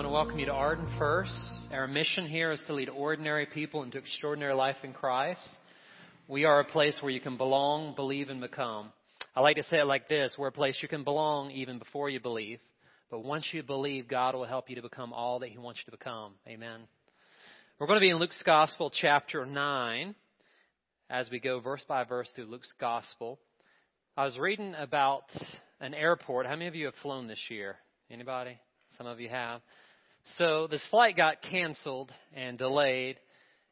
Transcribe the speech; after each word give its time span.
want 0.00 0.08
to 0.08 0.14
welcome 0.14 0.38
you 0.38 0.46
to 0.46 0.52
Arden 0.52 0.88
First. 0.98 1.30
Our 1.70 1.86
mission 1.86 2.26
here 2.26 2.52
is 2.52 2.62
to 2.66 2.72
lead 2.72 2.88
ordinary 2.88 3.44
people 3.44 3.82
into 3.82 3.98
extraordinary 3.98 4.54
life 4.54 4.78
in 4.82 4.94
Christ. 4.94 5.46
We 6.26 6.46
are 6.46 6.58
a 6.60 6.64
place 6.64 6.96
where 7.02 7.12
you 7.12 7.20
can 7.20 7.36
belong, 7.36 7.94
believe, 7.96 8.30
and 8.30 8.40
become. 8.40 8.92
I 9.36 9.42
like 9.42 9.56
to 9.56 9.62
say 9.64 9.78
it 9.78 9.84
like 9.84 10.08
this 10.08 10.36
we're 10.38 10.46
a 10.46 10.52
place 10.52 10.78
you 10.80 10.88
can 10.88 11.04
belong 11.04 11.50
even 11.50 11.78
before 11.78 12.08
you 12.08 12.18
believe. 12.18 12.60
But 13.10 13.24
once 13.24 13.44
you 13.52 13.62
believe, 13.62 14.08
God 14.08 14.34
will 14.34 14.46
help 14.46 14.70
you 14.70 14.76
to 14.76 14.80
become 14.80 15.12
all 15.12 15.40
that 15.40 15.50
He 15.50 15.58
wants 15.58 15.80
you 15.80 15.90
to 15.90 15.98
become. 15.98 16.32
Amen. 16.48 16.80
We're 17.78 17.86
going 17.86 17.98
to 17.98 18.00
be 18.00 18.08
in 18.08 18.16
Luke's 18.16 18.42
Gospel, 18.42 18.90
chapter 18.90 19.44
9, 19.44 20.14
as 21.10 21.28
we 21.30 21.40
go 21.40 21.60
verse 21.60 21.84
by 21.86 22.04
verse 22.04 22.30
through 22.34 22.46
Luke's 22.46 22.72
Gospel. 22.80 23.38
I 24.16 24.24
was 24.24 24.38
reading 24.38 24.74
about 24.78 25.24
an 25.78 25.92
airport. 25.92 26.46
How 26.46 26.52
many 26.52 26.68
of 26.68 26.74
you 26.74 26.86
have 26.86 26.94
flown 27.02 27.28
this 27.28 27.50
year? 27.50 27.76
Anybody? 28.10 28.56
Some 28.96 29.06
of 29.06 29.20
you 29.20 29.28
have. 29.28 29.60
So 30.38 30.66
this 30.66 30.84
flight 30.90 31.16
got 31.16 31.42
canceled 31.42 32.12
and 32.34 32.58
delayed, 32.58 33.18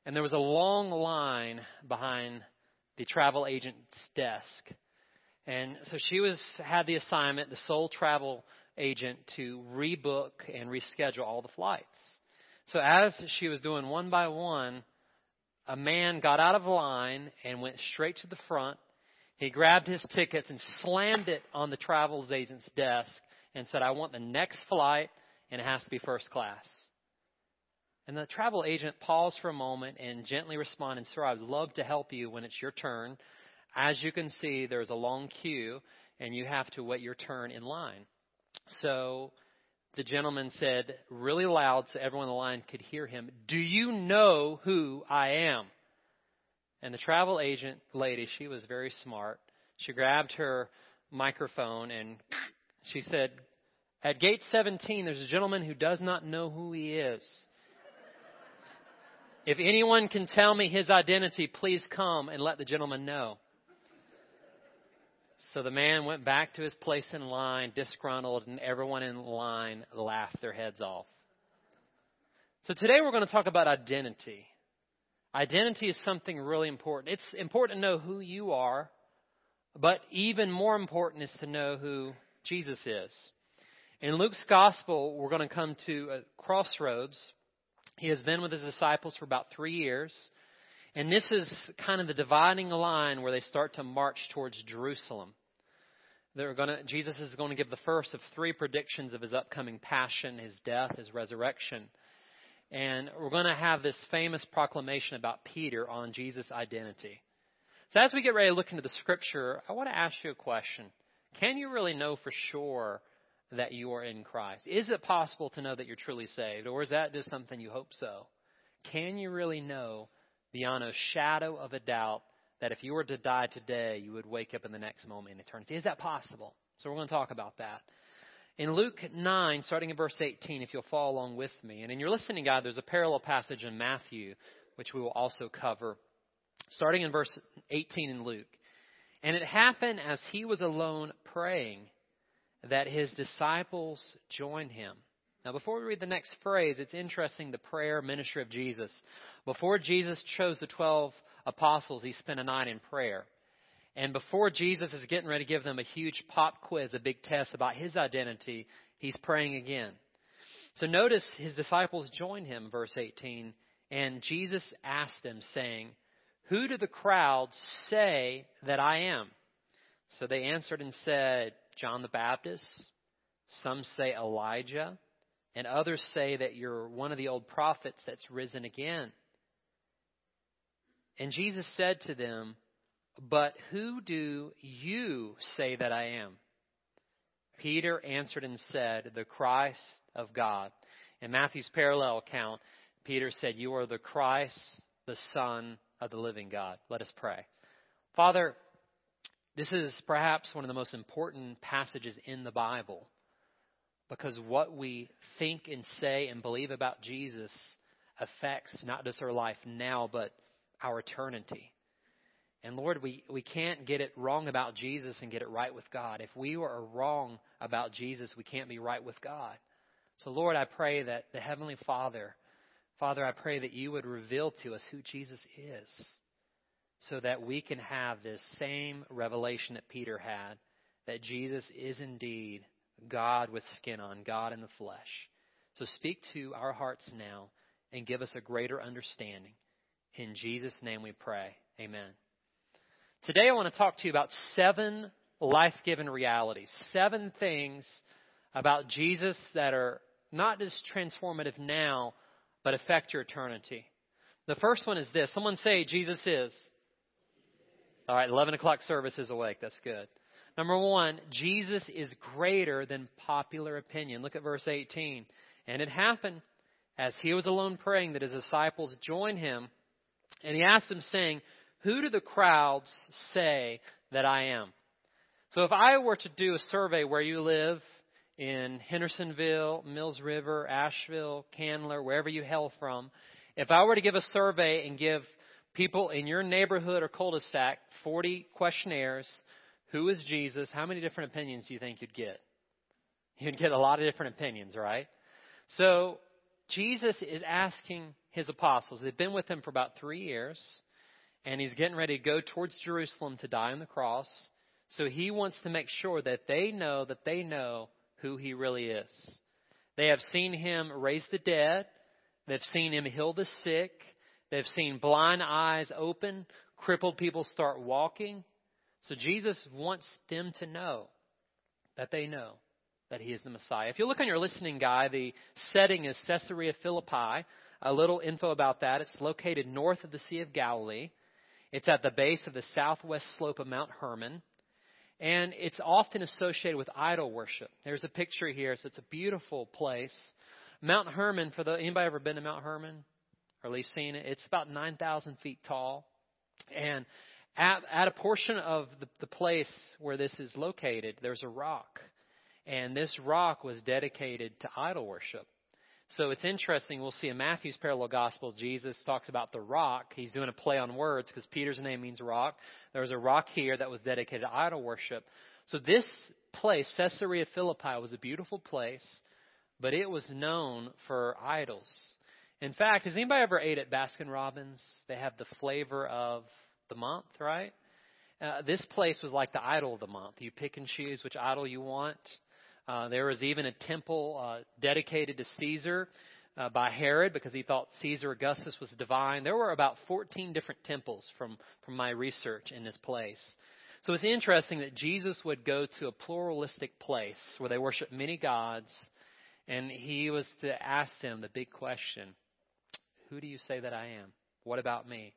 and 0.05 0.15
there 0.15 0.23
was 0.23 0.33
a 0.33 0.39
long 0.39 0.91
line 0.91 1.61
behind 1.87 2.43
the 2.97 3.05
travel 3.05 3.47
agent's 3.47 3.97
desk. 4.15 4.65
And 5.47 5.77
so 5.85 5.97
she 6.09 6.21
was 6.21 6.41
had 6.63 6.87
the 6.87 6.97
assignment, 6.97 7.51
the 7.51 7.57
sole 7.67 7.89
travel 7.89 8.45
agent, 8.77 9.19
to 9.37 9.63
rebook 9.73 10.33
and 10.53 10.69
reschedule 10.69 11.25
all 11.25 11.43
the 11.43 11.49
flights. 11.49 11.87
So 12.73 12.81
as 12.81 13.15
she 13.39 13.49
was 13.49 13.61
doing 13.61 13.89
one 13.89 14.11
by 14.11 14.29
one, 14.29 14.83
a 15.67 15.77
man 15.77 16.21
got 16.21 16.41
out 16.41 16.55
of 16.55 16.65
line 16.65 17.31
and 17.45 17.63
went 17.63 17.77
straight 17.93 18.17
to 18.19 18.27
the 18.27 18.37
front. 18.47 18.79
He 19.37 19.51
grabbed 19.51 19.87
his 19.87 20.05
tickets 20.15 20.51
and 20.51 20.61
slammed 20.83 21.29
it 21.29 21.43
on 21.55 21.71
the 21.71 21.77
travel 21.77 22.27
agent's 22.31 22.69
desk 22.75 23.13
and 23.55 23.67
said, 23.69 23.83
I 23.83 23.93
want 23.93 24.13
the 24.13 24.19
next 24.19 24.59
flight 24.69 25.11
and 25.51 25.61
it 25.61 25.65
has 25.65 25.83
to 25.85 25.91
be 25.91 25.99
first 25.99 26.31
class. 26.31 26.67
And 28.07 28.17
the 28.17 28.27
travel 28.27 28.65
agent 28.67 28.97
paused 29.01 29.39
for 29.43 29.51
a 29.51 29.55
moment 29.55 29.99
and 30.01 30.25
gently 30.25 30.57
responded, 30.57 31.07
Sir, 31.15 31.25
I'd 31.25 31.41
love 31.41 31.75
to 31.75 31.85
help 31.85 32.13
you 32.13 32.31
when 32.31 32.45
it's 32.45 32.61
your 32.61 32.73
turn. 32.73 33.19
As 33.77 34.03
you 34.03 34.13
can 34.13 34.31
see, 34.41 34.67
there's 34.67 34.91
a 34.91 34.95
long 34.95 35.29
queue, 35.43 35.81
and 36.19 36.35
you 36.35 36.47
have 36.47 36.69
to 36.71 36.83
wait 36.83 37.03
your 37.03 37.15
turn 37.15 37.51
in 37.51 37.63
line. 37.63 38.07
So 38.81 39.33
the 39.97 40.05
gentleman 40.05 40.51
said, 40.59 40.95
really 41.11 41.45
loud 41.45 41.87
so 41.93 42.01
everyone 42.01 42.29
in 42.29 42.31
the 42.31 42.35
line 42.35 42.63
could 42.71 42.81
hear 42.83 43.07
him, 43.07 43.31
Do 43.47 43.59
you 43.59 43.93
know 43.93 44.61
who 44.63 45.05
I 45.11 45.29
am? 45.29 45.67
And 46.83 46.95
the 46.95 46.99
travel 46.99 47.41
agent 47.41 47.79
lady, 47.93 48.29
she 48.39 48.49
was 48.49 48.65
very 48.67 48.93
smart. 49.03 49.41
She 49.79 49.93
grabbed 49.93 50.33
her 50.35 50.69
microphone 51.11 51.91
and 51.91 52.17
she 52.93 53.03
said, 53.03 53.33
at 54.03 54.21
gate 54.21 54.43
17, 54.53 55.05
there's 55.05 55.21
a 55.21 55.27
gentleman 55.27 55.65
who 55.65 55.75
does 55.75 56.01
not 56.01 56.25
know 56.25 56.51
who 56.51 56.73
he 56.73 56.95
is. 56.95 57.23
If 59.45 59.59
anyone 59.59 60.09
can 60.09 60.27
tell 60.27 60.55
me 60.55 60.69
his 60.69 60.91
identity, 60.91 61.47
please 61.47 61.83
come 61.91 62.29
and 62.29 62.43
let 62.43 62.59
the 62.59 62.65
gentleman 62.65 63.05
know. 63.05 63.39
So 65.55 65.63
the 65.63 65.71
man 65.71 66.05
went 66.05 66.25
back 66.25 66.55
to 66.55 66.63
his 66.63 66.75
place 66.75 67.07
in 67.13 67.23
line, 67.23 67.73
disgruntled, 67.75 68.47
and 68.47 68.59
everyone 68.61 69.03
in 69.03 69.17
line 69.17 69.87
laughed 69.95 70.41
their 70.41 70.53
heads 70.53 70.81
off. 70.81 71.07
So 72.65 72.75
today 72.75 73.01
we're 73.01 73.13
going 73.13 73.25
to 73.25 73.33
talk 73.33 73.47
about 73.47 73.67
identity. 73.67 74.45
Identity 75.35 75.89
is 75.89 75.97
something 76.05 76.39
really 76.39 76.69
important. 76.69 77.15
It's 77.15 77.35
important 77.41 77.79
to 77.79 77.81
know 77.81 77.99
who 77.99 78.21
you 78.21 78.53
are, 78.53 78.91
but 79.79 80.01
even 80.11 80.51
more 80.51 80.77
important 80.77 81.23
is 81.23 81.33
to 81.41 81.47
know 81.47 81.79
who 81.79 82.13
Jesus 82.45 82.79
is. 82.85 83.11
In 84.01 84.15
Luke's 84.15 84.45
gospel, 84.49 85.17
we're 85.17 85.29
going 85.29 85.49
to 85.49 85.53
come 85.53 85.75
to 85.87 86.09
a 86.13 86.21
crossroads. 86.41 87.19
He 87.97 88.07
has 88.11 88.21
been 88.21 88.41
with 88.41 88.53
his 88.53 88.63
disciples 88.63 89.17
for 89.17 89.25
about 89.25 89.47
three 89.51 89.73
years. 89.73 90.15
And 90.95 91.11
this 91.11 91.29
is 91.33 91.53
kind 91.85 92.01
of 92.01 92.07
the 92.07 92.15
dividing 92.15 92.69
line 92.69 93.23
where 93.23 93.33
they 93.33 93.41
start 93.41 93.75
to 93.75 93.83
march 93.83 94.19
towards 94.33 94.63
Jerusalem. 94.69 95.35
They're 96.37 96.55
going 96.55 96.69
to, 96.69 96.85
Jesus 96.85 97.17
is 97.17 97.35
going 97.35 97.51
to 97.51 97.57
give 97.57 97.71
the 97.71 97.79
first 97.85 98.15
of 98.15 98.21
three 98.37 98.53
predictions 98.53 99.15
of 99.15 99.21
his 99.21 99.33
upcoming 99.33 99.81
passion, 99.81 100.39
his 100.39 100.55
death, 100.65 100.97
his 100.97 101.13
resurrection. 101.13 101.89
And 102.71 103.11
we're 103.21 103.31
going 103.31 103.47
to 103.47 103.55
have 103.55 103.83
this 103.83 103.99
famous 104.13 104.45
proclamation 104.53 105.17
about 105.17 105.43
Peter 105.43 105.91
on 105.91 106.13
Jesus' 106.13 106.53
identity. 106.53 107.21
So 107.93 107.99
as 107.99 108.13
we 108.15 108.23
get 108.23 108.35
ready 108.35 108.51
to 108.51 108.55
look 108.55 108.71
into 108.71 108.83
the 108.83 108.91
scripture, 109.01 109.61
I 109.69 109.73
want 109.73 109.89
to 109.89 109.99
ask 109.99 110.15
you 110.23 110.31
a 110.31 110.37
question. 110.37 110.85
Can 111.41 111.59
you 111.59 111.69
really 111.69 111.95
know 111.95 112.15
for 112.23 112.33
sure 112.53 113.01
that 113.53 113.73
you 113.73 113.93
are 113.93 114.05
in 114.05 114.25
Christ? 114.25 114.67
Is 114.67 114.91
it 114.91 115.03
possible 115.03 115.51
to 115.51 115.63
know 115.63 115.75
that 115.75 115.87
you're 115.87 115.97
truly 115.97 116.27
saved, 116.27 116.67
or 116.67 116.83
is 116.83 116.91
that 116.91 117.13
just 117.13 117.31
something 117.31 117.61
you 117.61 117.71
hope 117.71 117.89
so? 117.93 118.27
Can 118.93 119.19
you 119.19 119.31
really 119.31 119.61
know 119.61 120.09
beyond 120.53 120.85
a 120.85 120.93
shadow 121.13 121.57
of 121.57 121.73
a 121.73 121.81
doubt 121.81 122.23
that 122.61 122.73
if 122.73 122.83
you 122.83 122.93
were 122.93 123.05
to 123.05 123.17
die 123.17 123.47
today, 123.47 124.01
you 124.03 124.13
would 124.13 124.27
wake 124.27 124.55
up 124.55 124.65
in 124.65 124.73
the 124.73 124.79
next 124.79 125.07
moment 125.07 125.35
in 125.35 125.41
eternity? 125.41 125.75
Is 125.75 125.85
that 125.85 125.99
possible? 125.99 126.55
So 126.79 126.91
we're 126.91 126.97
going 126.97 127.09
to 127.09 127.15
talk 127.15 127.31
about 127.31 127.57
that. 127.59 127.81
In 128.59 128.73
Luke 128.73 129.01
9, 129.15 129.63
starting 129.63 129.91
in 129.91 129.97
verse 129.97 130.17
18, 130.21 130.63
if 130.63 130.75
you'll 130.75 130.85
follow 130.91 131.13
along 131.13 131.37
with 131.37 131.53
me, 131.63 131.83
and 131.83 131.93
in 131.93 132.01
your 132.01 132.11
listening 132.11 132.45
guide, 132.45 132.65
there's 132.65 132.79
a 132.79 132.83
parallel 132.83 133.21
passage 133.21 133.63
in 133.63 133.79
Matthew, 133.79 134.35
which 134.75 134.93
we 134.93 135.01
will 135.01 135.11
also 135.11 135.49
cover, 135.49 135.97
starting 136.71 137.03
in 137.03 137.13
verse 137.13 137.39
18 137.71 138.11
in 138.11 138.25
Luke. 138.25 138.47
And 139.23 139.37
it 139.37 139.45
happened 139.45 140.01
as 140.01 140.21
he 140.33 140.45
was 140.45 140.61
alone 140.61 141.13
praying 141.33 141.83
that 142.69 142.89
his 142.89 143.11
disciples 143.13 144.01
join 144.31 144.69
him. 144.69 144.95
Now, 145.45 145.53
before 145.53 145.79
we 145.79 145.87
read 145.87 146.01
the 146.01 146.07
next 146.07 146.35
phrase, 146.43 146.77
it's 146.79 146.95
interesting 146.95 147.51
the 147.51 147.59
prayer 147.59 148.03
ministry 148.03 148.43
of 148.43 148.51
Jesus. 148.51 148.93
Before 149.45 149.79
Jesus 149.79 150.23
chose 150.37 150.59
the 150.61 150.67
12 150.67 151.13
apostles, 151.47 152.03
he 152.03 152.13
spent 152.13 152.41
a 152.41 152.45
night 152.45 152.69
in 152.69 152.81
prayer. 152.91 153.25
And 153.97 154.13
before 154.13 154.51
Jesus 154.51 154.93
is 154.93 155.07
getting 155.07 155.29
ready 155.29 155.45
to 155.45 155.49
give 155.49 155.65
them 155.65 155.79
a 155.79 155.95
huge 155.95 156.25
pop 156.29 156.61
quiz, 156.63 156.93
a 156.95 156.99
big 156.99 157.23
test 157.23 157.55
about 157.55 157.75
his 157.75 157.97
identity, 157.97 158.67
he's 158.99 159.17
praying 159.23 159.57
again. 159.57 159.93
So 160.77 160.87
notice 160.87 161.25
his 161.37 161.55
disciples 161.55 162.11
join 162.11 162.45
him, 162.45 162.69
verse 162.71 162.93
18, 162.97 163.55
and 163.91 164.23
Jesus 164.23 164.63
asked 164.85 165.23
them, 165.23 165.41
saying, 165.55 165.89
Who 166.49 166.69
do 166.69 166.77
the 166.77 166.87
crowds 166.87 167.59
say 167.89 168.47
that 168.67 168.79
I 168.79 168.99
am? 169.05 169.29
So 170.19 170.27
they 170.27 170.45
answered 170.45 170.81
and 170.81 170.95
said, 171.05 171.53
John 171.81 172.03
the 172.03 172.09
Baptist. 172.09 172.65
Some 173.63 173.83
say 173.97 174.15
Elijah. 174.15 174.99
And 175.55 175.67
others 175.67 176.03
say 176.15 176.37
that 176.37 176.55
you're 176.55 176.89
one 176.89 177.11
of 177.11 177.19
the 177.19 177.29
old 177.29 177.49
prophets 177.49 178.03
that's 178.07 178.31
risen 178.31 178.65
again. 178.65 179.13
And 181.19 181.33
Jesus 181.33 181.67
said 181.77 182.01
to 182.03 182.15
them, 182.15 182.55
But 183.21 183.55
who 183.71 184.01
do 184.01 184.53
you 184.61 185.35
say 185.57 185.75
that 185.77 185.93
I 185.93 186.21
am? 186.21 186.35
Peter 187.59 188.05
answered 188.05 188.45
and 188.45 188.61
said, 188.71 189.11
The 189.15 189.25
Christ 189.25 189.81
of 190.15 190.33
God. 190.33 190.71
In 191.21 191.33
Matthew's 191.33 191.71
parallel 191.75 192.19
account, 192.19 192.61
Peter 193.05 193.33
said, 193.41 193.57
You 193.57 193.75
are 193.75 193.87
the 193.87 193.99
Christ, 193.99 194.59
the 195.07 195.17
Son 195.35 195.79
of 196.01 196.11
the 196.11 196.19
living 196.19 196.49
God. 196.49 196.79
Let 196.89 197.03
us 197.03 197.13
pray. 197.17 197.47
Father, 198.15 198.55
this 199.59 199.73
is 199.73 199.93
perhaps 200.07 200.55
one 200.55 200.63
of 200.63 200.69
the 200.69 200.75
most 200.75 200.95
important 200.95 201.61
passages 201.61 202.15
in 202.27 202.45
the 202.45 202.53
Bible 202.53 203.09
because 204.09 204.39
what 204.47 204.77
we 204.77 205.11
think 205.41 205.63
and 205.67 205.85
say 206.01 206.29
and 206.29 206.41
believe 206.41 206.71
about 206.71 207.03
Jesus 207.03 207.53
affects 208.21 208.79
not 208.87 209.05
just 209.05 209.21
our 209.21 209.33
life 209.33 209.57
now, 209.67 210.09
but 210.13 210.31
our 210.81 211.01
eternity. 211.01 211.73
And 212.63 212.77
Lord, 212.77 213.03
we, 213.03 213.25
we 213.29 213.43
can't 213.43 213.85
get 213.85 214.01
it 214.01 214.13
wrong 214.17 214.47
about 214.47 214.77
Jesus 214.77 215.17
and 215.23 215.31
get 215.31 215.43
it 215.43 215.49
right 215.49 215.75
with 215.75 215.91
God. 215.93 216.21
If 216.21 216.31
we 216.37 216.55
are 216.55 216.85
wrong 216.95 217.41
about 217.61 217.91
Jesus, 217.91 218.33
we 218.37 218.45
can't 218.45 218.69
be 218.69 218.79
right 218.79 219.03
with 219.03 219.21
God. 219.21 219.57
So, 220.19 220.31
Lord, 220.31 220.55
I 220.55 220.67
pray 220.67 221.03
that 221.03 221.25
the 221.33 221.41
Heavenly 221.41 221.77
Father, 221.85 222.37
Father, 223.01 223.25
I 223.25 223.33
pray 223.33 223.59
that 223.59 223.73
you 223.73 223.91
would 223.91 224.07
reveal 224.07 224.53
to 224.63 224.77
us 224.77 224.83
who 224.93 224.99
Jesus 225.03 225.41
is 225.57 226.07
so 227.09 227.21
that 227.21 227.43
we 227.43 227.61
can 227.61 227.79
have 227.79 228.23
this 228.23 228.43
same 228.59 229.05
revelation 229.11 229.75
that 229.75 229.89
Peter 229.89 230.19
had 230.19 230.55
that 231.07 231.23
Jesus 231.23 231.65
is 231.77 232.01
indeed 232.01 232.63
God 233.09 233.49
with 233.51 233.63
skin 233.79 234.01
on, 234.01 234.23
God 234.27 234.53
in 234.53 234.61
the 234.61 234.69
flesh. 234.77 234.99
So 235.79 235.87
speak 235.97 236.19
to 236.35 236.53
our 236.55 236.73
hearts 236.73 237.11
now 237.17 237.47
and 237.93 238.07
give 238.07 238.21
us 238.21 238.31
a 238.35 238.41
greater 238.41 238.83
understanding. 238.83 239.53
In 240.15 240.35
Jesus' 240.35 240.77
name 240.83 241.03
we 241.03 241.13
pray. 241.13 241.57
Amen. 241.81 242.11
Today 243.25 243.49
I 243.49 243.53
want 243.53 243.73
to 243.73 243.79
talk 243.79 243.97
to 243.99 244.05
you 244.05 244.11
about 244.11 244.29
seven 244.55 245.11
life 245.41 245.75
giving 245.85 246.09
realities, 246.11 246.71
seven 246.93 247.33
things 247.39 247.87
about 248.55 248.89
Jesus 248.89 249.37
that 249.55 249.73
are 249.73 250.01
not 250.33 250.59
just 250.59 250.83
transformative 250.95 251.59
now, 251.59 252.15
but 252.65 252.75
affect 252.75 253.13
your 253.13 253.23
eternity. 253.23 253.87
The 254.47 254.57
first 254.57 254.87
one 254.87 254.99
is 254.99 255.09
this. 255.15 255.33
Someone 255.33 255.57
say, 255.57 255.85
Jesus 255.85 256.19
is. 256.27 256.53
All 258.09 258.17
right, 258.17 258.31
11 258.31 258.55
o'clock 258.55 258.81
service 258.83 259.19
is 259.19 259.29
awake. 259.29 259.59
That's 259.61 259.79
good. 259.85 260.09
Number 260.57 260.79
one, 260.79 261.21
Jesus 261.31 261.83
is 261.95 262.09
greater 262.35 262.87
than 262.87 263.07
popular 263.27 263.77
opinion. 263.77 264.23
Look 264.23 264.35
at 264.35 264.43
verse 264.43 264.67
18. 264.67 265.27
And 265.67 265.83
it 265.83 265.91
happened 265.91 266.41
as 266.97 267.15
he 267.21 267.35
was 267.35 267.45
alone 267.45 267.77
praying 267.77 268.15
that 268.15 268.23
his 268.23 268.33
disciples 268.33 268.97
joined 269.03 269.39
him. 269.39 269.69
And 270.43 270.57
he 270.57 270.63
asked 270.63 270.89
them, 270.89 271.03
saying, 271.13 271.43
Who 271.83 272.01
do 272.01 272.09
the 272.09 272.23
crowds 272.23 272.91
say 273.35 273.81
that 274.13 274.25
I 274.25 274.45
am? 274.45 274.73
So 275.51 275.65
if 275.65 275.73
I 275.73 275.99
were 275.99 276.17
to 276.17 276.29
do 276.31 276.55
a 276.55 276.71
survey 276.71 277.05
where 277.05 277.21
you 277.21 277.43
live 277.43 277.83
in 278.39 278.81
Hendersonville, 278.89 279.85
Mills 279.87 280.19
River, 280.19 280.67
Asheville, 280.67 281.45
Candler, 281.55 282.03
wherever 282.03 282.31
you 282.31 282.43
hail 282.43 282.73
from, 282.79 283.11
if 283.55 283.71
I 283.71 283.85
were 283.85 283.97
to 283.97 284.01
give 284.01 284.15
a 284.15 284.23
survey 284.33 284.87
and 284.87 284.99
give 284.99 285.25
people 285.79 286.11
in 286.11 286.27
your 286.27 286.43
neighborhood 286.43 287.05
or 287.05 287.09
cul-de-sac 287.09 287.79
40 288.03 288.49
questionnaires, 288.55 289.29
who 289.93 290.09
is 290.09 290.21
Jesus, 290.27 290.69
how 290.73 290.85
many 290.85 291.01
different 291.01 291.31
opinions 291.31 291.69
do 291.69 291.75
you 291.75 291.79
think 291.79 292.03
you'd 292.03 292.13
get? 292.13 292.41
You'd 293.39 293.59
get 293.59 293.71
a 293.71 293.79
lot 293.79 294.01
of 294.01 294.05
different 294.05 294.35
opinions, 294.35 294.75
right? 294.75 295.07
So 295.77 296.19
Jesus 296.71 297.15
is 297.23 297.43
asking 297.49 298.15
his 298.33 298.49
apostles, 298.49 299.01
they've 299.01 299.17
been 299.17 299.33
with 299.33 299.47
him 299.47 299.63
for 299.63 299.71
about 299.71 299.93
three 300.01 300.19
years, 300.19 300.61
and 301.45 301.61
he's 301.61 301.75
getting 301.75 301.97
ready 301.97 302.19
to 302.19 302.25
go 302.25 302.41
towards 302.41 302.75
Jerusalem 302.85 303.37
to 303.41 303.47
die 303.47 303.71
on 303.71 303.79
the 303.79 303.87
cross. 303.87 304.29
So 304.97 305.05
he 305.05 305.31
wants 305.31 305.57
to 305.63 305.71
make 305.71 305.87
sure 306.03 306.21
that 306.23 306.49
they 306.49 306.73
know 306.73 307.05
that 307.05 307.25
they 307.25 307.45
know 307.45 307.89
who 308.17 308.37
he 308.37 308.53
really 308.53 308.87
is. 308.87 309.39
They 309.97 310.09
have 310.09 310.21
seen 310.33 310.53
him 310.53 310.91
raise 310.91 311.25
the 311.31 311.39
dead. 311.39 311.87
They've 312.49 312.61
seen 312.73 312.93
him 312.93 313.05
heal 313.05 313.33
the 313.33 313.47
sick. 313.63 313.93
They've 314.51 314.67
seen 314.75 314.99
blind 314.99 315.43
eyes 315.43 315.91
open, 315.97 316.47
crippled 316.77 317.17
people 317.17 317.45
start 317.45 317.81
walking. 317.81 318.45
So 319.09 319.15
Jesus 319.15 319.59
wants 319.73 320.07
them 320.31 320.53
to 320.59 320.67
know 320.67 321.09
that 321.97 322.11
they 322.11 322.27
know 322.27 322.53
that 323.11 323.21
he 323.21 323.33
is 323.33 323.41
the 323.43 323.51
Messiah. 323.51 323.89
If 323.89 323.99
you 323.99 324.07
look 324.07 324.21
on 324.21 324.27
your 324.27 324.39
listening 324.39 324.79
guide, 324.79 325.13
the 325.13 325.35
setting 325.73 326.05
is 326.05 326.19
Caesarea 326.27 326.75
Philippi. 326.83 327.45
A 327.83 327.93
little 327.93 328.21
info 328.21 328.51
about 328.51 328.81
that. 328.81 329.01
It's 329.01 329.17
located 329.21 329.67
north 329.67 330.03
of 330.05 330.11
the 330.11 330.19
Sea 330.31 330.41
of 330.41 330.53
Galilee. 330.53 331.11
It's 331.71 331.89
at 331.89 332.03
the 332.03 332.11
base 332.11 332.41
of 332.47 332.55
the 332.55 332.65
southwest 332.75 333.27
slope 333.37 333.59
of 333.59 333.67
Mount 333.67 333.91
Hermon. 334.01 334.43
And 335.21 335.53
it's 335.57 335.81
often 335.85 336.23
associated 336.23 336.77
with 336.77 336.89
idol 336.95 337.33
worship. 337.33 337.71
There's 337.85 338.05
a 338.05 338.09
picture 338.09 338.49
here, 338.49 338.77
so 338.77 338.87
it's 338.87 338.99
a 338.99 339.05
beautiful 339.11 339.67
place. 339.67 340.15
Mount 340.81 341.09
Hermon, 341.09 341.53
for 341.55 341.65
the 341.65 341.73
anybody 341.73 342.07
ever 342.07 342.21
been 342.21 342.37
to 342.37 342.43
Mount 342.43 342.63
Hermon? 342.63 343.05
Or 343.63 343.69
at 343.69 343.73
least 343.73 343.93
seen 343.95 344.15
it? 344.15 344.27
It's 344.27 344.45
about 344.47 344.71
9,000 344.71 345.39
feet 345.43 345.59
tall. 345.67 346.07
And 346.75 347.05
at, 347.57 347.83
at 347.91 348.09
a 348.09 348.13
portion 348.13 348.57
of 348.57 348.89
the, 349.01 349.09
the 349.21 349.27
place 349.27 349.71
where 349.99 350.17
this 350.17 350.39
is 350.39 350.53
located, 350.57 351.17
there's 351.23 351.43
a 351.43 351.49
rock. 351.49 352.01
And 352.67 352.97
this 352.97 353.19
rock 353.19 353.65
was 353.65 353.81
dedicated 353.83 354.59
to 354.61 354.69
idol 354.77 355.07
worship. 355.07 355.47
So 356.17 356.31
it's 356.31 356.45
interesting. 356.45 357.01
We'll 357.01 357.11
see 357.13 357.29
in 357.29 357.37
Matthew's 357.37 357.77
parallel 357.77 358.09
gospel, 358.09 358.53
Jesus 358.53 358.97
talks 359.05 359.29
about 359.29 359.53
the 359.53 359.61
rock. 359.61 360.13
He's 360.15 360.33
doing 360.33 360.49
a 360.49 360.53
play 360.53 360.79
on 360.79 360.97
words 360.97 361.29
because 361.29 361.47
Peter's 361.51 361.79
name 361.79 362.01
means 362.01 362.21
rock. 362.21 362.57
There 362.93 363.03
was 363.03 363.11
a 363.11 363.19
rock 363.19 363.47
here 363.55 363.77
that 363.77 363.91
was 363.91 364.01
dedicated 364.01 364.43
to 364.43 364.55
idol 364.55 364.83
worship. 364.83 365.25
So 365.67 365.79
this 365.79 366.07
place, 366.55 366.91
Caesarea 366.97 367.47
Philippi, 367.55 368.01
was 368.01 368.15
a 368.15 368.19
beautiful 368.19 368.59
place, 368.59 369.05
but 369.81 369.93
it 369.93 370.09
was 370.09 370.27
known 370.33 370.91
for 371.07 371.37
idols. 371.45 371.87
In 372.61 372.73
fact, 372.73 373.05
has 373.05 373.15
anybody 373.15 373.43
ever 373.43 373.61
ate 373.61 373.79
at 373.79 373.89
Baskin 373.89 374.29
Robbins? 374.29 374.83
They 375.07 375.15
have 375.15 375.35
the 375.39 375.45
flavor 375.61 376.07
of 376.09 376.43
the 376.89 376.97
month, 376.97 377.27
right? 377.39 377.73
Uh, 378.41 378.63
this 378.63 378.85
place 378.91 379.17
was 379.23 379.31
like 379.31 379.53
the 379.53 379.65
idol 379.65 379.95
of 379.95 380.01
the 380.01 380.09
month. 380.09 380.35
You 380.39 380.51
pick 380.51 380.77
and 380.77 380.87
choose 380.87 381.23
which 381.23 381.37
idol 381.37 381.69
you 381.69 381.81
want. 381.81 382.19
Uh, 382.89 383.09
there 383.09 383.27
was 383.27 383.43
even 383.45 383.67
a 383.67 383.73
temple 383.73 384.41
uh, 384.43 384.59
dedicated 384.81 385.37
to 385.37 385.45
Caesar 385.59 386.09
uh, 386.57 386.69
by 386.69 386.91
Herod 386.91 387.33
because 387.33 387.53
he 387.53 387.63
thought 387.63 387.89
Caesar 388.01 388.33
Augustus 388.33 388.77
was 388.81 388.91
divine. 388.99 389.45
There 389.45 389.57
were 389.57 389.71
about 389.71 389.97
14 390.09 390.53
different 390.53 390.83
temples 390.83 391.31
from, 391.39 391.59
from 391.85 391.95
my 391.95 392.11
research 392.11 392.73
in 392.75 392.83
this 392.83 392.97
place. 393.05 393.41
So 394.05 394.15
it's 394.15 394.25
interesting 394.25 394.81
that 394.81 394.97
Jesus 394.97 395.41
would 395.45 395.65
go 395.65 395.87
to 396.01 396.09
a 396.09 396.13
pluralistic 396.13 396.99
place 396.99 397.37
where 397.59 397.69
they 397.69 397.79
worship 397.79 398.11
many 398.11 398.37
gods, 398.37 398.93
and 399.69 399.91
he 399.91 400.31
was 400.31 400.47
to 400.63 400.83
ask 400.83 401.13
them 401.23 401.41
the 401.41 401.49
big 401.49 401.71
question 401.71 402.35
Who 403.31 403.41
do 403.41 403.47
you 403.47 403.59
say 403.67 403.81
that 403.81 403.93
I 403.93 404.07
am? 404.21 404.33
What 404.65 404.79
about 404.79 405.09
me? 405.09 405.35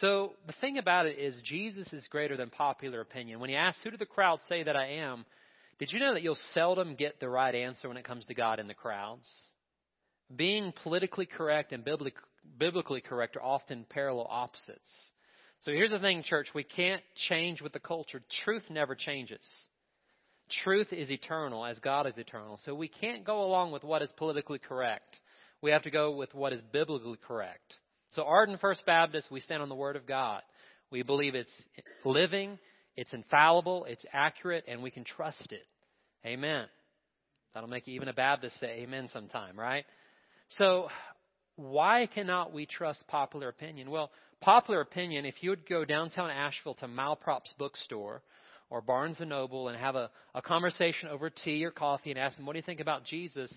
So 0.00 0.32
the 0.46 0.54
thing 0.60 0.78
about 0.78 1.06
it 1.06 1.18
is, 1.18 1.40
Jesus 1.44 1.92
is 1.92 2.06
greater 2.08 2.36
than 2.36 2.50
popular 2.50 3.00
opinion. 3.00 3.40
When 3.40 3.50
he 3.50 3.56
asks, 3.56 3.82
Who 3.82 3.90
do 3.90 3.96
the 3.96 4.04
crowd 4.04 4.40
say 4.48 4.62
that 4.62 4.76
I 4.76 4.88
am? 4.88 5.24
Did 5.78 5.92
you 5.92 6.00
know 6.00 6.14
that 6.14 6.22
you'll 6.22 6.38
seldom 6.54 6.96
get 6.96 7.20
the 7.20 7.28
right 7.28 7.54
answer 7.54 7.88
when 7.88 7.96
it 7.96 8.04
comes 8.04 8.26
to 8.26 8.34
God 8.34 8.58
in 8.58 8.66
the 8.66 8.74
crowds? 8.74 9.28
Being 10.34 10.72
politically 10.82 11.26
correct 11.26 11.72
and 11.72 11.84
biblically 11.84 13.00
correct 13.00 13.36
are 13.36 13.42
often 13.42 13.86
parallel 13.88 14.26
opposites. 14.28 14.90
So 15.64 15.70
here's 15.70 15.90
the 15.90 15.98
thing, 15.98 16.22
church. 16.22 16.48
We 16.54 16.64
can't 16.64 17.02
change 17.28 17.62
with 17.62 17.72
the 17.72 17.80
culture. 17.80 18.20
Truth 18.44 18.64
never 18.70 18.94
changes. 18.94 19.40
Truth 20.64 20.92
is 20.92 21.10
eternal 21.10 21.64
as 21.64 21.78
God 21.78 22.06
is 22.06 22.18
eternal. 22.18 22.58
So 22.64 22.74
we 22.74 22.88
can't 22.88 23.24
go 23.24 23.44
along 23.44 23.72
with 23.72 23.84
what 23.84 24.02
is 24.02 24.12
politically 24.16 24.58
correct. 24.58 25.16
We 25.62 25.70
have 25.70 25.82
to 25.82 25.90
go 25.90 26.12
with 26.12 26.34
what 26.34 26.52
is 26.52 26.60
biblically 26.72 27.18
correct. 27.26 27.74
So 28.10 28.24
Arden 28.24 28.58
First 28.58 28.84
Baptist, 28.86 29.30
we 29.30 29.40
stand 29.40 29.62
on 29.62 29.68
the 29.68 29.74
Word 29.74 29.96
of 29.96 30.06
God. 30.06 30.42
We 30.90 31.02
believe 31.02 31.34
it's 31.34 31.50
living, 32.04 32.58
it's 32.96 33.12
infallible, 33.12 33.84
it's 33.84 34.04
accurate, 34.12 34.64
and 34.68 34.82
we 34.82 34.90
can 34.90 35.04
trust 35.04 35.50
it. 35.50 35.66
Amen. 36.24 36.66
That'll 37.52 37.68
make 37.68 37.88
even 37.88 38.08
a 38.08 38.12
Baptist 38.12 38.60
say 38.60 38.82
amen 38.82 39.08
sometime, 39.12 39.58
right? 39.58 39.84
So, 40.50 40.88
why 41.56 42.06
cannot 42.12 42.52
we 42.52 42.66
trust 42.66 43.06
popular 43.08 43.48
opinion? 43.48 43.90
Well, 43.90 44.10
popular 44.40 44.82
opinion, 44.82 45.24
if 45.24 45.36
you 45.40 45.50
would 45.50 45.66
go 45.68 45.84
downtown 45.84 46.30
Asheville 46.30 46.74
to 46.74 46.86
Malaprop's 46.86 47.54
bookstore 47.58 48.22
or 48.68 48.82
Barnes 48.82 49.20
and 49.20 49.30
Noble 49.30 49.68
and 49.68 49.78
have 49.78 49.96
a, 49.96 50.10
a 50.34 50.42
conversation 50.42 51.08
over 51.08 51.30
tea 51.30 51.64
or 51.64 51.70
coffee 51.70 52.10
and 52.10 52.18
ask 52.18 52.36
them, 52.36 52.44
what 52.44 52.52
do 52.52 52.58
you 52.58 52.64
think 52.64 52.80
about 52.80 53.04
Jesus? 53.04 53.52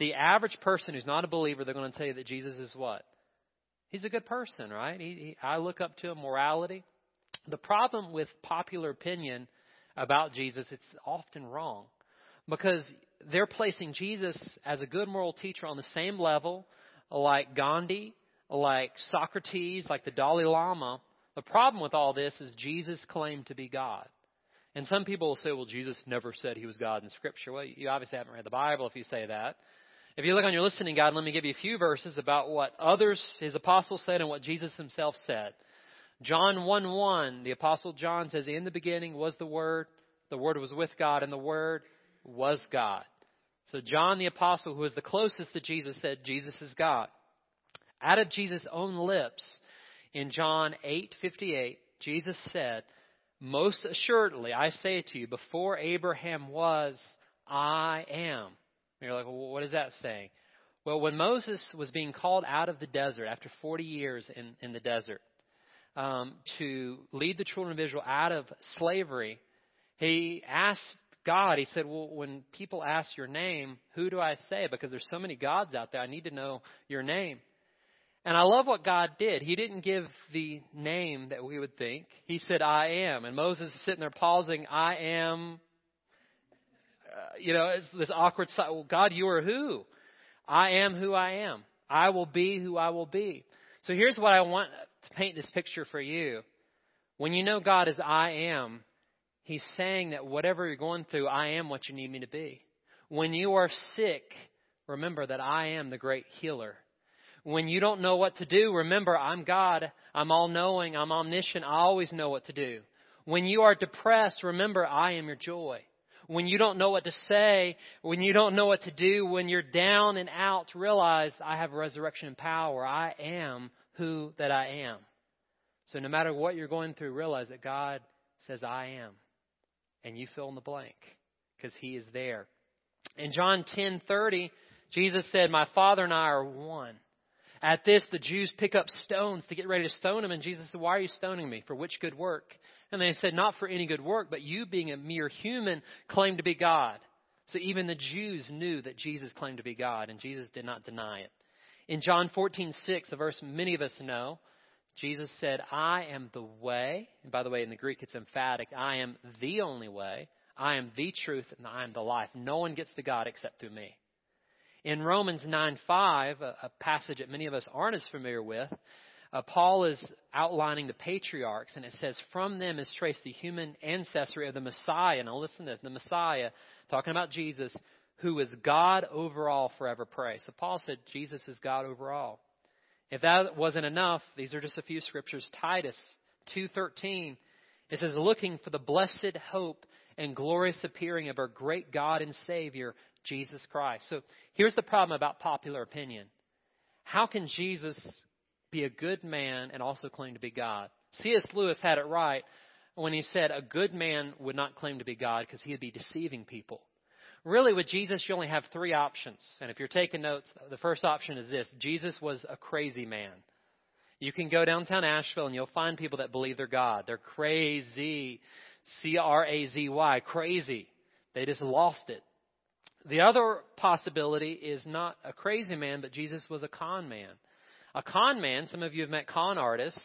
The 0.00 0.14
average 0.14 0.58
person 0.62 0.94
who's 0.94 1.06
not 1.06 1.24
a 1.24 1.28
believer, 1.28 1.64
they're 1.64 1.74
going 1.74 1.92
to 1.92 1.96
tell 1.96 2.06
you 2.06 2.14
that 2.14 2.26
Jesus 2.26 2.56
is 2.56 2.74
what? 2.74 3.04
He's 3.90 4.04
a 4.04 4.08
good 4.08 4.24
person, 4.24 4.70
right? 4.70 4.98
He, 4.98 5.06
he, 5.06 5.36
I 5.42 5.58
look 5.58 5.80
up 5.80 5.96
to 5.98 6.10
him, 6.10 6.18
morality. 6.18 6.84
The 7.48 7.58
problem 7.58 8.12
with 8.12 8.28
popular 8.42 8.90
opinion 8.90 9.46
about 9.96 10.32
Jesus, 10.32 10.66
it's 10.70 10.82
often 11.04 11.44
wrong 11.46 11.84
because 12.48 12.82
they're 13.30 13.46
placing 13.46 13.92
Jesus 13.92 14.38
as 14.64 14.80
a 14.80 14.86
good 14.86 15.06
moral 15.06 15.34
teacher 15.34 15.66
on 15.66 15.76
the 15.76 15.84
same 15.94 16.18
level 16.18 16.66
like 17.10 17.54
Gandhi, 17.54 18.14
like 18.48 18.92
Socrates, 19.10 19.86
like 19.90 20.04
the 20.04 20.10
Dalai 20.10 20.44
Lama. 20.44 21.00
The 21.36 21.42
problem 21.42 21.82
with 21.82 21.94
all 21.94 22.14
this 22.14 22.34
is 22.40 22.54
Jesus 22.56 22.98
claimed 23.08 23.46
to 23.46 23.54
be 23.54 23.68
God. 23.68 24.06
And 24.74 24.86
some 24.86 25.04
people 25.04 25.28
will 25.28 25.36
say, 25.36 25.52
well, 25.52 25.66
Jesus 25.66 25.98
never 26.06 26.32
said 26.34 26.56
he 26.56 26.66
was 26.66 26.76
God 26.76 27.02
in 27.02 27.10
Scripture. 27.10 27.52
Well, 27.52 27.64
you 27.64 27.88
obviously 27.88 28.18
haven't 28.18 28.32
read 28.32 28.46
the 28.46 28.50
Bible 28.50 28.86
if 28.86 28.96
you 28.96 29.04
say 29.04 29.26
that. 29.26 29.56
If 30.16 30.24
you 30.24 30.34
look 30.34 30.44
on 30.44 30.52
your 30.52 30.62
listening 30.62 30.96
guide, 30.96 31.14
let 31.14 31.24
me 31.24 31.32
give 31.32 31.44
you 31.44 31.52
a 31.52 31.62
few 31.62 31.78
verses 31.78 32.18
about 32.18 32.50
what 32.50 32.74
others, 32.78 33.22
his 33.40 33.54
apostles 33.54 34.02
said 34.04 34.20
and 34.20 34.28
what 34.28 34.42
Jesus 34.42 34.72
himself 34.76 35.14
said. 35.26 35.54
John 36.22 36.64
1 36.64 36.90
1, 36.90 37.44
the 37.44 37.52
Apostle 37.52 37.92
John 37.92 38.28
says, 38.28 38.46
In 38.46 38.64
the 38.64 38.70
beginning 38.70 39.14
was 39.14 39.36
the 39.38 39.46
Word, 39.46 39.86
the 40.28 40.36
Word 40.36 40.58
was 40.58 40.72
with 40.72 40.90
God, 40.98 41.22
and 41.22 41.32
the 41.32 41.38
Word 41.38 41.82
was 42.24 42.60
God. 42.70 43.04
So 43.72 43.80
John 43.80 44.18
the 44.18 44.26
Apostle, 44.26 44.74
who 44.74 44.80
was 44.80 44.94
the 44.94 45.00
closest 45.00 45.52
to 45.52 45.60
Jesus, 45.60 45.96
said, 46.02 46.18
Jesus 46.24 46.60
is 46.60 46.74
God. 46.74 47.08
Out 48.02 48.18
of 48.18 48.30
Jesus' 48.30 48.66
own 48.70 48.96
lips, 48.96 49.42
in 50.12 50.30
John 50.30 50.74
8:58, 50.84 51.78
Jesus 52.00 52.36
said, 52.52 52.84
"Most 53.38 53.84
assuredly, 53.84 54.52
I 54.52 54.70
say 54.70 55.02
to 55.02 55.18
you, 55.18 55.26
before 55.26 55.78
Abraham 55.78 56.48
was, 56.48 57.00
I 57.46 58.04
am." 58.08 58.56
And 59.00 59.08
you're 59.08 59.16
like, 59.16 59.26
well, 59.26 59.50
what 59.50 59.62
is 59.62 59.72
that 59.72 59.90
saying? 60.02 60.30
Well, 60.84 61.00
when 61.00 61.16
Moses 61.16 61.60
was 61.76 61.90
being 61.90 62.12
called 62.12 62.44
out 62.46 62.68
of 62.68 62.80
the 62.80 62.86
desert 62.86 63.26
after 63.26 63.50
40 63.60 63.84
years 63.84 64.30
in, 64.34 64.56
in 64.60 64.72
the 64.72 64.80
desert, 64.80 65.20
um, 65.96 66.34
to 66.58 66.98
lead 67.12 67.36
the 67.36 67.44
children 67.44 67.72
of 67.72 67.84
Israel 67.84 68.02
out 68.06 68.32
of 68.32 68.46
slavery, 68.78 69.40
he 69.96 70.42
asked 70.48 70.80
God, 71.26 71.58
he 71.58 71.66
said, 71.66 71.84
Well, 71.84 72.08
when 72.08 72.42
people 72.52 72.82
ask 72.82 73.14
your 73.16 73.26
name, 73.26 73.78
who 73.94 74.08
do 74.08 74.20
I 74.20 74.36
say? 74.48 74.68
Because 74.70 74.90
there's 74.90 75.06
so 75.10 75.18
many 75.18 75.36
gods 75.36 75.74
out 75.74 75.92
there, 75.92 76.00
I 76.00 76.06
need 76.06 76.24
to 76.24 76.34
know 76.34 76.62
your 76.88 77.02
name. 77.02 77.40
And 78.24 78.36
I 78.36 78.42
love 78.42 78.66
what 78.66 78.84
God 78.84 79.10
did. 79.18 79.42
He 79.42 79.56
didn't 79.56 79.80
give 79.80 80.04
the 80.32 80.60
name 80.74 81.30
that 81.30 81.42
we 81.42 81.58
would 81.58 81.76
think. 81.78 82.06
He 82.26 82.38
said, 82.38 82.60
I 82.60 82.88
am. 83.06 83.24
And 83.24 83.34
Moses 83.34 83.72
is 83.74 83.84
sitting 83.84 84.00
there 84.00 84.10
pausing, 84.10 84.66
I 84.66 84.96
am. 84.96 85.58
You 87.40 87.54
know, 87.54 87.68
it's 87.68 87.86
this 87.96 88.10
awkward 88.14 88.50
side. 88.50 88.70
Well, 88.70 88.86
God, 88.88 89.12
you 89.12 89.28
are 89.28 89.42
who? 89.42 89.84
I 90.46 90.70
am 90.78 90.94
who 90.94 91.14
I 91.14 91.32
am. 91.44 91.64
I 91.88 92.10
will 92.10 92.26
be 92.26 92.58
who 92.58 92.76
I 92.76 92.90
will 92.90 93.06
be. 93.06 93.44
So 93.82 93.94
here's 93.94 94.18
what 94.18 94.32
I 94.32 94.42
want 94.42 94.70
to 95.04 95.10
paint 95.16 95.36
this 95.36 95.50
picture 95.52 95.86
for 95.90 96.00
you. 96.00 96.42
When 97.16 97.32
you 97.32 97.44
know 97.44 97.60
God 97.60 97.88
as 97.88 98.00
I 98.04 98.30
am, 98.30 98.80
He's 99.42 99.64
saying 99.76 100.10
that 100.10 100.26
whatever 100.26 100.66
you're 100.66 100.76
going 100.76 101.04
through, 101.10 101.26
I 101.26 101.48
am 101.48 101.68
what 101.68 101.88
you 101.88 101.94
need 101.94 102.10
me 102.10 102.20
to 102.20 102.28
be. 102.28 102.60
When 103.08 103.34
you 103.34 103.54
are 103.54 103.70
sick, 103.96 104.22
remember 104.86 105.26
that 105.26 105.40
I 105.40 105.70
am 105.70 105.90
the 105.90 105.98
great 105.98 106.24
healer. 106.40 106.76
When 107.42 107.66
you 107.68 107.80
don't 107.80 108.02
know 108.02 108.16
what 108.16 108.36
to 108.36 108.46
do, 108.46 108.72
remember 108.72 109.18
I'm 109.18 109.44
God. 109.44 109.90
I'm 110.14 110.30
all 110.30 110.48
knowing. 110.48 110.96
I'm 110.96 111.10
omniscient. 111.10 111.64
I 111.64 111.78
always 111.78 112.12
know 112.12 112.30
what 112.30 112.46
to 112.46 112.52
do. 112.52 112.80
When 113.24 113.46
you 113.46 113.62
are 113.62 113.74
depressed, 113.74 114.42
remember 114.42 114.86
I 114.86 115.12
am 115.12 115.26
your 115.26 115.36
joy. 115.36 115.80
When 116.30 116.46
you 116.46 116.58
don't 116.58 116.78
know 116.78 116.90
what 116.90 117.02
to 117.04 117.12
say, 117.26 117.76
when 118.02 118.22
you 118.22 118.32
don't 118.32 118.54
know 118.54 118.66
what 118.66 118.82
to 118.82 118.92
do, 118.92 119.26
when 119.26 119.48
you're 119.48 119.62
down 119.62 120.16
and 120.16 120.28
out, 120.32 120.66
realize 120.76 121.32
I 121.44 121.56
have 121.56 121.72
resurrection 121.72 122.36
power. 122.36 122.86
I 122.86 123.16
am 123.18 123.72
who 123.94 124.32
that 124.38 124.52
I 124.52 124.82
am. 124.82 124.98
So 125.86 125.98
no 125.98 126.08
matter 126.08 126.32
what 126.32 126.54
you're 126.54 126.68
going 126.68 126.94
through, 126.94 127.14
realize 127.14 127.48
that 127.48 127.62
God 127.62 128.00
says, 128.46 128.62
I 128.62 129.00
am. 129.00 129.10
And 130.04 130.16
you 130.16 130.28
fill 130.36 130.48
in 130.48 130.54
the 130.54 130.60
blank 130.60 130.94
because 131.56 131.74
He 131.80 131.96
is 131.96 132.06
there. 132.12 132.46
In 133.16 133.32
John 133.32 133.64
10:30, 133.64 134.52
Jesus 134.92 135.26
said, 135.32 135.50
"My 135.50 135.64
Father 135.74 136.04
and 136.04 136.14
I 136.14 136.26
are 136.26 136.44
one." 136.44 136.96
At 137.60 137.84
this, 137.84 138.06
the 138.12 138.20
Jews 138.20 138.52
pick 138.56 138.76
up 138.76 138.88
stones 138.88 139.44
to 139.48 139.56
get 139.56 139.66
ready 139.66 139.82
to 139.82 139.90
stone 139.90 140.24
him, 140.24 140.30
and 140.30 140.42
Jesus 140.44 140.70
said, 140.70 140.80
"Why 140.80 140.96
are 140.96 141.00
you 141.00 141.08
stoning 141.08 141.50
me? 141.50 141.62
For 141.66 141.74
which 141.74 141.98
good 142.00 142.14
work?" 142.14 142.56
And 142.92 143.00
they 143.00 143.12
said, 143.14 143.34
"Not 143.34 143.54
for 143.56 143.68
any 143.68 143.86
good 143.86 144.00
work, 144.00 144.28
but 144.30 144.42
you, 144.42 144.66
being 144.66 144.90
a 144.90 144.96
mere 144.96 145.28
human, 145.28 145.82
claim 146.08 146.36
to 146.36 146.42
be 146.42 146.54
God." 146.54 146.98
So 147.48 147.58
even 147.58 147.86
the 147.86 147.94
Jews 147.94 148.48
knew 148.50 148.82
that 148.82 148.96
Jesus 148.96 149.32
claimed 149.32 149.58
to 149.58 149.64
be 149.64 149.74
God, 149.74 150.08
and 150.08 150.20
Jesus 150.20 150.48
did 150.50 150.64
not 150.64 150.84
deny 150.84 151.20
it. 151.20 151.32
In 151.88 152.00
John 152.00 152.28
14:6, 152.28 153.12
a 153.12 153.16
verse 153.16 153.40
many 153.42 153.74
of 153.74 153.82
us 153.82 154.00
know, 154.00 154.38
Jesus 154.96 155.30
said, 155.40 155.60
I 155.72 156.04
am 156.10 156.30
the 156.32 156.42
way. 156.42 157.08
And 157.22 157.32
by 157.32 157.42
the 157.42 157.50
way, 157.50 157.62
in 157.62 157.70
the 157.70 157.76
Greek 157.76 158.02
it's 158.02 158.14
emphatic. 158.14 158.68
I 158.76 158.96
am 158.96 159.16
the 159.40 159.62
only 159.62 159.88
way. 159.88 160.28
I 160.56 160.76
am 160.76 160.92
the 160.96 161.12
truth 161.24 161.46
and 161.56 161.66
I 161.66 161.84
am 161.84 161.92
the 161.92 162.02
life. 162.02 162.28
No 162.34 162.58
one 162.58 162.74
gets 162.74 162.94
to 162.94 163.02
God 163.02 163.26
except 163.26 163.60
through 163.60 163.70
me. 163.70 163.96
In 164.84 165.02
Romans 165.02 165.42
9 165.46 165.78
5, 165.86 166.40
a, 166.40 166.54
a 166.62 166.70
passage 166.80 167.18
that 167.18 167.30
many 167.30 167.46
of 167.46 167.54
us 167.54 167.68
aren't 167.72 167.96
as 167.96 168.06
familiar 168.10 168.42
with, 168.42 168.70
uh, 169.32 169.42
Paul 169.42 169.84
is 169.84 170.04
outlining 170.34 170.86
the 170.86 170.94
patriarchs, 170.94 171.76
and 171.76 171.84
it 171.84 171.92
says, 172.00 172.20
From 172.32 172.58
them 172.58 172.78
is 172.78 172.92
traced 172.98 173.22
the 173.24 173.32
human 173.32 173.76
ancestry 173.82 174.48
of 174.48 174.54
the 174.54 174.60
Messiah. 174.60 175.22
Now 175.22 175.36
listen 175.36 175.66
to 175.66 175.72
this 175.72 175.80
the 175.82 175.90
Messiah, 175.90 176.50
talking 176.90 177.12
about 177.12 177.30
Jesus, 177.30 177.74
who 178.16 178.38
is 178.40 178.52
God 178.64 179.06
over 179.10 179.48
all 179.48 179.72
forever 179.78 180.04
praise. 180.04 180.42
So 180.46 180.52
Paul 180.56 180.80
said, 180.84 180.98
Jesus 181.12 181.40
is 181.48 181.58
God 181.62 181.86
over 181.86 182.10
all. 182.10 182.40
If 183.10 183.22
that 183.22 183.56
wasn't 183.56 183.86
enough, 183.86 184.22
these 184.36 184.54
are 184.54 184.60
just 184.60 184.78
a 184.78 184.82
few 184.82 185.00
scriptures. 185.00 185.48
Titus 185.60 185.96
2:13 186.54 187.36
it 187.90 187.98
says 187.98 188.14
looking 188.14 188.58
for 188.62 188.70
the 188.70 188.78
blessed 188.78 189.36
hope 189.50 189.84
and 190.16 190.36
glorious 190.36 190.78
appearing 190.84 191.28
of 191.28 191.38
our 191.38 191.48
great 191.48 191.90
God 191.90 192.22
and 192.22 192.34
Savior 192.46 192.94
Jesus 193.24 193.64
Christ. 193.70 194.04
So 194.08 194.22
here's 194.54 194.74
the 194.76 194.82
problem 194.82 195.16
about 195.16 195.40
popular 195.40 195.82
opinion. 195.82 196.26
How 197.02 197.26
can 197.26 197.48
Jesus 197.48 197.98
be 198.70 198.84
a 198.84 198.90
good 198.90 199.24
man 199.24 199.70
and 199.72 199.82
also 199.82 200.08
claim 200.08 200.34
to 200.34 200.40
be 200.40 200.50
God? 200.50 200.90
C.S. 201.22 201.44
Lewis 201.54 201.78
had 201.82 201.98
it 201.98 202.06
right 202.06 202.42
when 202.94 203.12
he 203.12 203.22
said 203.22 203.50
a 203.50 203.62
good 203.62 203.92
man 203.92 204.32
would 204.38 204.56
not 204.56 204.74
claim 204.74 204.98
to 204.98 205.04
be 205.04 205.14
God 205.14 205.46
because 205.46 205.62
he 205.62 205.72
would 205.72 205.80
be 205.80 205.90
deceiving 205.90 206.44
people. 206.44 206.80
Really, 207.44 207.72
with 207.72 207.88
Jesus, 207.88 208.24
you 208.28 208.34
only 208.34 208.48
have 208.48 208.64
three 208.72 208.92
options. 208.92 209.38
And 209.60 209.70
if 209.70 209.78
you're 209.78 209.88
taking 209.88 210.20
notes, 210.20 210.52
the 210.68 210.76
first 210.76 211.04
option 211.04 211.38
is 211.38 211.48
this 211.48 211.66
Jesus 211.78 212.16
was 212.20 212.44
a 212.48 212.56
crazy 212.56 213.06
man. 213.06 213.32
You 214.18 214.32
can 214.32 214.50
go 214.50 214.66
downtown 214.66 215.02
Asheville 215.02 215.46
and 215.46 215.54
you'll 215.54 215.70
find 215.72 215.96
people 215.96 216.18
that 216.18 216.32
believe 216.32 216.58
they're 216.58 216.66
God. 216.66 217.04
They're 217.06 217.16
crazy. 217.16 218.40
C 219.02 219.16
R 219.16 219.46
A 219.46 219.66
Z 219.68 219.88
Y. 219.88 220.20
Crazy. 220.20 220.86
They 221.34 221.46
just 221.46 221.62
lost 221.62 222.08
it. 222.08 222.22
The 223.08 223.22
other 223.22 223.60
possibility 223.78 224.52
is 224.52 224.84
not 224.84 225.16
a 225.24 225.32
crazy 225.32 225.74
man, 225.74 226.02
but 226.02 226.12
Jesus 226.12 226.44
was 226.50 226.62
a 226.62 226.68
con 226.68 227.08
man. 227.08 227.30
A 227.94 228.02
con 228.02 228.40
man, 228.40 228.68
some 228.68 228.82
of 228.82 228.94
you 228.94 229.02
have 229.02 229.10
met 229.10 229.26
con 229.26 229.58
artists. 229.58 230.00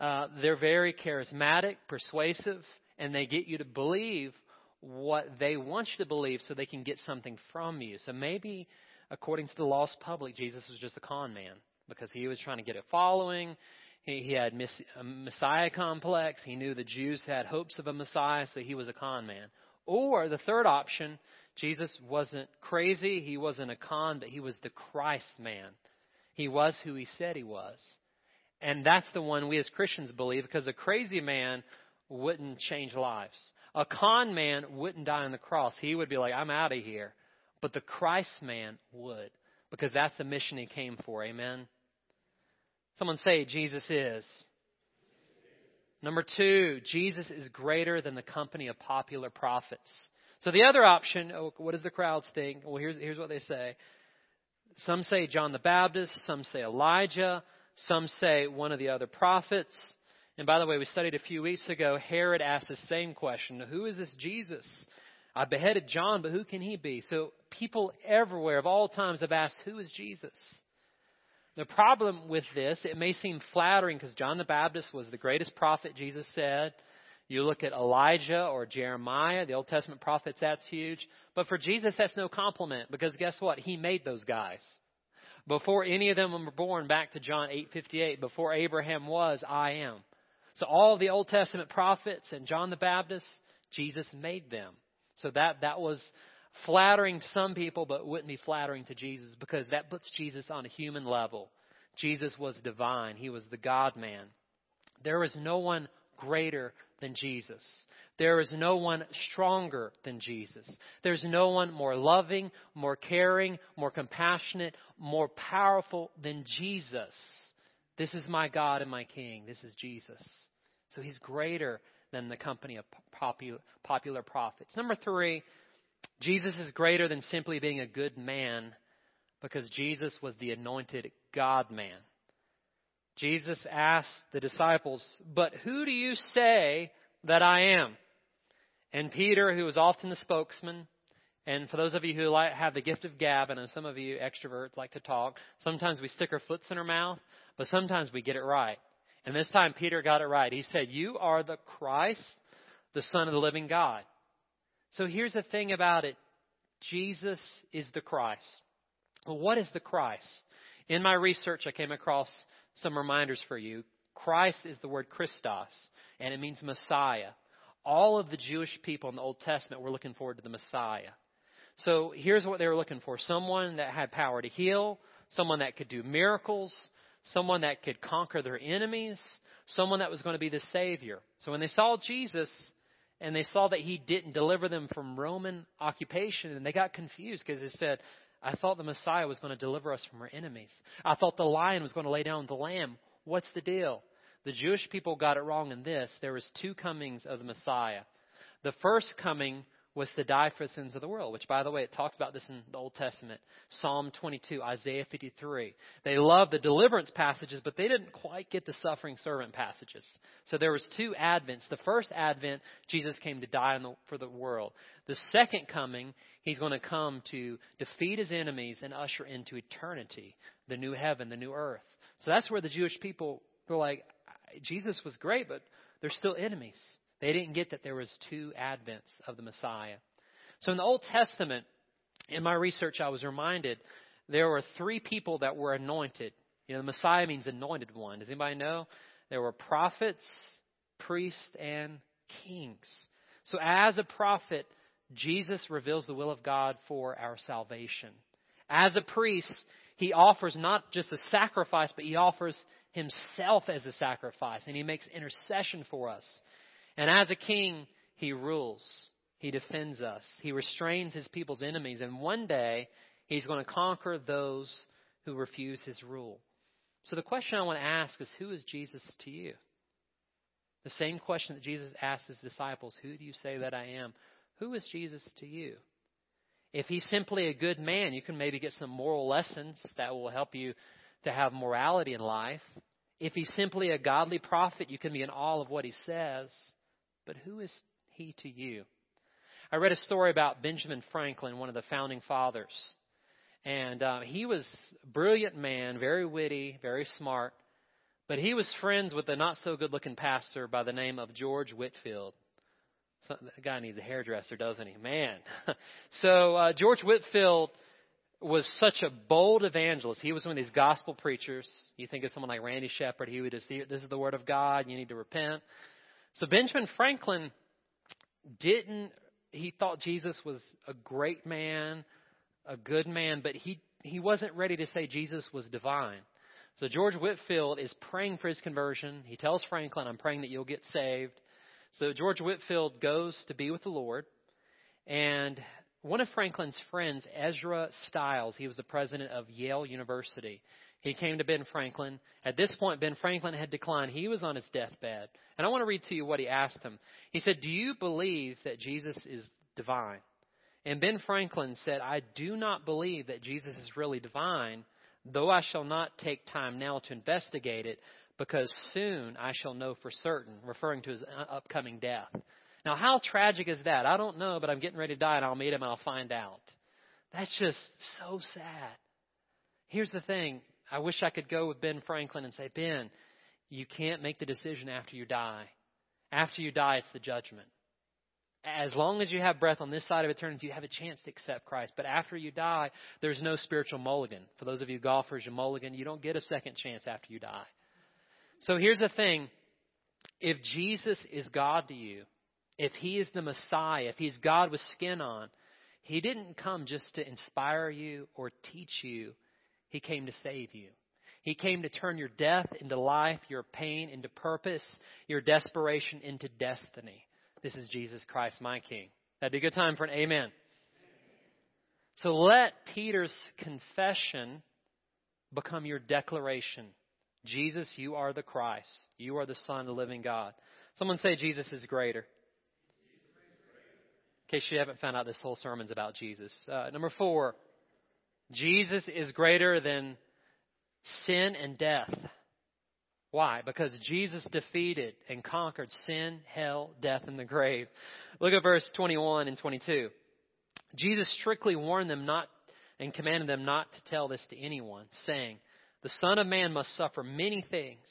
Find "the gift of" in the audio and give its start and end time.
142.74-143.18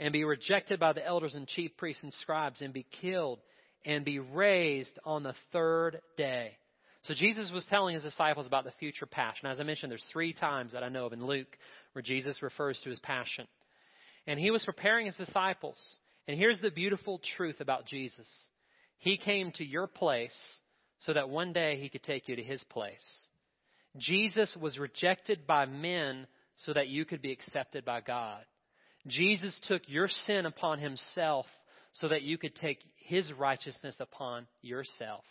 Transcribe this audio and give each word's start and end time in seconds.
and 0.00 0.12
be 0.12 0.24
rejected 0.24 0.80
by 0.80 0.94
the 0.94 1.06
elders 1.06 1.34
and 1.34 1.46
chief 1.46 1.76
priests 1.76 2.02
and 2.02 2.12
scribes 2.14 2.62
and 2.62 2.72
be 2.72 2.86
killed 3.00 3.40
and 3.84 4.04
be 4.04 4.18
raised 4.18 4.98
on 5.04 5.22
the 5.22 5.34
third 5.52 6.00
day. 6.16 6.56
So 7.02 7.14
Jesus 7.14 7.50
was 7.52 7.64
telling 7.64 7.94
his 7.94 8.04
disciples 8.04 8.46
about 8.46 8.64
the 8.64 8.72
future 8.78 9.06
passion. 9.06 9.48
As 9.48 9.58
I 9.58 9.64
mentioned, 9.64 9.90
there's 9.90 10.06
three 10.12 10.32
times 10.32 10.72
that 10.72 10.84
I 10.84 10.88
know 10.88 11.06
of 11.06 11.12
in 11.12 11.24
Luke 11.24 11.56
where 11.92 12.02
Jesus 12.02 12.42
refers 12.42 12.80
to 12.84 12.90
his 12.90 13.00
passion. 13.00 13.46
And 14.26 14.38
he 14.38 14.52
was 14.52 14.64
preparing 14.64 15.06
his 15.06 15.16
disciples. 15.16 15.78
And 16.28 16.38
here's 16.38 16.60
the 16.60 16.70
beautiful 16.70 17.20
truth 17.36 17.60
about 17.60 17.86
Jesus. 17.86 18.28
He 18.98 19.16
came 19.16 19.50
to 19.52 19.64
your 19.64 19.88
place 19.88 20.36
so 21.00 21.12
that 21.12 21.28
one 21.28 21.52
day 21.52 21.76
he 21.76 21.88
could 21.88 22.04
take 22.04 22.28
you 22.28 22.36
to 22.36 22.42
his 22.42 22.62
place. 22.70 23.04
Jesus 23.98 24.56
was 24.60 24.78
rejected 24.78 25.44
by 25.46 25.66
men 25.66 26.28
so 26.58 26.72
that 26.72 26.86
you 26.86 27.04
could 27.04 27.20
be 27.20 27.32
accepted 27.32 27.84
by 27.84 28.00
God. 28.00 28.44
Jesus 29.08 29.58
took 29.66 29.82
your 29.86 30.06
sin 30.06 30.46
upon 30.46 30.78
himself 30.78 31.46
so 31.94 32.08
that 32.08 32.22
you 32.22 32.38
could 32.38 32.54
take 32.54 32.78
his 32.96 33.32
righteousness 33.32 33.96
upon 33.98 34.46
yourself. 34.62 35.24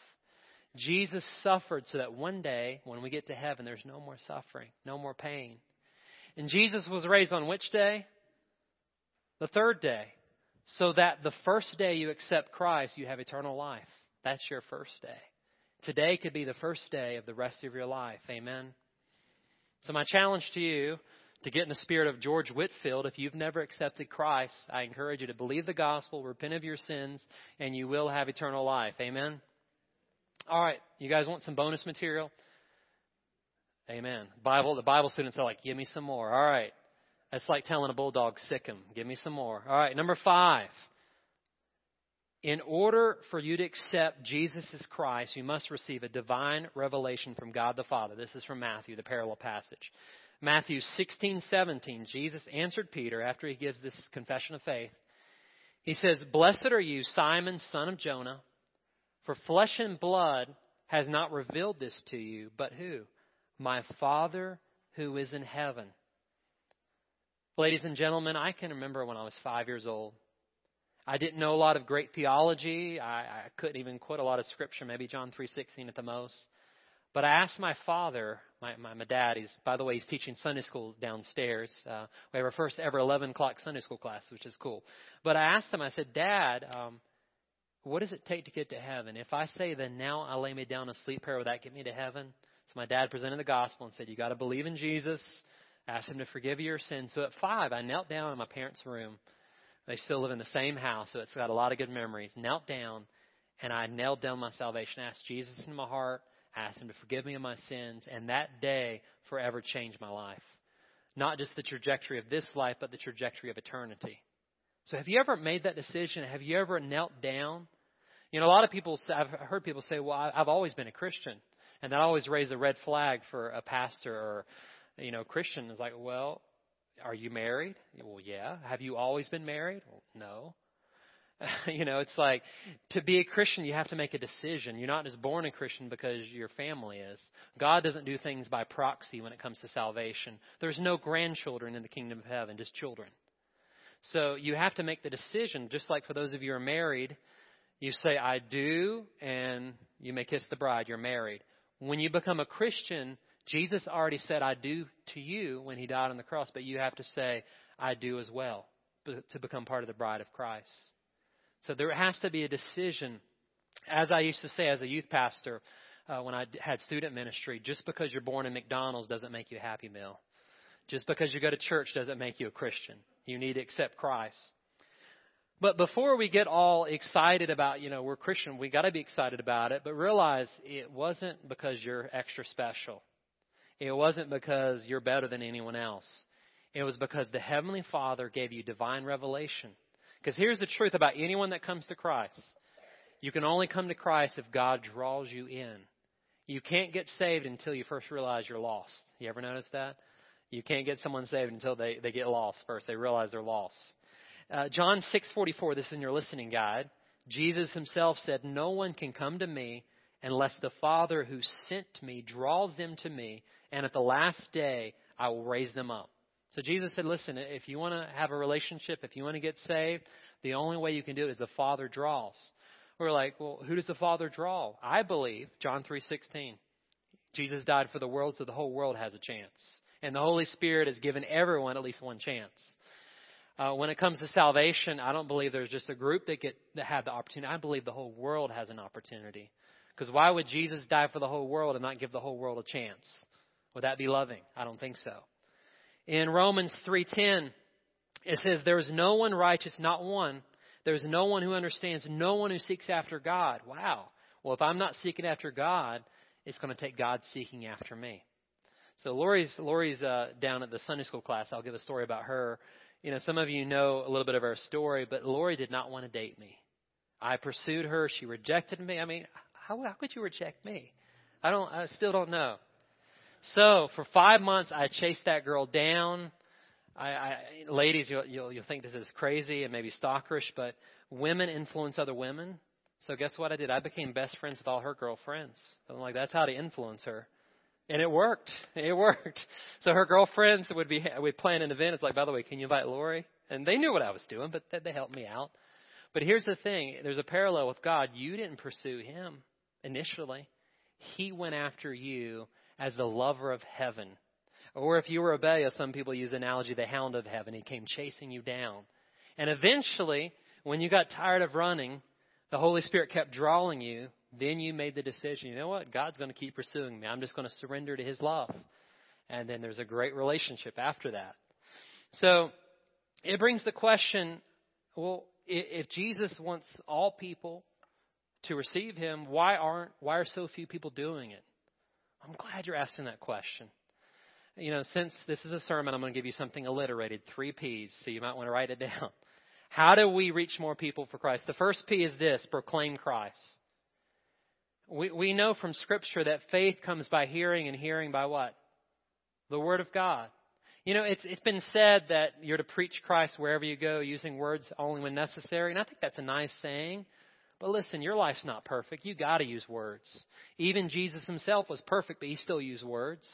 Jesus 0.75 1.23
suffered 1.43 1.83
so 1.87 1.97
that 1.97 2.13
one 2.13 2.41
day, 2.41 2.79
when 2.85 3.01
we 3.01 3.09
get 3.09 3.27
to 3.27 3.33
heaven, 3.33 3.65
there's 3.65 3.85
no 3.85 3.99
more 3.99 4.17
suffering, 4.27 4.69
no 4.85 4.97
more 4.97 5.13
pain. 5.13 5.57
And 6.37 6.47
Jesus 6.47 6.87
was 6.89 7.05
raised 7.05 7.33
on 7.33 7.47
which 7.47 7.69
day? 7.71 8.05
The 9.39 9.47
third 9.47 9.81
day. 9.81 10.05
So 10.77 10.93
that 10.93 11.23
the 11.23 11.33
first 11.43 11.77
day 11.77 11.95
you 11.95 12.09
accept 12.09 12.53
Christ, 12.53 12.97
you 12.97 13.05
have 13.07 13.19
eternal 13.19 13.57
life. 13.57 13.81
That's 14.23 14.43
your 14.49 14.61
first 14.69 14.93
day. 15.01 15.09
Today 15.83 16.15
could 16.15 16.31
be 16.31 16.45
the 16.45 16.53
first 16.55 16.89
day 16.91 17.17
of 17.17 17.25
the 17.25 17.33
rest 17.33 17.63
of 17.63 17.73
your 17.73 17.87
life. 17.87 18.19
Amen. 18.29 18.73
So 19.85 19.93
my 19.93 20.05
challenge 20.05 20.49
to 20.53 20.59
you 20.59 20.97
to 21.43 21.51
get 21.51 21.63
in 21.63 21.69
the 21.69 21.75
spirit 21.75 22.07
of 22.07 22.21
George 22.21 22.51
Whitefield, 22.51 23.07
if 23.07 23.17
you've 23.17 23.33
never 23.35 23.61
accepted 23.61 24.09
Christ, 24.09 24.53
I 24.71 24.83
encourage 24.83 25.21
you 25.21 25.27
to 25.27 25.33
believe 25.33 25.65
the 25.65 25.73
gospel, 25.73 26.23
repent 26.23 26.53
of 26.53 26.63
your 26.63 26.77
sins, 26.77 27.19
and 27.59 27.75
you 27.75 27.87
will 27.87 28.07
have 28.07 28.29
eternal 28.29 28.63
life. 28.63 28.93
Amen. 29.01 29.41
All 30.49 30.61
right, 30.61 30.79
you 30.99 31.09
guys 31.09 31.27
want 31.27 31.43
some 31.43 31.55
bonus 31.55 31.85
material? 31.85 32.31
Amen. 33.89 34.27
Bible, 34.43 34.75
the 34.75 34.81
Bible 34.81 35.09
students 35.09 35.37
are 35.37 35.43
like, 35.43 35.63
give 35.63 35.75
me 35.75 35.85
some 35.93 36.03
more. 36.03 36.31
All 36.31 36.49
right. 36.49 36.71
That's 37.31 37.47
like 37.47 37.65
telling 37.65 37.89
a 37.89 37.93
bulldog, 37.93 38.37
sick 38.49 38.65
him. 38.65 38.79
Give 38.93 39.07
me 39.07 39.17
some 39.23 39.33
more. 39.33 39.63
All 39.67 39.77
right, 39.77 39.95
number 39.95 40.17
five. 40.23 40.69
In 42.43 42.59
order 42.61 43.17
for 43.29 43.39
you 43.39 43.55
to 43.55 43.63
accept 43.63 44.23
Jesus 44.23 44.65
as 44.73 44.85
Christ, 44.87 45.35
you 45.35 45.43
must 45.43 45.69
receive 45.69 46.03
a 46.03 46.09
divine 46.09 46.67
revelation 46.73 47.35
from 47.35 47.51
God 47.51 47.75
the 47.75 47.83
Father. 47.83 48.15
This 48.15 48.33
is 48.33 48.43
from 48.43 48.59
Matthew, 48.59 48.95
the 48.95 49.03
parallel 49.03 49.35
passage. 49.35 49.91
Matthew 50.41 50.81
16, 50.81 51.43
17, 51.49 52.07
Jesus 52.11 52.41
answered 52.51 52.91
Peter 52.91 53.21
after 53.21 53.47
he 53.47 53.53
gives 53.53 53.79
this 53.79 53.95
confession 54.11 54.55
of 54.55 54.61
faith. 54.63 54.89
He 55.83 55.93
says, 55.93 56.23
Blessed 56.31 56.65
are 56.71 56.79
you, 56.79 57.03
Simon, 57.03 57.59
son 57.71 57.89
of 57.89 57.99
Jonah, 57.99 58.41
for 59.25 59.35
flesh 59.47 59.79
and 59.79 59.99
blood 59.99 60.53
has 60.87 61.07
not 61.07 61.31
revealed 61.31 61.79
this 61.79 61.95
to 62.07 62.17
you, 62.17 62.49
but 62.57 62.73
who? 62.73 63.01
My 63.59 63.83
Father 63.99 64.59
who 64.95 65.17
is 65.17 65.33
in 65.33 65.43
heaven. 65.43 65.85
Ladies 67.57 67.83
and 67.83 67.95
gentlemen, 67.95 68.35
I 68.35 68.51
can 68.51 68.71
remember 68.71 69.05
when 69.05 69.17
I 69.17 69.23
was 69.23 69.33
five 69.43 69.67
years 69.67 69.85
old. 69.85 70.13
I 71.07 71.17
didn't 71.17 71.39
know 71.39 71.53
a 71.53 71.55
lot 71.55 71.77
of 71.77 71.85
great 71.85 72.09
theology. 72.13 72.99
I, 72.99 73.21
I 73.21 73.43
couldn't 73.57 73.77
even 73.77 73.99
quote 73.99 74.19
a 74.19 74.23
lot 74.23 74.39
of 74.39 74.45
scripture, 74.47 74.85
maybe 74.85 75.07
John 75.07 75.31
3.16 75.37 75.87
at 75.87 75.95
the 75.95 76.01
most. 76.01 76.35
But 77.13 77.25
I 77.25 77.29
asked 77.29 77.59
my 77.59 77.75
father, 77.85 78.39
my, 78.61 78.77
my, 78.77 78.93
my 78.93 79.03
dad, 79.03 79.35
he's, 79.35 79.51
by 79.65 79.75
the 79.75 79.83
way, 79.83 79.95
he's 79.95 80.05
teaching 80.05 80.35
Sunday 80.41 80.61
school 80.61 80.95
downstairs. 81.01 81.71
Uh, 81.89 82.05
we 82.33 82.37
have 82.37 82.45
our 82.45 82.51
first 82.51 82.79
ever 82.79 82.99
11 82.99 83.31
o'clock 83.31 83.59
Sunday 83.63 83.81
school 83.81 83.97
class, 83.97 84.21
which 84.31 84.45
is 84.45 84.55
cool. 84.61 84.83
But 85.23 85.35
I 85.35 85.55
asked 85.55 85.73
him, 85.73 85.81
I 85.81 85.89
said, 85.89 86.13
Dad, 86.13 86.65
um, 86.71 87.01
what 87.83 87.99
does 87.99 88.11
it 88.11 88.25
take 88.25 88.45
to 88.45 88.51
get 88.51 88.69
to 88.69 88.75
heaven? 88.75 89.17
If 89.17 89.33
I 89.33 89.45
say, 89.57 89.73
then 89.73 89.97
now 89.97 90.21
I 90.21 90.35
lay 90.35 90.53
me 90.53 90.65
down 90.65 90.87
and 90.87 90.97
sleep 91.05 91.23
here, 91.25 91.37
will 91.37 91.45
that 91.45 91.63
get 91.63 91.73
me 91.73 91.83
to 91.83 91.91
heaven? 91.91 92.27
So 92.67 92.73
my 92.75 92.85
dad 92.85 93.09
presented 93.09 93.37
the 93.37 93.43
gospel 93.43 93.87
and 93.87 93.95
said, 93.95 94.07
you 94.07 94.15
got 94.15 94.29
to 94.29 94.35
believe 94.35 94.65
in 94.65 94.77
Jesus, 94.77 95.21
ask 95.87 96.07
him 96.07 96.19
to 96.19 96.25
forgive 96.27 96.59
you 96.59 96.67
your 96.67 96.79
sins. 96.79 97.11
So 97.13 97.23
at 97.23 97.31
five, 97.41 97.73
I 97.73 97.81
knelt 97.81 98.07
down 98.07 98.31
in 98.31 98.37
my 98.37 98.45
parents' 98.45 98.85
room. 98.85 99.17
They 99.87 99.95
still 99.95 100.21
live 100.21 100.31
in 100.31 100.37
the 100.37 100.45
same 100.53 100.75
house, 100.75 101.09
so 101.11 101.19
it's 101.19 101.33
got 101.33 101.49
a 101.49 101.53
lot 101.53 101.71
of 101.71 101.79
good 101.79 101.89
memories. 101.89 102.31
Knelt 102.35 102.67
down, 102.67 103.03
and 103.61 103.73
I 103.73 103.87
knelt 103.87 104.21
down 104.21 104.39
my 104.39 104.51
salvation, 104.51 105.01
asked 105.01 105.25
Jesus 105.27 105.59
in 105.67 105.73
my 105.73 105.87
heart, 105.87 106.21
asked 106.55 106.79
him 106.79 106.87
to 106.87 106.93
forgive 107.01 107.25
me 107.25 107.33
of 107.33 107.41
my 107.41 107.55
sins, 107.67 108.03
and 108.09 108.29
that 108.29 108.61
day 108.61 109.01
forever 109.27 109.59
changed 109.59 109.99
my 109.99 110.09
life. 110.09 110.41
Not 111.15 111.39
just 111.39 111.55
the 111.55 111.63
trajectory 111.63 112.19
of 112.19 112.29
this 112.29 112.45
life, 112.55 112.77
but 112.79 112.91
the 112.91 112.97
trajectory 112.97 113.49
of 113.49 113.57
eternity. 113.57 114.19
So 114.85 114.97
have 114.97 115.07
you 115.07 115.19
ever 115.19 115.35
made 115.35 115.63
that 115.63 115.75
decision? 115.75 116.23
Have 116.23 116.41
you 116.41 116.59
ever 116.59 116.79
knelt 116.79 117.11
down? 117.21 117.67
You 118.31 118.39
know, 118.39 118.45
a 118.45 118.47
lot 118.47 118.63
of 118.63 118.71
people, 118.71 118.99
I've 119.13 119.27
heard 119.27 119.63
people 119.63 119.83
say, 119.83 119.99
well, 119.99 120.31
I've 120.33 120.47
always 120.47 120.73
been 120.73 120.87
a 120.87 120.91
Christian. 120.91 121.37
And 121.81 121.91
that 121.91 121.99
always 121.99 122.27
raised 122.27 122.51
a 122.51 122.57
red 122.57 122.75
flag 122.85 123.21
for 123.31 123.49
a 123.49 123.61
pastor 123.61 124.13
or, 124.13 124.45
you 124.97 125.11
know, 125.11 125.23
Christian 125.23 125.69
is 125.71 125.79
like, 125.79 125.93
well, 125.97 126.41
are 127.03 127.13
you 127.13 127.29
married? 127.29 127.75
Well, 128.03 128.19
yeah. 128.23 128.57
Have 128.63 128.81
you 128.81 128.95
always 128.95 129.27
been 129.29 129.45
married? 129.45 129.81
Well, 129.89 130.03
no. 130.15 130.53
you 131.67 131.85
know, 131.85 131.99
it's 131.99 132.17
like 132.17 132.43
to 132.91 133.01
be 133.01 133.19
a 133.19 133.23
Christian, 133.23 133.65
you 133.65 133.73
have 133.73 133.89
to 133.89 133.95
make 133.95 134.13
a 134.13 134.19
decision. 134.19 134.77
You're 134.77 134.87
not 134.87 135.05
just 135.05 135.21
born 135.21 135.45
a 135.45 135.51
Christian 135.51 135.89
because 135.89 136.27
your 136.31 136.49
family 136.49 136.97
is. 136.97 137.19
God 137.59 137.83
doesn't 137.83 138.05
do 138.05 138.17
things 138.17 138.47
by 138.47 138.63
proxy 138.63 139.21
when 139.21 139.33
it 139.33 139.39
comes 139.39 139.57
to 139.59 139.67
salvation. 139.69 140.39
There's 140.59 140.79
no 140.79 140.97
grandchildren 140.97 141.75
in 141.75 141.81
the 141.81 141.89
kingdom 141.89 142.19
of 142.19 142.25
heaven, 142.25 142.57
just 142.57 142.75
children. 142.75 143.09
So 144.11 144.35
you 144.35 144.55
have 144.55 144.73
to 144.75 144.83
make 144.83 145.03
the 145.03 145.09
decision, 145.09 145.69
just 145.69 145.89
like 145.89 146.05
for 146.05 146.13
those 146.13 146.33
of 146.33 146.41
you 146.41 146.51
who 146.51 146.55
are 146.55 146.59
married, 146.59 147.15
you 147.79 147.91
say, 147.91 148.17
I 148.17 148.39
do, 148.39 149.03
and 149.21 149.73
you 149.99 150.13
may 150.13 150.25
kiss 150.25 150.43
the 150.49 150.55
bride, 150.55 150.87
you're 150.87 150.97
married. 150.97 151.43
When 151.79 151.99
you 151.99 152.09
become 152.09 152.39
a 152.39 152.45
Christian, 152.45 153.17
Jesus 153.47 153.87
already 153.87 154.19
said, 154.19 154.41
I 154.41 154.55
do 154.55 154.85
to 155.13 155.19
you 155.19 155.61
when 155.61 155.77
he 155.77 155.87
died 155.87 156.11
on 156.11 156.17
the 156.17 156.23
cross, 156.23 156.49
but 156.53 156.63
you 156.63 156.77
have 156.77 156.95
to 156.95 157.03
say, 157.15 157.43
I 157.79 157.95
do 157.95 158.19
as 158.19 158.29
well 158.31 158.65
to 159.05 159.39
become 159.39 159.65
part 159.65 159.83
of 159.83 159.87
the 159.87 159.93
bride 159.93 160.21
of 160.21 160.31
Christ. 160.31 160.69
So 161.63 161.73
there 161.73 161.93
has 161.93 162.17
to 162.19 162.29
be 162.29 162.43
a 162.43 162.47
decision. 162.47 163.19
As 163.89 164.11
I 164.11 164.19
used 164.21 164.41
to 164.41 164.49
say 164.49 164.67
as 164.67 164.81
a 164.81 164.87
youth 164.87 165.05
pastor 165.09 165.61
uh, 166.07 166.19
when 166.21 166.35
I 166.35 166.45
had 166.59 166.81
student 166.81 167.15
ministry, 167.15 167.59
just 167.63 167.85
because 167.85 168.11
you're 168.11 168.21
born 168.21 168.45
in 168.45 168.53
McDonald's 168.53 169.07
doesn't 169.07 169.31
make 169.31 169.51
you 169.51 169.57
a 169.57 169.61
happy 169.61 169.89
meal. 169.89 170.19
Just 170.89 171.07
because 171.07 171.33
you 171.33 171.39
go 171.39 171.49
to 171.49 171.57
church 171.57 171.89
doesn't 171.95 172.17
make 172.17 172.39
you 172.39 172.47
a 172.47 172.51
Christian. 172.51 172.95
You 173.25 173.37
need 173.37 173.53
to 173.53 173.61
accept 173.61 173.97
Christ. 173.97 174.37
But 175.61 175.77
before 175.77 176.17
we 176.17 176.27
get 176.27 176.47
all 176.47 176.85
excited 176.85 177.51
about, 177.51 177.81
you 177.81 177.91
know, 177.91 178.01
we're 178.01 178.15
Christian, 178.15 178.57
we 178.57 178.69
got 178.69 178.81
to 178.81 178.91
be 178.91 178.99
excited 178.99 179.39
about 179.39 179.71
it, 179.71 179.81
but 179.83 179.93
realize 179.93 180.49
it 180.63 180.91
wasn't 180.91 181.47
because 181.47 181.77
you're 181.83 182.09
extra 182.11 182.43
special. 182.45 183.03
It 183.79 183.91
wasn't 183.91 184.31
because 184.31 184.83
you're 184.87 184.99
better 184.99 185.27
than 185.27 185.43
anyone 185.43 185.75
else. 185.75 186.07
It 186.73 186.83
was 186.83 186.97
because 186.97 187.29
the 187.31 187.39
Heavenly 187.39 187.83
Father 187.91 188.29
gave 188.29 188.51
you 188.51 188.63
divine 188.63 189.03
revelation. 189.03 189.69
Because 190.19 190.35
here's 190.35 190.59
the 190.59 190.65
truth 190.65 190.95
about 190.95 191.13
anyone 191.15 191.51
that 191.51 191.63
comes 191.63 191.85
to 191.87 191.95
Christ. 191.95 192.41
You 193.21 193.31
can 193.31 193.43
only 193.43 193.67
come 193.67 193.87
to 193.87 193.95
Christ 193.95 194.35
if 194.37 194.45
God 194.51 194.81
draws 194.93 195.31
you 195.31 195.45
in. 195.45 195.77
You 196.47 196.59
can't 196.59 196.91
get 196.91 197.07
saved 197.19 197.45
until 197.45 197.73
you 197.75 197.83
first 197.87 198.09
realize 198.09 198.45
you're 198.49 198.57
lost. 198.57 198.93
You 199.19 199.29
ever 199.29 199.41
notice 199.41 199.67
that? 199.73 199.95
You 200.51 200.61
can't 200.61 200.85
get 200.85 200.99
someone 200.99 201.25
saved 201.27 201.51
until 201.51 201.77
they, 201.77 201.97
they 202.03 202.11
get 202.11 202.27
lost 202.27 202.59
first. 202.67 202.85
They 202.85 202.95
realize 202.95 203.31
they're 203.31 203.41
lost. 203.41 203.75
Uh, 204.51 204.67
John 204.67 205.01
6:44, 205.13 205.75
this 205.75 205.87
is 205.87 205.93
in 205.93 206.01
your 206.01 206.11
listening 206.11 206.49
guide. 206.49 206.89
Jesus 207.29 207.71
himself 207.73 208.17
said, 208.19 208.43
"No 208.43 208.71
one 208.71 208.93
can 208.93 209.13
come 209.13 209.39
to 209.39 209.47
me 209.47 209.85
unless 210.21 210.53
the 210.61 210.71
Father 210.81 211.23
who 211.23 211.39
sent 211.69 211.87
me 212.03 212.21
draws 212.21 212.75
them 212.75 212.97
to 212.97 213.09
me, 213.09 213.43
and 213.71 213.85
at 213.85 213.93
the 213.93 214.01
last 214.01 214.51
day 214.51 214.93
I 215.17 215.29
will 215.29 215.45
raise 215.45 215.73
them 215.73 215.89
up." 215.89 216.09
So 216.51 216.61
Jesus 216.61 216.93
said, 216.95 217.05
"Listen, 217.05 217.37
if 217.37 217.69
you 217.69 217.79
want 217.79 217.93
to 217.93 218.13
have 218.13 218.31
a 218.31 218.35
relationship, 218.35 218.99
if 219.03 219.15
you 219.15 219.23
want 219.23 219.35
to 219.35 219.39
get 219.39 219.57
saved, 219.59 220.03
the 220.43 220.55
only 220.55 220.75
way 220.75 220.91
you 220.91 221.03
can 221.03 221.15
do 221.15 221.27
it 221.27 221.31
is 221.31 221.37
the 221.37 221.47
Father 221.55 221.87
draws." 221.87 222.35
We're 222.99 223.13
like, 223.13 223.39
"Well, 223.39 223.63
who 223.65 223.75
does 223.75 223.87
the 223.87 223.95
Father 223.95 224.27
draw?" 224.27 224.75
I 224.83 225.03
believe 225.03 225.47
John 225.59 225.83
3:16. 225.83 226.57
Jesus 227.33 227.63
died 227.63 227.89
for 227.91 227.99
the 227.99 228.07
world 228.07 228.35
so 228.35 228.43
the 228.43 228.51
whole 228.51 228.73
world 228.73 228.97
has 228.97 229.13
a 229.13 229.19
chance. 229.19 229.79
And 230.03 230.15
the 230.15 230.19
Holy 230.19 230.45
Spirit 230.45 230.87
has 230.87 230.99
given 230.99 231.23
everyone 231.25 231.77
at 231.77 231.83
least 231.83 232.01
one 232.01 232.19
chance. 232.19 232.51
Uh, 233.59 233.73
when 233.73 233.89
it 233.89 233.97
comes 233.97 234.19
to 234.19 234.27
salvation, 234.29 234.99
I 234.99 235.11
don't 235.11 235.27
believe 235.27 235.51
there's 235.51 235.69
just 235.69 235.89
a 235.89 235.95
group 235.95 236.25
that 236.25 236.41
get 236.41 236.55
that 236.75 236.85
have 236.85 237.05
the 237.05 237.11
opportunity. 237.11 237.53
I 237.53 237.57
believe 237.57 237.85
the 237.85 237.91
whole 237.91 238.11
world 238.11 238.49
has 238.51 238.69
an 238.69 238.79
opportunity. 238.79 239.51
Because 239.95 240.11
why 240.11 240.31
would 240.31 240.47
Jesus 240.47 240.83
die 240.89 241.07
for 241.13 241.19
the 241.19 241.27
whole 241.27 241.47
world 241.47 241.75
and 241.75 241.83
not 241.83 241.99
give 241.99 242.11
the 242.11 242.19
whole 242.19 242.37
world 242.37 242.57
a 242.57 242.63
chance? 242.63 243.05
Would 243.75 243.83
that 243.83 243.99
be 243.99 244.07
loving? 244.07 244.41
I 244.55 244.63
don't 244.63 244.79
think 244.79 244.97
so. 244.97 245.13
In 246.07 246.29
Romans 246.29 246.75
3:10, 246.85 247.53
it 248.25 248.39
says, 248.39 248.63
"There 248.63 248.79
is 248.79 248.89
no 248.89 249.15
one 249.15 249.33
righteous, 249.33 249.77
not 249.77 250.03
one. 250.03 250.43
There 250.83 250.95
is 250.95 251.05
no 251.05 251.25
one 251.25 251.43
who 251.43 251.53
understands, 251.53 252.07
no 252.09 252.35
one 252.35 252.49
who 252.49 252.57
seeks 252.57 252.89
after 252.89 253.19
God." 253.19 253.61
Wow. 253.65 254.09
Well, 254.41 254.55
if 254.55 254.61
I'm 254.61 254.79
not 254.79 254.95
seeking 254.95 255.25
after 255.25 255.51
God, 255.51 256.03
it's 256.45 256.57
going 256.57 256.75
to 256.75 256.81
take 256.81 256.97
God 256.97 257.21
seeking 257.33 257.67
after 257.67 257.95
me. 257.95 258.23
So 259.03 259.13
Lori's 259.13 259.51
Lori's 259.57 260.01
uh, 260.03 260.29
down 260.39 260.61
at 260.61 260.69
the 260.69 260.79
Sunday 260.85 261.03
school 261.03 261.21
class. 261.21 261.47
I'll 261.51 261.63
give 261.63 261.73
a 261.73 261.79
story 261.79 262.03
about 262.03 262.23
her. 262.23 262.59
You 263.01 263.09
know, 263.11 263.19
some 263.25 263.39
of 263.39 263.49
you 263.49 263.65
know 263.65 264.03
a 264.05 264.09
little 264.09 264.25
bit 264.25 264.35
of 264.35 264.43
our 264.43 264.55
story, 264.67 265.07
but 265.09 265.25
Lori 265.25 265.55
did 265.55 265.71
not 265.71 265.89
want 265.89 266.05
to 266.05 266.11
date 266.11 266.37
me. 266.37 266.55
I 267.19 267.37
pursued 267.37 267.85
her. 267.85 268.09
She 268.19 268.27
rejected 268.27 268.79
me. 268.79 268.99
I 268.99 269.05
mean, 269.05 269.25
how, 269.67 269.81
how 269.81 269.93
could 269.93 270.15
you 270.15 270.21
reject 270.21 270.63
me? 270.63 270.91
I 271.41 271.49
don't, 271.49 271.71
I 271.71 271.87
still 271.87 272.11
don't 272.11 272.29
know. 272.29 272.57
So 273.55 273.89
for 273.95 274.05
five 274.13 274.41
months, 274.41 274.71
I 274.73 274.87
chased 274.87 275.25
that 275.25 275.45
girl 275.45 275.65
down. 275.65 276.31
I, 276.95 277.09
I 277.09 277.37
ladies, 277.69 278.07
you'll, 278.07 278.25
you'll, 278.25 278.51
you'll 278.51 278.65
think 278.65 278.83
this 278.83 278.93
is 278.93 279.07
crazy 279.15 279.63
and 279.63 279.71
maybe 279.71 279.91
stalkerish, 279.91 280.43
but 280.55 280.75
women 281.09 281.49
influence 281.49 281.97
other 281.97 282.13
women. 282.13 282.59
So 283.07 283.15
guess 283.15 283.31
what 283.37 283.51
I 283.51 283.55
did? 283.55 283.71
I 283.71 283.79
became 283.79 284.13
best 284.13 284.37
friends 284.37 284.59
with 284.59 284.67
all 284.67 284.81
her 284.81 284.93
girlfriends. 284.93 285.59
I'm 285.89 285.97
like, 285.97 286.13
that's 286.13 286.33
how 286.33 286.45
to 286.45 286.53
influence 286.53 287.03
her. 287.05 287.25
And 287.91 288.01
it 288.01 288.09
worked. 288.09 288.49
It 288.73 288.95
worked. 288.95 289.45
So 289.81 289.91
her 289.91 290.05
girlfriends 290.05 290.69
would 290.73 290.87
be, 290.87 291.05
we'd 291.21 291.37
plan 291.37 291.61
an 291.61 291.71
event. 291.71 291.93
It's 291.93 292.01
like, 292.01 292.15
by 292.15 292.23
the 292.23 292.31
way, 292.31 292.41
can 292.41 292.57
you 292.57 292.65
invite 292.65 292.87
Lori? 292.87 293.25
And 293.49 293.65
they 293.65 293.75
knew 293.75 293.91
what 293.91 294.01
I 294.01 294.11
was 294.11 294.23
doing, 294.29 294.49
but 294.49 294.63
they 294.81 294.93
helped 294.93 295.13
me 295.13 295.25
out. 295.27 295.51
But 296.13 296.23
here's 296.23 296.45
the 296.45 296.55
thing. 296.55 296.95
There's 297.03 297.17
a 297.17 297.23
parallel 297.23 297.67
with 297.67 297.81
God. 297.81 298.11
You 298.13 298.37
didn't 298.37 298.59
pursue 298.59 298.99
him 298.99 299.43
initially. 299.83 300.47
He 301.17 301.33
went 301.33 301.53
after 301.53 301.93
you 301.93 302.47
as 302.79 302.95
the 302.95 303.03
lover 303.03 303.51
of 303.51 303.61
heaven. 303.63 304.07
Or 304.73 304.97
if 304.97 305.09
you 305.09 305.19
were 305.19 305.31
rebellious, 305.31 305.73
some 305.77 305.91
people 305.91 306.13
use 306.13 306.31
the 306.31 306.37
analogy, 306.37 306.73
the 306.73 306.85
hound 306.85 307.15
of 307.15 307.25
heaven. 307.25 307.53
He 307.53 307.61
came 307.61 307.83
chasing 307.85 308.31
you 308.31 308.41
down. 308.41 308.83
And 309.37 309.49
eventually, 309.49 310.31
when 310.63 310.79
you 310.79 310.89
got 310.89 311.09
tired 311.09 311.41
of 311.41 311.55
running, 311.55 312.01
the 312.51 312.57
Holy 312.57 312.81
Spirit 312.83 313.09
kept 313.09 313.33
drawing 313.33 313.81
you. 313.81 314.07
Then 314.39 314.59
you 314.59 314.73
made 314.73 314.95
the 314.95 315.01
decision, 315.01 315.49
you 315.49 315.55
know 315.55 315.67
what? 315.67 315.91
God's 315.91 316.17
going 316.17 316.29
to 316.29 316.35
keep 316.35 316.55
pursuing 316.55 316.99
me. 316.99 317.07
I'm 317.07 317.21
just 317.21 317.35
going 317.35 317.47
to 317.47 317.53
surrender 317.55 317.97
to 317.97 318.03
His 318.03 318.21
love. 318.21 318.53
And 319.29 319.49
then 319.49 319.61
there's 319.61 319.79
a 319.79 319.85
great 319.85 320.15
relationship 320.15 320.75
after 320.77 321.11
that. 321.11 321.33
So 322.13 322.51
it 323.23 323.39
brings 323.39 323.63
the 323.63 323.71
question 323.71 324.41
well, 324.95 325.23
if 325.47 325.89
Jesus 325.89 326.37
wants 326.39 326.67
all 326.85 327.11
people 327.11 327.63
to 328.43 328.55
receive 328.55 328.97
Him, 328.97 329.27
why 329.27 329.55
aren't, 329.55 329.91
why 329.99 330.17
are 330.17 330.25
so 330.25 330.49
few 330.53 330.67
people 330.67 330.89
doing 330.89 331.31
it? 331.31 331.43
I'm 332.25 332.35
glad 332.37 332.67
you're 332.67 332.75
asking 332.75 333.05
that 333.05 333.19
question. 333.19 333.67
You 334.57 334.71
know, 334.71 334.83
since 334.93 335.13
this 335.27 335.43
is 335.45 335.51
a 335.51 335.61
sermon, 335.61 335.93
I'm 335.93 336.01
going 336.01 336.13
to 336.13 336.17
give 336.17 336.25
you 336.25 336.33
something 336.33 336.67
alliterated, 336.67 337.21
three 337.33 337.53
P's, 337.53 337.93
so 338.03 338.11
you 338.11 338.19
might 338.19 338.35
want 338.35 338.47
to 338.47 338.51
write 338.51 338.69
it 338.69 338.79
down. 338.79 339.09
How 339.69 339.95
do 339.95 340.09
we 340.09 340.31
reach 340.31 340.59
more 340.59 340.75
people 340.75 341.07
for 341.09 341.17
Christ? 341.17 341.47
The 341.47 341.53
first 341.53 341.85
P 341.87 342.03
is 342.03 342.11
this 342.19 342.45
proclaim 342.51 342.97
Christ. 342.97 343.39
We, 344.91 345.09
we 345.09 345.33
know 345.33 345.53
from 345.53 345.73
Scripture 345.73 346.23
that 346.25 346.41
faith 346.51 346.77
comes 346.85 347.07
by 347.07 347.25
hearing, 347.25 347.67
and 347.67 347.77
hearing 347.77 348.11
by 348.11 348.25
what? 348.25 348.53
The 349.49 349.59
Word 349.59 349.79
of 349.79 349.91
God. 349.93 350.27
You 350.83 350.93
know, 350.93 351.03
it's, 351.03 351.23
it's 351.23 351.41
been 351.41 351.61
said 351.71 352.05
that 352.09 352.31
you're 352.41 352.57
to 352.57 352.63
preach 352.63 353.01
Christ 353.05 353.35
wherever 353.37 353.63
you 353.63 353.77
go, 353.77 353.99
using 353.99 354.37
words 354.37 354.65
only 354.77 355.01
when 355.01 355.15
necessary, 355.15 355.71
and 355.71 355.79
I 355.79 355.83
think 355.83 355.97
that's 356.01 356.17
a 356.17 356.23
nice 356.23 356.51
saying. 356.61 357.05
But 357.59 357.69
listen, 357.69 358.01
your 358.01 358.15
life's 358.15 358.43
not 358.43 358.65
perfect. 358.65 359.05
You 359.05 359.13
got 359.13 359.37
to 359.37 359.45
use 359.45 359.63
words. 359.69 360.25
Even 360.57 360.89
Jesus 360.89 361.25
himself 361.25 361.69
was 361.69 361.81
perfect, 361.85 362.19
but 362.19 362.27
he 362.27 362.35
still 362.35 362.59
used 362.59 362.83
words. 362.83 363.25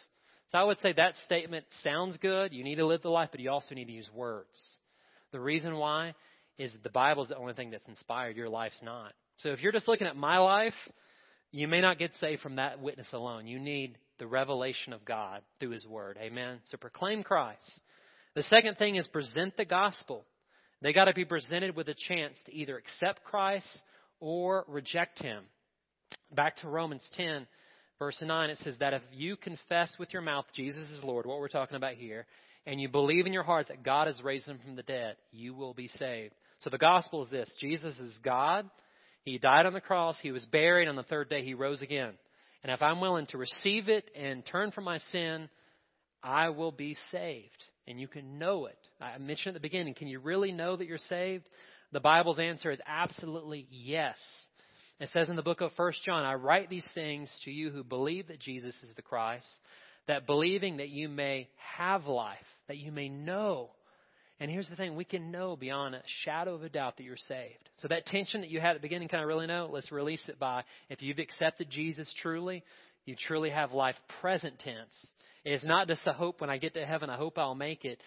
So 0.51 0.57
I 0.57 0.63
would 0.63 0.79
say 0.79 0.93
that 0.93 1.15
statement 1.25 1.65
sounds 1.83 2.17
good. 2.17 2.53
You 2.53 2.63
need 2.63 2.75
to 2.75 2.85
live 2.85 3.01
the 3.01 3.09
life, 3.09 3.29
but 3.31 3.39
you 3.39 3.49
also 3.49 3.73
need 3.73 3.85
to 3.85 3.93
use 3.93 4.09
words. 4.13 4.47
The 5.31 5.39
reason 5.39 5.77
why 5.77 6.13
is 6.57 6.73
that 6.73 6.83
the 6.83 6.89
Bible 6.89 7.23
is 7.23 7.29
the 7.29 7.37
only 7.37 7.53
thing 7.53 7.71
that's 7.71 7.87
inspired. 7.87 8.35
Your 8.35 8.49
life's 8.49 8.81
not. 8.83 9.13
So 9.37 9.49
if 9.49 9.61
you're 9.61 9.71
just 9.71 9.87
looking 9.87 10.07
at 10.07 10.15
my 10.15 10.39
life, 10.39 10.73
you 11.51 11.67
may 11.67 11.81
not 11.81 11.99
get 11.99 12.11
saved 12.19 12.41
from 12.41 12.57
that 12.57 12.81
witness 12.81 13.07
alone. 13.13 13.47
You 13.47 13.59
need 13.59 13.97
the 14.19 14.27
revelation 14.27 14.93
of 14.93 15.05
God 15.05 15.41
through 15.59 15.71
His 15.71 15.85
Word. 15.85 16.17
Amen. 16.21 16.59
So 16.69 16.77
proclaim 16.77 17.23
Christ. 17.23 17.81
The 18.35 18.43
second 18.43 18.77
thing 18.77 18.95
is 18.95 19.07
present 19.07 19.57
the 19.57 19.65
gospel. 19.65 20.25
They 20.81 20.93
got 20.93 21.05
to 21.05 21.13
be 21.13 21.25
presented 21.25 21.75
with 21.75 21.87
a 21.87 21.95
chance 22.07 22.35
to 22.45 22.55
either 22.55 22.77
accept 22.77 23.23
Christ 23.23 23.67
or 24.19 24.65
reject 24.67 25.21
Him. 25.21 25.43
Back 26.35 26.57
to 26.57 26.69
Romans 26.69 27.07
10, 27.15 27.47
verse 27.99 28.21
9, 28.21 28.49
it 28.49 28.57
says 28.59 28.75
that 28.79 28.93
if 28.93 29.01
you 29.11 29.37
confess 29.37 29.91
with 29.97 30.13
your 30.13 30.21
mouth 30.21 30.45
Jesus 30.53 30.89
is 30.91 31.03
Lord, 31.03 31.25
what 31.25 31.39
we're 31.39 31.47
talking 31.47 31.77
about 31.77 31.93
here, 31.93 32.25
and 32.65 32.81
you 32.81 32.89
believe 32.89 33.25
in 33.25 33.33
your 33.33 33.43
heart 33.43 33.69
that 33.69 33.83
God 33.83 34.07
has 34.07 34.21
raised 34.21 34.47
him 34.47 34.59
from 34.63 34.75
the 34.75 34.83
dead, 34.83 35.15
you 35.31 35.53
will 35.53 35.73
be 35.73 35.89
saved. 35.99 36.33
So 36.59 36.69
the 36.69 36.77
gospel 36.77 37.23
is 37.23 37.31
this 37.31 37.49
Jesus 37.59 37.97
is 37.97 38.17
God. 38.23 38.69
He 39.27 39.39
died 39.39 39.65
on 39.65 39.73
the 39.73 39.81
cross. 39.81 40.17
He 40.21 40.31
was 40.31 40.45
buried. 40.45 40.87
On 40.87 40.95
the 40.95 41.03
third 41.03 41.29
day, 41.29 41.43
he 41.43 41.53
rose 41.53 41.81
again. 41.81 42.13
And 42.63 42.71
if 42.71 42.81
I'm 42.81 43.01
willing 43.01 43.25
to 43.27 43.37
receive 43.37 43.89
it 43.89 44.09
and 44.15 44.45
turn 44.45 44.71
from 44.71 44.85
my 44.85 44.99
sin, 45.11 45.49
I 46.23 46.47
will 46.47 46.71
be 46.71 46.95
saved. 47.11 47.61
And 47.89 47.99
you 47.99 48.07
can 48.07 48.39
know 48.39 48.67
it. 48.67 48.77
I 49.01 49.17
mentioned 49.17 49.53
at 49.53 49.61
the 49.61 49.67
beginning, 49.67 49.95
can 49.95 50.07
you 50.07 50.21
really 50.21 50.53
know 50.53 50.77
that 50.77 50.87
you're 50.87 50.97
saved? 50.97 51.43
The 51.91 51.99
Bible's 51.99 52.39
answer 52.39 52.71
is 52.71 52.79
absolutely 52.87 53.67
yes. 53.69 54.15
It 55.01 55.09
says 55.09 55.27
in 55.27 55.35
the 55.35 55.43
book 55.43 55.59
of 55.59 55.71
1 55.75 55.91
John, 56.05 56.23
I 56.23 56.35
write 56.35 56.69
these 56.69 56.87
things 56.95 57.29
to 57.43 57.51
you 57.51 57.69
who 57.69 57.83
believe 57.83 58.29
that 58.29 58.39
Jesus 58.39 58.75
is 58.81 58.95
the 58.95 59.01
Christ, 59.01 59.45
that 60.07 60.25
believing 60.25 60.77
that 60.77 60.87
you 60.87 61.09
may 61.09 61.49
have 61.75 62.05
life, 62.05 62.37
that 62.69 62.77
you 62.77 62.93
may 62.93 63.09
know 63.09 63.71
and 64.39 64.51
here's 64.51 64.69
the 64.69 64.75
thing 64.75 64.95
we 64.95 65.05
can 65.05 65.31
know 65.31 65.55
beyond 65.55 65.95
a 65.95 66.01
shadow 66.23 66.53
of 66.53 66.63
a 66.63 66.69
doubt 66.69 66.97
that 66.97 67.03
you're 67.03 67.17
saved. 67.17 67.69
So 67.77 67.87
that 67.87 68.05
tension 68.05 68.41
that 68.41 68.49
you 68.49 68.59
had 68.59 68.71
at 68.71 68.81
the 68.81 68.87
beginning, 68.87 69.07
kind 69.07 69.23
of 69.23 69.27
really 69.27 69.47
know, 69.47 69.69
let's 69.71 69.91
release 69.91 70.23
it 70.27 70.37
by 70.37 70.63
if 70.89 71.01
you've 71.01 71.17
accepted 71.17 71.69
Jesus 71.69 72.13
truly, 72.21 72.63
you 73.05 73.15
truly 73.15 73.49
have 73.49 73.71
life 73.71 73.95
present 74.21 74.59
tense. 74.59 74.95
It 75.43 75.53
is 75.53 75.63
not 75.63 75.87
just 75.87 76.05
a 76.05 76.13
hope 76.13 76.41
when 76.41 76.49
I 76.49 76.57
get 76.57 76.75
to 76.75 76.85
heaven, 76.85 77.09
I 77.09 77.15
hope 77.15 77.37
I'll 77.37 77.55
make 77.55 77.83
it. 77.83 77.99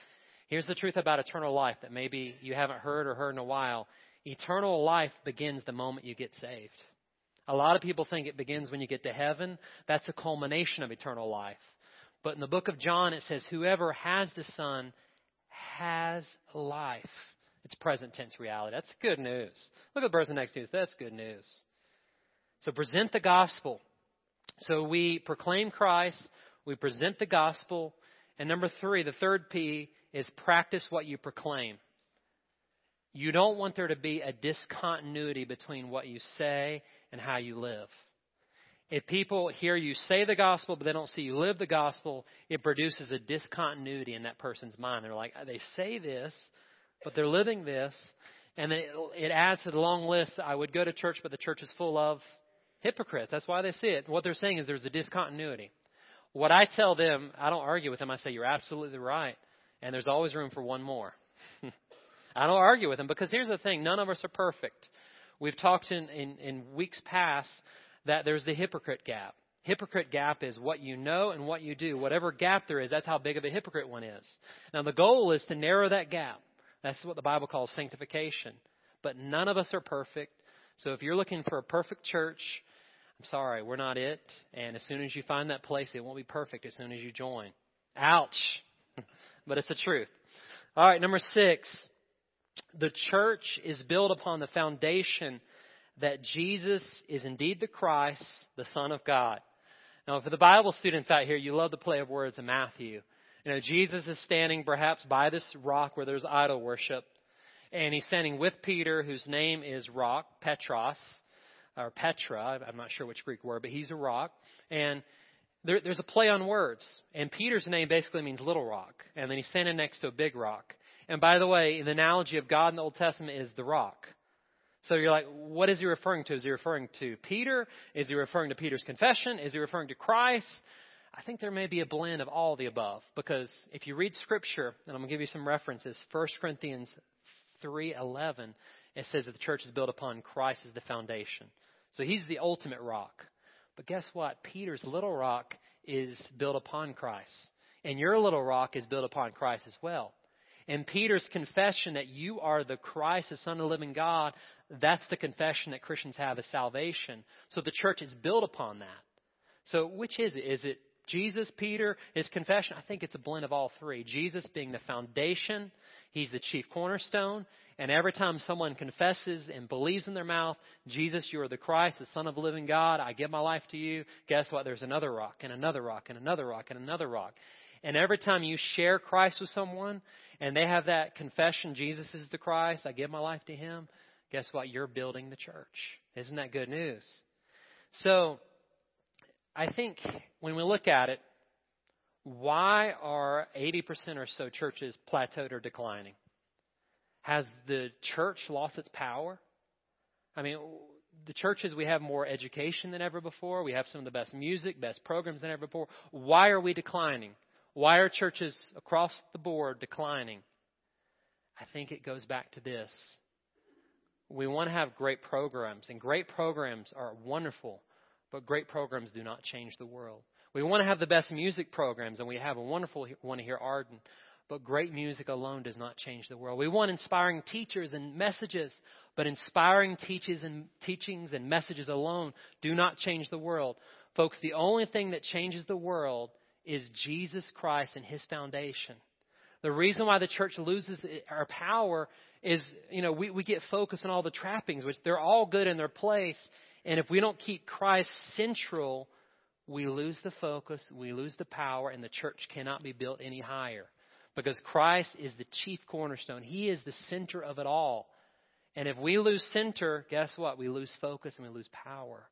Here's 0.48 0.66
the 0.66 0.74
truth 0.74 0.96
about 0.96 1.18
eternal 1.18 1.54
life 1.54 1.76
that 1.82 1.92
maybe 1.92 2.34
you 2.40 2.54
haven't 2.54 2.80
heard 2.80 3.06
or 3.06 3.14
heard 3.14 3.34
in 3.34 3.38
a 3.38 3.44
while. 3.44 3.88
Eternal 4.24 4.84
life 4.84 5.12
begins 5.24 5.62
the 5.64 5.72
moment 5.72 6.06
you 6.06 6.14
get 6.14 6.34
saved. 6.34 6.72
A 7.48 7.54
lot 7.54 7.74
of 7.74 7.82
people 7.82 8.04
think 8.04 8.26
it 8.26 8.36
begins 8.36 8.70
when 8.70 8.80
you 8.80 8.86
get 8.86 9.02
to 9.04 9.12
heaven. 9.12 9.58
That's 9.88 10.08
a 10.08 10.12
culmination 10.12 10.84
of 10.84 10.92
eternal 10.92 11.28
life. 11.28 11.56
But 12.22 12.34
in 12.34 12.40
the 12.40 12.46
book 12.46 12.68
of 12.68 12.78
John, 12.78 13.12
it 13.12 13.22
says, 13.26 13.44
Whoever 13.50 13.92
has 13.92 14.30
the 14.34 14.44
Son 14.56 14.92
has 15.78 16.26
life. 16.54 17.04
It's 17.64 17.74
present 17.76 18.14
tense 18.14 18.38
reality. 18.40 18.74
That's 18.74 18.92
good 19.02 19.18
news. 19.18 19.52
Look 19.94 20.04
at 20.04 20.08
the 20.08 20.10
person 20.10 20.34
next 20.36 20.52
to 20.52 20.60
you. 20.60 20.66
That's 20.72 20.94
good 20.98 21.12
news. 21.12 21.46
So 22.64 22.72
present 22.72 23.12
the 23.12 23.20
gospel. 23.20 23.80
So 24.62 24.82
we 24.82 25.18
proclaim 25.18 25.70
Christ, 25.70 26.20
we 26.66 26.74
present 26.74 27.18
the 27.18 27.26
gospel, 27.26 27.94
and 28.38 28.48
number 28.48 28.70
three, 28.80 29.02
the 29.02 29.12
third 29.12 29.48
P 29.50 29.90
is 30.12 30.28
practice 30.44 30.86
what 30.90 31.06
you 31.06 31.16
proclaim. 31.16 31.78
You 33.12 33.32
don't 33.32 33.58
want 33.58 33.76
there 33.76 33.88
to 33.88 33.96
be 33.96 34.20
a 34.20 34.32
discontinuity 34.32 35.44
between 35.44 35.88
what 35.88 36.06
you 36.06 36.20
say 36.38 36.82
and 37.12 37.20
how 37.20 37.38
you 37.38 37.58
live. 37.58 37.88
If 38.90 39.06
people 39.06 39.48
hear 39.48 39.76
you 39.76 39.94
say 39.94 40.24
the 40.24 40.34
gospel, 40.34 40.74
but 40.74 40.84
they 40.84 40.92
don't 40.92 41.08
see 41.10 41.22
you 41.22 41.36
live 41.36 41.58
the 41.58 41.66
gospel, 41.66 42.26
it 42.48 42.62
produces 42.62 43.12
a 43.12 43.20
discontinuity 43.20 44.14
in 44.14 44.24
that 44.24 44.38
person's 44.38 44.76
mind. 44.78 45.04
They're 45.04 45.14
like, 45.14 45.32
they 45.46 45.60
say 45.76 46.00
this, 46.00 46.34
but 47.04 47.14
they're 47.14 47.26
living 47.26 47.64
this. 47.64 47.94
And 48.56 48.72
it, 48.72 48.90
it 49.16 49.30
adds 49.30 49.62
to 49.62 49.70
the 49.70 49.78
long 49.78 50.06
list. 50.06 50.32
I 50.44 50.56
would 50.56 50.72
go 50.72 50.82
to 50.82 50.92
church, 50.92 51.18
but 51.22 51.30
the 51.30 51.38
church 51.38 51.62
is 51.62 51.72
full 51.78 51.96
of 51.96 52.20
hypocrites. 52.80 53.30
That's 53.30 53.46
why 53.46 53.62
they 53.62 53.72
see 53.72 53.86
it. 53.86 54.08
What 54.08 54.24
they're 54.24 54.34
saying 54.34 54.58
is 54.58 54.66
there's 54.66 54.84
a 54.84 54.90
discontinuity. 54.90 55.70
What 56.32 56.50
I 56.50 56.64
tell 56.64 56.96
them, 56.96 57.30
I 57.38 57.48
don't 57.50 57.62
argue 57.62 57.90
with 57.90 58.00
them. 58.00 58.10
I 58.10 58.16
say, 58.16 58.30
you're 58.30 58.44
absolutely 58.44 58.98
right. 58.98 59.36
And 59.82 59.94
there's 59.94 60.08
always 60.08 60.34
room 60.34 60.50
for 60.50 60.62
one 60.62 60.82
more. 60.82 61.12
I 62.36 62.46
don't 62.46 62.56
argue 62.56 62.88
with 62.88 62.98
them 62.98 63.06
because 63.06 63.30
here's 63.30 63.48
the 63.48 63.58
thing 63.58 63.84
none 63.84 64.00
of 64.00 64.08
us 64.08 64.20
are 64.24 64.28
perfect. 64.28 64.88
We've 65.38 65.56
talked 65.56 65.90
in, 65.90 66.08
in, 66.08 66.36
in 66.38 66.74
weeks 66.74 67.00
past 67.04 67.50
that 68.06 68.24
there's 68.24 68.44
the 68.44 68.54
hypocrite 68.54 69.04
gap. 69.04 69.34
Hypocrite 69.62 70.10
gap 70.10 70.42
is 70.42 70.58
what 70.58 70.80
you 70.80 70.96
know 70.96 71.30
and 71.30 71.46
what 71.46 71.62
you 71.62 71.74
do. 71.74 71.98
Whatever 71.98 72.32
gap 72.32 72.66
there 72.66 72.80
is, 72.80 72.90
that's 72.90 73.06
how 73.06 73.18
big 73.18 73.36
of 73.36 73.44
a 73.44 73.50
hypocrite 73.50 73.88
one 73.88 74.04
is. 74.04 74.26
Now, 74.72 74.82
the 74.82 74.92
goal 74.92 75.32
is 75.32 75.44
to 75.48 75.54
narrow 75.54 75.88
that 75.88 76.10
gap. 76.10 76.40
That's 76.82 77.02
what 77.04 77.16
the 77.16 77.22
Bible 77.22 77.46
calls 77.46 77.70
sanctification. 77.76 78.52
But 79.02 79.18
none 79.18 79.48
of 79.48 79.58
us 79.58 79.68
are 79.74 79.80
perfect. 79.80 80.32
So 80.78 80.92
if 80.92 81.02
you're 81.02 81.16
looking 81.16 81.42
for 81.48 81.58
a 81.58 81.62
perfect 81.62 82.04
church, 82.04 82.40
I'm 83.18 83.26
sorry, 83.26 83.62
we're 83.62 83.76
not 83.76 83.98
it. 83.98 84.20
And 84.54 84.76
as 84.76 84.82
soon 84.88 85.04
as 85.04 85.14
you 85.14 85.22
find 85.28 85.50
that 85.50 85.62
place, 85.62 85.90
it 85.92 86.02
won't 86.02 86.16
be 86.16 86.22
perfect 86.22 86.64
as 86.64 86.74
soon 86.74 86.90
as 86.90 87.00
you 87.00 87.12
join. 87.12 87.50
Ouch. 87.96 88.36
but 89.46 89.58
it's 89.58 89.68
the 89.68 89.74
truth. 89.74 90.08
All 90.74 90.86
right, 90.86 91.00
number 91.00 91.18
six. 91.34 91.68
The 92.78 92.90
church 93.10 93.44
is 93.62 93.82
built 93.82 94.10
upon 94.10 94.40
the 94.40 94.46
foundation 94.48 95.40
that 96.00 96.22
Jesus 96.22 96.82
is 97.08 97.24
indeed 97.24 97.60
the 97.60 97.66
Christ, 97.66 98.24
the 98.56 98.64
Son 98.72 98.92
of 98.92 99.04
God. 99.04 99.40
Now, 100.08 100.20
for 100.20 100.30
the 100.30 100.36
Bible 100.36 100.72
students 100.72 101.10
out 101.10 101.24
here, 101.24 101.36
you 101.36 101.54
love 101.54 101.70
the 101.70 101.76
play 101.76 102.00
of 102.00 102.08
words 102.08 102.38
in 102.38 102.46
Matthew. 102.46 103.02
You 103.44 103.52
know, 103.52 103.60
Jesus 103.60 104.06
is 104.06 104.22
standing 104.24 104.64
perhaps 104.64 105.04
by 105.04 105.30
this 105.30 105.44
rock 105.62 105.96
where 105.96 106.06
there's 106.06 106.24
idol 106.28 106.60
worship, 106.60 107.04
and 107.72 107.94
he's 107.94 108.04
standing 108.06 108.38
with 108.38 108.54
Peter, 108.62 109.02
whose 109.02 109.26
name 109.26 109.62
is 109.62 109.88
Rock, 109.88 110.26
Petros, 110.40 110.96
or 111.76 111.90
Petra. 111.90 112.60
I'm 112.66 112.76
not 112.76 112.90
sure 112.90 113.06
which 113.06 113.24
Greek 113.24 113.44
word, 113.44 113.62
but 113.62 113.70
he's 113.70 113.90
a 113.90 113.94
rock. 113.94 114.32
And 114.70 115.02
there, 115.64 115.80
there's 115.80 116.00
a 116.00 116.04
play 116.04 116.28
on 116.28 116.46
words. 116.46 116.84
And 117.14 117.30
Peter's 117.30 117.66
name 117.66 117.88
basically 117.88 118.22
means 118.22 118.40
little 118.40 118.64
rock. 118.64 118.94
And 119.14 119.30
then 119.30 119.36
he's 119.36 119.46
standing 119.48 119.76
next 119.76 120.00
to 120.00 120.08
a 120.08 120.12
big 120.12 120.34
rock. 120.34 120.74
And 121.08 121.20
by 121.20 121.38
the 121.38 121.46
way, 121.46 121.82
the 121.82 121.92
analogy 121.92 122.38
of 122.38 122.48
God 122.48 122.70
in 122.70 122.76
the 122.76 122.82
Old 122.82 122.96
Testament 122.96 123.38
is 123.38 123.50
the 123.56 123.64
rock. 123.64 124.06
So 124.88 124.94
you're 124.94 125.10
like, 125.10 125.26
what 125.32 125.68
is 125.68 125.78
he 125.78 125.86
referring 125.86 126.24
to? 126.24 126.34
Is 126.34 126.42
he 126.42 126.50
referring 126.50 126.88
to 127.00 127.16
Peter? 127.22 127.66
Is 127.94 128.08
he 128.08 128.14
referring 128.14 128.50
to 128.50 128.56
Peter's 128.56 128.82
confession? 128.84 129.38
Is 129.38 129.52
he 129.52 129.58
referring 129.58 129.88
to 129.88 129.94
Christ? 129.94 130.46
I 131.14 131.22
think 131.22 131.40
there 131.40 131.50
may 131.50 131.66
be 131.66 131.80
a 131.80 131.86
blend 131.86 132.22
of 132.22 132.28
all 132.28 132.56
the 132.56 132.66
above 132.66 133.02
because 133.14 133.50
if 133.72 133.86
you 133.86 133.94
read 133.94 134.14
scripture, 134.14 134.74
and 134.86 134.94
I'm 134.94 135.02
going 135.02 135.08
to 135.08 135.14
give 135.14 135.20
you 135.20 135.26
some 135.26 135.46
references, 135.46 135.96
1 136.12 136.26
Corinthians 136.40 136.88
3:11, 137.62 138.54
it 138.94 139.06
says 139.10 139.26
that 139.26 139.32
the 139.32 139.38
church 139.38 139.64
is 139.64 139.70
built 139.70 139.88
upon 139.88 140.22
Christ 140.22 140.60
as 140.66 140.72
the 140.72 140.80
foundation. 140.82 141.46
So 141.92 142.04
he's 142.04 142.26
the 142.28 142.38
ultimate 142.38 142.80
rock. 142.80 143.26
But 143.76 143.86
guess 143.86 144.04
what? 144.12 144.42
Peter's 144.42 144.84
little 144.84 145.12
rock 145.12 145.54
is 145.84 146.16
built 146.38 146.56
upon 146.56 146.94
Christ. 146.94 147.50
And 147.84 147.98
your 147.98 148.18
little 148.18 148.42
rock 148.42 148.76
is 148.76 148.86
built 148.86 149.04
upon 149.04 149.32
Christ 149.32 149.64
as 149.66 149.76
well. 149.82 150.12
And 150.68 150.86
Peter's 150.86 151.28
confession 151.32 151.94
that 151.94 152.08
you 152.08 152.40
are 152.40 152.62
the 152.62 152.76
Christ, 152.76 153.30
the 153.30 153.36
Son 153.38 153.54
of 153.54 153.58
the 153.58 153.64
living 153.64 153.92
God, 153.92 154.34
that's 154.80 155.06
the 155.10 155.16
confession 155.16 155.72
that 155.72 155.82
Christians 155.82 156.16
have 156.16 156.38
as 156.38 156.46
salvation. 156.46 157.24
So 157.50 157.60
the 157.60 157.72
church 157.72 158.02
is 158.02 158.12
built 158.22 158.44
upon 158.44 158.80
that. 158.80 158.88
So 159.66 159.86
which 159.86 160.18
is 160.18 160.34
it? 160.36 160.40
Is 160.40 160.64
it 160.64 160.80
Jesus, 161.06 161.50
Peter, 161.56 161.96
his 162.14 162.28
confession? 162.28 162.76
I 162.78 162.82
think 162.86 163.02
it's 163.02 163.14
a 163.14 163.18
blend 163.18 163.44
of 163.44 163.52
all 163.52 163.72
three. 163.80 164.04
Jesus 164.04 164.46
being 164.54 164.70
the 164.72 164.78
foundation, 164.86 165.72
he's 166.12 166.30
the 166.30 166.38
chief 166.38 166.66
cornerstone, 166.72 167.46
and 167.78 167.90
every 167.90 168.12
time 168.12 168.38
someone 168.46 168.74
confesses 168.74 169.48
and 169.52 169.68
believes 169.68 170.06
in 170.06 170.14
their 170.14 170.22
mouth, 170.22 170.56
Jesus, 170.86 171.26
you 171.32 171.40
are 171.40 171.48
the 171.48 171.56
Christ, 171.56 171.98
the 171.98 172.06
Son 172.12 172.26
of 172.26 172.34
the 172.34 172.40
living 172.40 172.66
God, 172.66 173.00
I 173.00 173.12
give 173.12 173.30
my 173.30 173.40
life 173.40 173.62
to 173.70 173.76
you, 173.76 174.04
guess 174.28 174.46
what? 174.50 174.64
There's 174.64 174.82
another 174.82 175.10
rock, 175.12 175.36
and 175.40 175.52
another 175.52 175.82
rock, 175.82 176.04
and 176.10 176.18
another 176.18 176.46
rock, 176.46 176.66
and 176.68 176.78
another 176.78 177.08
rock. 177.08 177.32
And 177.82 177.96
every 177.96 178.18
time 178.18 178.42
you 178.42 178.58
share 178.76 178.98
Christ 178.98 179.38
with 179.40 179.48
someone, 179.50 180.02
and 180.40 180.54
they 180.54 180.66
have 180.66 180.86
that 180.86 181.16
confession, 181.16 181.74
Jesus 181.74 182.06
is 182.14 182.28
the 182.30 182.38
Christ, 182.38 182.84
I 182.84 182.92
give 182.92 183.10
my 183.10 183.18
life 183.18 183.40
to 183.46 183.56
him, 183.56 183.88
guess 184.30 184.48
what? 184.52 184.68
You're 184.68 184.86
building 184.86 185.30
the 185.30 185.36
church. 185.36 185.66
Isn't 186.16 186.36
that 186.36 186.52
good 186.52 186.68
news? 186.68 187.04
So, 188.02 188.38
I 189.54 189.72
think 189.72 189.98
when 190.40 190.56
we 190.56 190.62
look 190.62 190.88
at 190.88 191.08
it, 191.08 191.20
why 192.24 192.92
are 193.02 193.48
80% 193.58 194.16
or 194.16 194.26
so 194.36 194.48
churches 194.48 194.96
plateaued 195.12 195.52
or 195.52 195.60
declining? 195.60 196.14
Has 197.22 197.46
the 197.66 197.88
church 198.14 198.38
lost 198.48 198.78
its 198.78 198.88
power? 198.92 199.38
I 200.36 200.42
mean, 200.42 200.58
the 201.26 201.32
churches, 201.32 201.74
we 201.74 201.84
have 201.84 202.00
more 202.00 202.26
education 202.26 202.90
than 202.90 203.02
ever 203.02 203.20
before. 203.20 203.62
We 203.62 203.72
have 203.72 203.86
some 203.92 204.00
of 204.00 204.04
the 204.04 204.10
best 204.10 204.32
music, 204.32 204.80
best 204.80 205.04
programs 205.04 205.40
than 205.40 205.50
ever 205.50 205.66
before. 205.66 205.88
Why 206.12 206.48
are 206.48 206.60
we 206.60 206.74
declining? 206.74 207.32
Why 207.74 207.98
are 207.98 208.08
churches 208.08 208.56
across 208.76 209.18
the 209.32 209.38
board 209.38 209.80
declining? 209.80 210.40
I 211.60 211.64
think 211.72 211.92
it 211.92 212.04
goes 212.04 212.24
back 212.24 212.50
to 212.52 212.60
this. 212.60 212.90
We 214.30 214.46
want 214.46 214.68
to 214.68 214.72
have 214.72 214.94
great 214.94 215.22
programs, 215.22 215.86
and 215.88 216.00
great 216.00 216.28
programs 216.28 216.92
are 216.96 217.14
wonderful, 217.24 217.82
but 218.30 218.46
great 218.46 218.68
programs 218.68 219.10
do 219.10 219.24
not 219.24 219.42
change 219.42 219.76
the 219.78 219.86
world. 219.86 220.22
We 220.54 220.62
want 220.62 220.82
to 220.82 220.86
have 220.86 221.00
the 221.00 221.06
best 221.06 221.32
music 221.32 221.72
programs, 221.72 222.20
and 222.20 222.28
we 222.28 222.36
have 222.36 222.56
a 222.56 222.62
wonderful 222.62 223.08
one 223.22 223.40
here, 223.40 223.58
Arden. 223.60 223.98
But 224.48 224.64
great 224.64 224.92
music 224.92 225.28
alone 225.28 225.62
does 225.62 225.76
not 225.76 225.96
change 225.96 226.28
the 226.28 226.36
world. 226.36 226.58
We 226.58 226.66
want 226.66 226.90
inspiring 226.90 227.42
teachers 227.42 227.92
and 227.92 228.16
messages, 228.16 228.72
but 229.16 229.28
inspiring 229.28 229.96
teachings 229.96 230.42
and 230.42 230.64
teachings 230.84 231.32
and 231.32 231.48
messages 231.48 231.88
alone 231.88 232.32
do 232.62 232.74
not 232.74 232.98
change 232.98 233.30
the 233.30 233.38
world. 233.38 233.76
Folks, 234.16 234.36
the 234.42 234.54
only 234.54 234.86
thing 234.86 235.12
that 235.12 235.22
changes 235.22 235.64
the 235.66 235.76
world 235.76 236.30
is 236.64 236.84
Jesus 237.04 237.44
Christ 237.54 237.92
and 237.94 238.04
his 238.04 238.22
foundation. 238.28 238.96
The 239.62 239.72
reason 239.72 240.06
why 240.06 240.18
the 240.18 240.26
church 240.26 240.58
loses 240.58 241.00
our 241.28 241.46
power 241.46 242.08
is, 242.42 242.64
you 242.90 243.02
know, 243.02 243.12
we, 243.12 243.30
we 243.30 243.44
get 243.44 243.60
focused 243.70 244.04
on 244.04 244.10
all 244.10 244.22
the 244.22 244.30
trappings, 244.30 244.84
which 244.84 244.96
they're 245.04 245.18
all 245.18 245.46
good 245.46 245.66
in 245.66 245.76
their 245.76 245.88
place. 245.88 246.38
And 246.84 246.98
if 246.98 247.10
we 247.10 247.20
don't 247.20 247.38
keep 247.38 247.66
Christ 247.66 248.08
central, 248.36 249.08
we 249.66 249.86
lose 249.86 250.18
the 250.24 250.32
focus, 250.40 250.80
we 250.92 251.12
lose 251.12 251.34
the 251.38 251.44
power, 251.44 251.90
and 251.90 252.02
the 252.02 252.08
church 252.08 252.48
cannot 252.52 252.82
be 252.82 252.92
built 252.92 253.20
any 253.22 253.40
higher. 253.40 253.86
Because 254.34 254.58
Christ 254.64 255.10
is 255.18 255.32
the 255.36 255.46
chief 255.64 255.80
cornerstone. 255.86 256.42
He 256.42 256.68
is 256.68 256.80
the 256.84 256.94
center 257.10 257.42
of 257.42 257.58
it 257.58 257.66
all. 257.66 258.08
And 258.76 258.88
if 258.88 258.96
we 258.96 259.18
lose 259.18 259.46
center, 259.52 260.06
guess 260.10 260.30
what? 260.36 260.56
We 260.56 260.68
lose 260.68 260.90
focus 261.00 261.34
and 261.36 261.46
we 261.46 261.52
lose 261.52 261.68
power. 261.84 262.28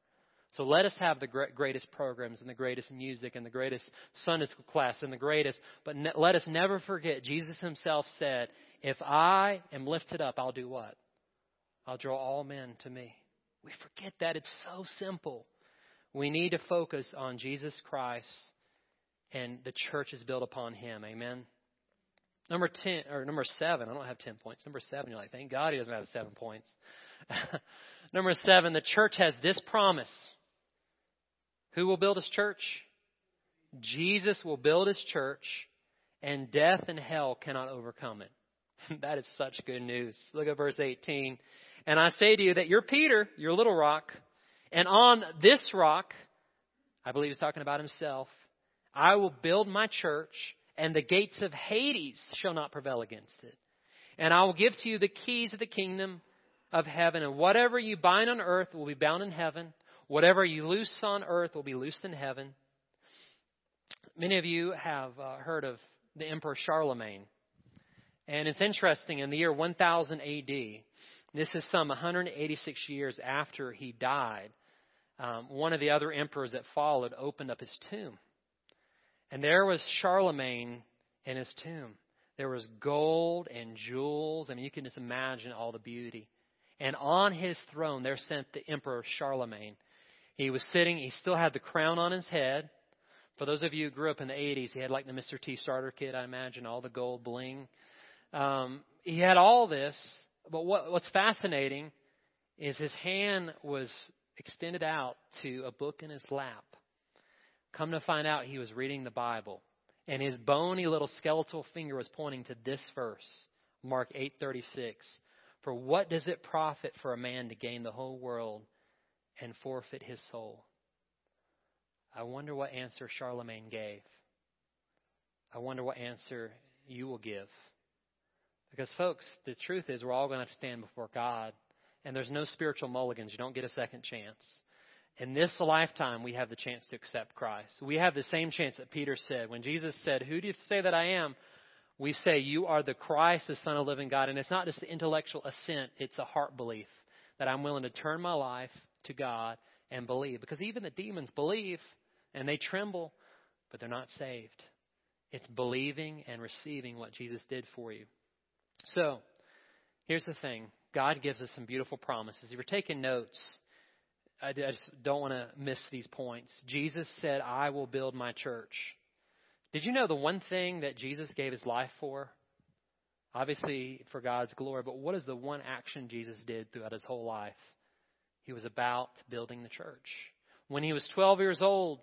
So 0.57 0.65
let 0.65 0.85
us 0.85 0.95
have 0.99 1.21
the 1.21 1.29
greatest 1.55 1.91
programs 1.93 2.41
and 2.41 2.49
the 2.49 2.55
greatest 2.55 2.91
music 2.91 3.37
and 3.37 3.45
the 3.45 3.51
greatest 3.51 3.85
Sunday 4.25 4.47
school 4.47 4.65
class 4.71 4.97
and 5.03 5.13
the 5.13 5.19
greatest. 5.19 5.59
But 5.85 5.97
ne- 5.97 6.13
let 6.17 6.35
us 6.35 6.43
never 6.47 6.81
forget, 6.81 7.23
Jesus 7.23 7.59
himself 7.61 8.07
said, 8.19 8.49
If 8.83 8.97
I 9.03 9.63
am 9.73 9.87
lifted 9.87 10.21
up, 10.21 10.35
I'll 10.39 10.53
do 10.53 10.69
what? 10.69 10.97
I'll 11.87 11.99
draw 11.99 12.17
all 12.17 12.45
men 12.45 12.75
to 12.83 12.91
me. 12.91 13.15
We 13.65 13.71
forget 13.83 14.15
that. 14.21 14.37
It's 14.37 14.51
so 14.65 14.85
simple. 14.99 15.47
We 16.15 16.31
need 16.31 16.51
to 16.51 16.59
focus 16.69 17.07
on 17.17 17.39
Jesus 17.39 17.81
Christ 17.89 18.27
and 19.33 19.59
the 19.65 19.73
church 19.91 20.13
is 20.13 20.23
built 20.25 20.43
upon 20.43 20.75
him. 20.75 21.05
Amen. 21.05 21.45
Number 22.51 22.69
10, 22.69 23.03
or 23.13 23.25
number 23.25 23.45
7, 23.45 23.89
I 23.89 23.93
don't 23.93 24.07
have 24.07 24.19
10 24.19 24.37
points. 24.43 24.65
Number 24.65 24.81
7, 24.81 25.11
you're 25.11 25.19
like, 25.19 25.31
thank 25.31 25.51
God 25.51 25.73
he 25.73 25.79
doesn't 25.79 25.93
have 25.93 26.07
7 26.13 26.33
points. 26.35 26.67
number 28.15 28.33
7, 28.45 28.73
the 28.73 28.81
church 28.81 29.17
has 29.19 29.35
this 29.43 29.61
promise. 29.71 30.09
Who 31.73 31.87
will 31.87 31.97
build 31.97 32.17
his 32.17 32.29
church? 32.29 32.61
Jesus 33.81 34.41
will 34.45 34.57
build 34.57 34.89
his 34.89 34.99
church, 35.13 35.45
and 36.23 36.51
death 36.51 36.85
and 36.89 36.99
hell 36.99 37.39
cannot 37.41 37.69
overcome 37.69 38.23
it. 38.23 38.31
that 39.03 39.19
is 39.19 39.27
such 39.37 39.61
good 39.67 39.83
news. 39.83 40.17
Look 40.33 40.49
at 40.49 40.57
verse 40.57 40.79
18. 40.79 41.39
And 41.87 41.99
I 41.99 42.11
say 42.11 42.37
to 42.37 42.43
you 42.43 42.55
that 42.55 42.69
you're 42.69 42.83
Peter, 42.83 43.29
your 43.37 43.53
little 43.53 43.75
rock, 43.75 44.13
and 44.73 44.87
on 44.87 45.23
this 45.41 45.67
rock, 45.73 46.13
I 47.05 47.13
believe 47.13 47.31
he's 47.31 47.39
talking 47.39 47.63
about 47.63 47.81
himself, 47.81 48.29
I 48.95 49.17
will 49.17 49.33
build 49.43 49.69
my 49.69 49.87
church 49.87 50.35
and 50.79 50.95
the 50.95 51.03
gates 51.03 51.43
of 51.43 51.53
Hades 51.53 52.19
shall 52.37 52.55
not 52.55 52.73
prevail 52.73 53.03
against 53.03 53.37
it. 53.43 53.55
And 54.17 54.33
I 54.33 54.45
will 54.45 54.55
give 54.55 54.73
to 54.83 54.89
you 54.89 54.99
the 54.99 55.09
keys 55.09 55.53
of 55.53 55.59
the 55.59 55.67
kingdom 55.67 56.23
of 56.73 56.87
heaven, 56.87 57.23
and 57.23 57.37
whatever 57.37 57.79
you 57.79 57.97
bind 57.97 58.31
on 58.31 58.41
earth 58.41 58.75
will 58.75 58.87
be 58.87 58.95
bound 58.95 59.23
in 59.23 59.31
heaven, 59.31 59.73
whatever 60.09 60.45
you 60.45 60.67
loose 60.67 60.99
on 61.03 61.23
earth 61.23 61.55
will 61.55 61.63
be 61.63 61.75
loosed 61.75 62.05
in 62.05 62.13
heaven. 62.13 62.55
Many 64.19 64.39
of 64.39 64.45
you 64.45 64.73
have 64.73 65.13
uh, 65.19 65.37
heard 65.37 65.65
of 65.65 65.77
the 66.17 66.27
Emperor 66.27 66.57
Charlemagne. 66.57 67.23
And 68.27 68.49
it's 68.49 68.61
interesting, 68.61 69.21
in 69.21 69.31
the 69.31 69.37
year 69.37 69.53
1000 69.53 70.21
AD, 70.21 70.83
this 71.35 71.55
is 71.55 71.65
some 71.71 71.89
186 71.89 72.89
years 72.89 73.19
after 73.25 73.73
he 73.73 73.93
died, 73.93 74.51
um, 75.19 75.49
one 75.49 75.73
of 75.73 75.81
the 75.81 75.91
other 75.91 76.11
emperors 76.11 76.53
that 76.53 76.63
followed 76.75 77.15
opened 77.17 77.51
up 77.51 77.61
his 77.61 77.75
tomb. 77.91 78.19
And 79.31 79.43
there 79.43 79.65
was 79.65 79.83
Charlemagne 80.01 80.83
in 81.25 81.37
his 81.37 81.53
tomb. 81.63 81.95
There 82.39 82.49
was 82.49 82.67
gold 82.81 83.49
and 83.49 83.77
jewels. 83.77 84.49
I 84.49 84.55
mean, 84.55 84.65
you 84.65 84.71
can 84.71 84.85
just 84.85 84.97
imagine 84.97 85.53
all 85.53 85.73
the 85.73 85.79
beauty. 85.79 86.29
And 86.81 86.97
on 86.97 87.33
his 87.33 87.59
throne, 87.73 88.03
there 88.03 88.17
sat 88.17 88.47
the 88.55 88.67
Emperor 88.69 89.03
Charlemagne. 89.19 89.77
He 90.39 90.51
was 90.51 90.65
sitting, 90.73 90.99
he 90.99 91.11
still 91.11 91.37
had 91.37 91.53
the 91.53 91.59
crown 91.59 91.99
on 91.99 92.13
his 92.13 92.27
head. 92.29 92.71
For 93.39 93.45
those 93.45 93.63
of 93.63 93.75
you 93.75 93.87
who 93.87 93.91
grew 93.91 94.11
up 94.13 94.21
in 94.21 94.29
the 94.29 94.35
80s, 94.35 94.71
he 94.71 94.79
had 94.79 94.91
like 94.91 95.05
the 95.05 95.13
Mr. 95.13 95.39
T 95.39 95.57
starter 95.57 95.91
kit, 95.91 96.15
I 96.15 96.23
imagine, 96.23 96.65
all 96.65 96.81
the 96.81 96.89
gold 96.89 97.25
bling. 97.25 97.67
Um, 98.33 98.83
he 99.03 99.19
had 99.19 99.37
all 99.37 99.67
this, 99.67 99.97
but 100.51 100.65
what, 100.65 100.93
what's 100.93 101.11
fascinating 101.11 101.91
is 102.57 102.79
his 102.79 102.93
hand 103.03 103.53
was 103.65 103.91
extended 104.37 104.85
out 104.85 105.17
to 105.43 105.65
a 105.67 105.73
book 105.73 106.03
in 106.05 106.11
his 106.11 106.25
lap. 106.31 106.65
Come 107.73 107.91
to 107.91 108.01
find 108.01 108.27
out, 108.27 108.45
he 108.45 108.59
was 108.59 108.73
reading 108.73 109.03
the 109.03 109.11
Bible, 109.11 109.61
and 110.07 110.23
his 110.23 110.39
bony 110.39 110.87
little 110.87 111.11
skeletal 111.19 111.67
finger 111.75 111.97
was 111.97 112.09
pointing 112.17 112.45
to 112.45 112.57
this 112.65 112.81
verse, 112.95 113.47
Mark 113.83 114.13
8:36. 114.15 114.95
For 115.63 115.75
what 115.75 116.09
does 116.09 116.29
it 116.29 116.45
profit 116.45 116.95
for 117.03 117.13
a 117.13 117.19
man 117.19 117.49
to 117.49 117.57
gain 117.57 117.83
the 117.83 117.93
whole 117.93 118.19
world 118.19 118.63
and 119.41 119.55
forfeit 119.63 120.03
his 120.03 120.21
soul? 120.31 120.65
I 122.17 122.23
wonder 122.23 122.55
what 122.55 122.73
answer 122.73 123.09
Charlemagne 123.19 123.69
gave. 123.71 124.01
I 125.55 125.59
wonder 125.59 125.83
what 125.83 125.99
answer 125.99 126.51
you 126.87 127.07
will 127.07 127.19
give. 127.19 127.49
Because, 128.71 128.91
folks, 128.99 129.25
the 129.47 129.55
truth 129.55 129.89
is 129.89 130.05
we're 130.05 130.13
all 130.13 130.29
going 130.29 130.47
to 130.47 130.53
stand 130.55 130.83
before 130.83 131.09
God, 131.15 131.53
and 132.05 132.15
there's 132.15 132.31
no 132.31 132.45
spiritual 132.45 132.89
mulligans. 132.89 133.33
You 133.33 133.39
don't 133.39 133.55
get 133.55 133.65
a 133.65 133.71
second 133.71 134.03
chance 134.03 134.37
in 135.19 135.35
this 135.35 135.53
lifetime, 135.59 136.23
we 136.23 136.35
have 136.35 136.49
the 136.49 136.57
chance 136.57 136.85
to 136.91 136.97
accept 136.97 137.35
Christ. 137.35 137.73
We 137.83 137.97
have 137.97 138.15
the 138.15 138.23
same 138.25 138.51
chance 138.51 138.77
that 138.77 138.91
Peter 138.91 139.17
said. 139.17 139.51
When 139.51 139.63
Jesus 139.63 139.95
said, 140.05 140.23
Who 140.23 140.41
do 140.41 140.47
you 140.47 140.55
say 140.69 140.81
that 140.81 140.95
I 140.95 141.11
am? 141.11 141.35
We 141.99 142.13
say, 142.13 142.39
You 142.39 142.67
are 142.67 142.83
the 142.83 142.95
Christ, 142.95 143.49
the 143.49 143.57
Son 143.57 143.77
of 143.77 143.85
the 143.85 143.91
living 143.91 144.09
God. 144.09 144.29
And 144.29 144.39
it's 144.39 144.51
not 144.51 144.67
just 144.67 144.81
the 144.81 144.91
intellectual 144.91 145.45
assent, 145.45 145.91
it's 145.97 146.19
a 146.19 146.25
heart 146.25 146.57
belief 146.57 146.87
that 147.39 147.49
I'm 147.49 147.63
willing 147.63 147.83
to 147.83 147.91
turn 147.91 148.21
my 148.21 148.33
life 148.33 148.71
to 149.09 149.13
God 149.13 149.59
and 149.91 150.07
believe. 150.07 150.41
Because 150.41 150.61
even 150.61 150.83
the 150.83 150.91
demons 150.91 151.31
believe 151.35 151.81
and 152.35 152.49
they 152.49 152.57
tremble, 152.57 153.13
but 153.71 153.81
they're 153.81 153.89
not 153.89 154.09
saved. 154.19 154.63
It's 155.33 155.47
believing 155.49 156.25
and 156.27 156.41
receiving 156.41 156.99
what 156.99 157.13
Jesus 157.13 157.43
did 157.51 157.65
for 157.75 157.93
you. 157.93 158.05
So, 158.95 159.19
here's 160.07 160.25
the 160.25 160.37
thing 160.41 160.69
God 160.95 161.21
gives 161.23 161.41
us 161.41 161.51
some 161.55 161.67
beautiful 161.67 161.99
promises. 161.99 162.45
If 162.45 162.53
you're 162.53 162.63
taking 162.63 163.01
notes, 163.01 163.39
I 164.41 164.53
just 164.53 164.91
don't 165.03 165.21
want 165.21 165.35
to 165.35 165.49
miss 165.59 165.81
these 165.91 166.07
points. 166.07 166.51
Jesus 166.67 167.09
said, 167.21 167.41
I 167.41 167.71
will 167.71 167.87
build 167.87 168.15
my 168.15 168.33
church. 168.33 168.73
Did 169.73 169.85
you 169.85 169.93
know 169.93 170.07
the 170.07 170.15
one 170.15 170.41
thing 170.49 170.81
that 170.81 170.97
Jesus 170.97 171.31
gave 171.37 171.53
his 171.53 171.67
life 171.67 171.91
for? 172.01 172.31
obviously 173.35 174.05
for 174.11 174.21
God's 174.21 174.53
glory, 174.55 174.83
but 174.85 174.99
what 174.99 175.15
is 175.15 175.25
the 175.25 175.37
one 175.37 175.61
action 175.67 176.09
Jesus 176.09 176.37
did 176.47 176.71
throughout 176.73 176.93
his 176.93 177.05
whole 177.05 177.25
life? 177.25 177.53
He 178.49 178.55
was 178.55 178.65
about 178.65 179.11
building 179.29 179.63
the 179.63 179.69
church. 179.69 180.09
When 180.69 180.83
he 180.83 180.95
was 180.95 181.07
12 181.15 181.39
years 181.41 181.61
old, 181.61 182.01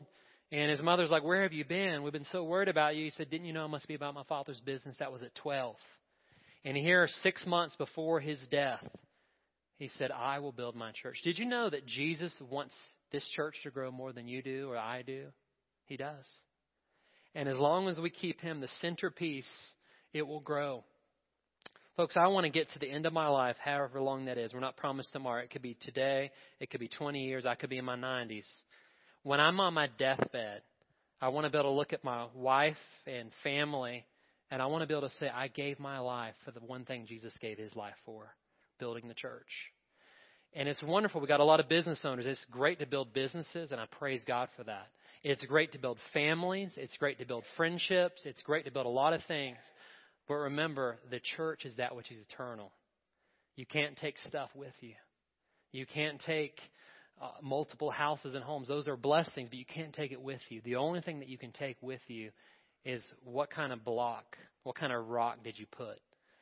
and 0.51 0.69
his 0.69 0.79
mother's 0.79 1.09
like, 1.09 1.23
Where 1.23 1.41
have 1.41 1.53
you 1.53 1.65
been? 1.65 2.03
We've 2.03 2.13
been 2.13 2.23
so 2.31 2.43
worried 2.43 2.67
about 2.67 2.95
you. 2.95 3.03
He 3.03 3.09
said, 3.09 3.31
Didn't 3.31 3.47
you 3.47 3.53
know 3.53 3.65
it 3.65 3.69
must 3.69 3.87
be 3.87 3.95
about 3.95 4.13
my 4.13 4.21
father's 4.29 4.59
business? 4.59 4.95
That 4.99 5.11
was 5.11 5.23
at 5.23 5.33
12. 5.33 5.75
And 6.63 6.77
here, 6.77 7.07
six 7.23 7.47
months 7.47 7.75
before 7.77 8.19
his 8.19 8.37
death, 8.51 8.87
he 9.79 9.87
said, 9.97 10.11
I 10.11 10.37
will 10.37 10.51
build 10.51 10.75
my 10.75 10.91
church. 10.91 11.19
Did 11.23 11.39
you 11.39 11.45
know 11.45 11.67
that 11.67 11.87
Jesus 11.87 12.39
wants 12.47 12.75
this 13.11 13.27
church 13.35 13.55
to 13.63 13.71
grow 13.71 13.89
more 13.89 14.13
than 14.13 14.27
you 14.27 14.43
do 14.43 14.69
or 14.69 14.77
I 14.77 15.01
do? 15.01 15.29
He 15.87 15.97
does. 15.97 16.27
And 17.33 17.49
as 17.49 17.57
long 17.57 17.87
as 17.87 17.99
we 17.99 18.11
keep 18.11 18.39
him 18.39 18.61
the 18.61 18.69
centerpiece, 18.81 19.49
it 20.13 20.27
will 20.27 20.41
grow. 20.41 20.83
Folks, 21.97 22.17
I 22.17 22.27
want 22.27 22.43
to 22.43 22.49
get 22.49 22.69
to 22.71 22.79
the 22.79 22.89
end 22.89 23.05
of 23.05 23.13
my 23.13 23.27
life, 23.27 23.55
however 23.63 24.01
long 24.01 24.25
that 24.25 24.37
is. 24.37 24.53
We're 24.53 24.59
not 24.59 24.75
promised 24.75 25.13
tomorrow. 25.13 25.41
It 25.41 25.49
could 25.49 25.61
be 25.61 25.77
today. 25.79 26.29
It 26.59 26.69
could 26.69 26.81
be 26.81 26.89
20 26.89 27.23
years. 27.23 27.45
I 27.45 27.55
could 27.55 27.69
be 27.69 27.77
in 27.77 27.85
my 27.85 27.95
90s. 27.95 28.45
When 29.23 29.39
I'm 29.39 29.61
on 29.61 29.73
my 29.73 29.87
deathbed, 29.97 30.61
I 31.21 31.29
want 31.29 31.45
to 31.45 31.49
be 31.49 31.57
able 31.57 31.69
to 31.69 31.75
look 31.75 31.93
at 31.93 32.03
my 32.03 32.25
wife 32.35 32.75
and 33.07 33.29
family, 33.43 34.03
and 34.51 34.61
I 34.61 34.65
want 34.65 34.81
to 34.81 34.87
be 34.87 34.93
able 34.93 35.07
to 35.07 35.15
say, 35.21 35.29
I 35.29 35.47
gave 35.47 35.79
my 35.79 35.99
life 35.99 36.33
for 36.43 36.51
the 36.51 36.59
one 36.59 36.83
thing 36.83 37.05
Jesus 37.07 37.33
gave 37.39 37.57
his 37.57 37.73
life 37.77 37.95
for 38.05 38.25
building 38.77 39.07
the 39.07 39.13
church. 39.13 39.47
And 40.51 40.67
it's 40.67 40.83
wonderful. 40.83 41.21
We 41.21 41.27
got 41.27 41.39
a 41.39 41.45
lot 41.45 41.61
of 41.61 41.69
business 41.69 42.01
owners. 42.03 42.25
It's 42.25 42.45
great 42.51 42.79
to 42.79 42.85
build 42.85 43.13
businesses, 43.13 43.71
and 43.71 43.79
I 43.79 43.85
praise 43.85 44.25
God 44.27 44.49
for 44.57 44.65
that. 44.65 44.87
It's 45.23 45.45
great 45.45 45.71
to 45.71 45.79
build 45.79 45.97
families. 46.13 46.73
It's 46.75 46.97
great 46.97 47.19
to 47.19 47.25
build 47.25 47.45
friendships. 47.55 48.23
It's 48.25 48.41
great 48.41 48.65
to 48.65 48.71
build 48.71 48.85
a 48.85 48.89
lot 48.89 49.13
of 49.13 49.21
things. 49.29 49.57
But 50.27 50.35
remember, 50.35 50.97
the 51.09 51.19
church 51.35 51.65
is 51.65 51.75
that 51.77 51.95
which 51.95 52.11
is 52.11 52.17
eternal. 52.29 52.71
You 53.55 53.65
can't 53.65 53.97
take 53.97 54.17
stuff 54.17 54.49
with 54.55 54.73
you. 54.81 54.93
You 55.71 55.85
can't 55.85 56.21
take 56.25 56.57
uh, 57.21 57.31
multiple 57.41 57.91
houses 57.91 58.35
and 58.35 58.43
homes. 58.43 58.67
Those 58.67 58.87
are 58.87 58.97
blessings, 58.97 59.49
but 59.49 59.57
you 59.57 59.65
can't 59.65 59.93
take 59.93 60.11
it 60.11 60.21
with 60.21 60.41
you. 60.49 60.61
The 60.63 60.75
only 60.75 61.01
thing 61.01 61.19
that 61.19 61.29
you 61.29 61.37
can 61.37 61.51
take 61.51 61.77
with 61.81 62.01
you 62.07 62.31
is 62.83 63.03
what 63.23 63.49
kind 63.49 63.71
of 63.71 63.83
block, 63.83 64.37
what 64.63 64.75
kind 64.75 64.93
of 64.93 65.07
rock 65.07 65.43
did 65.43 65.57
you 65.57 65.65
put? 65.71 65.99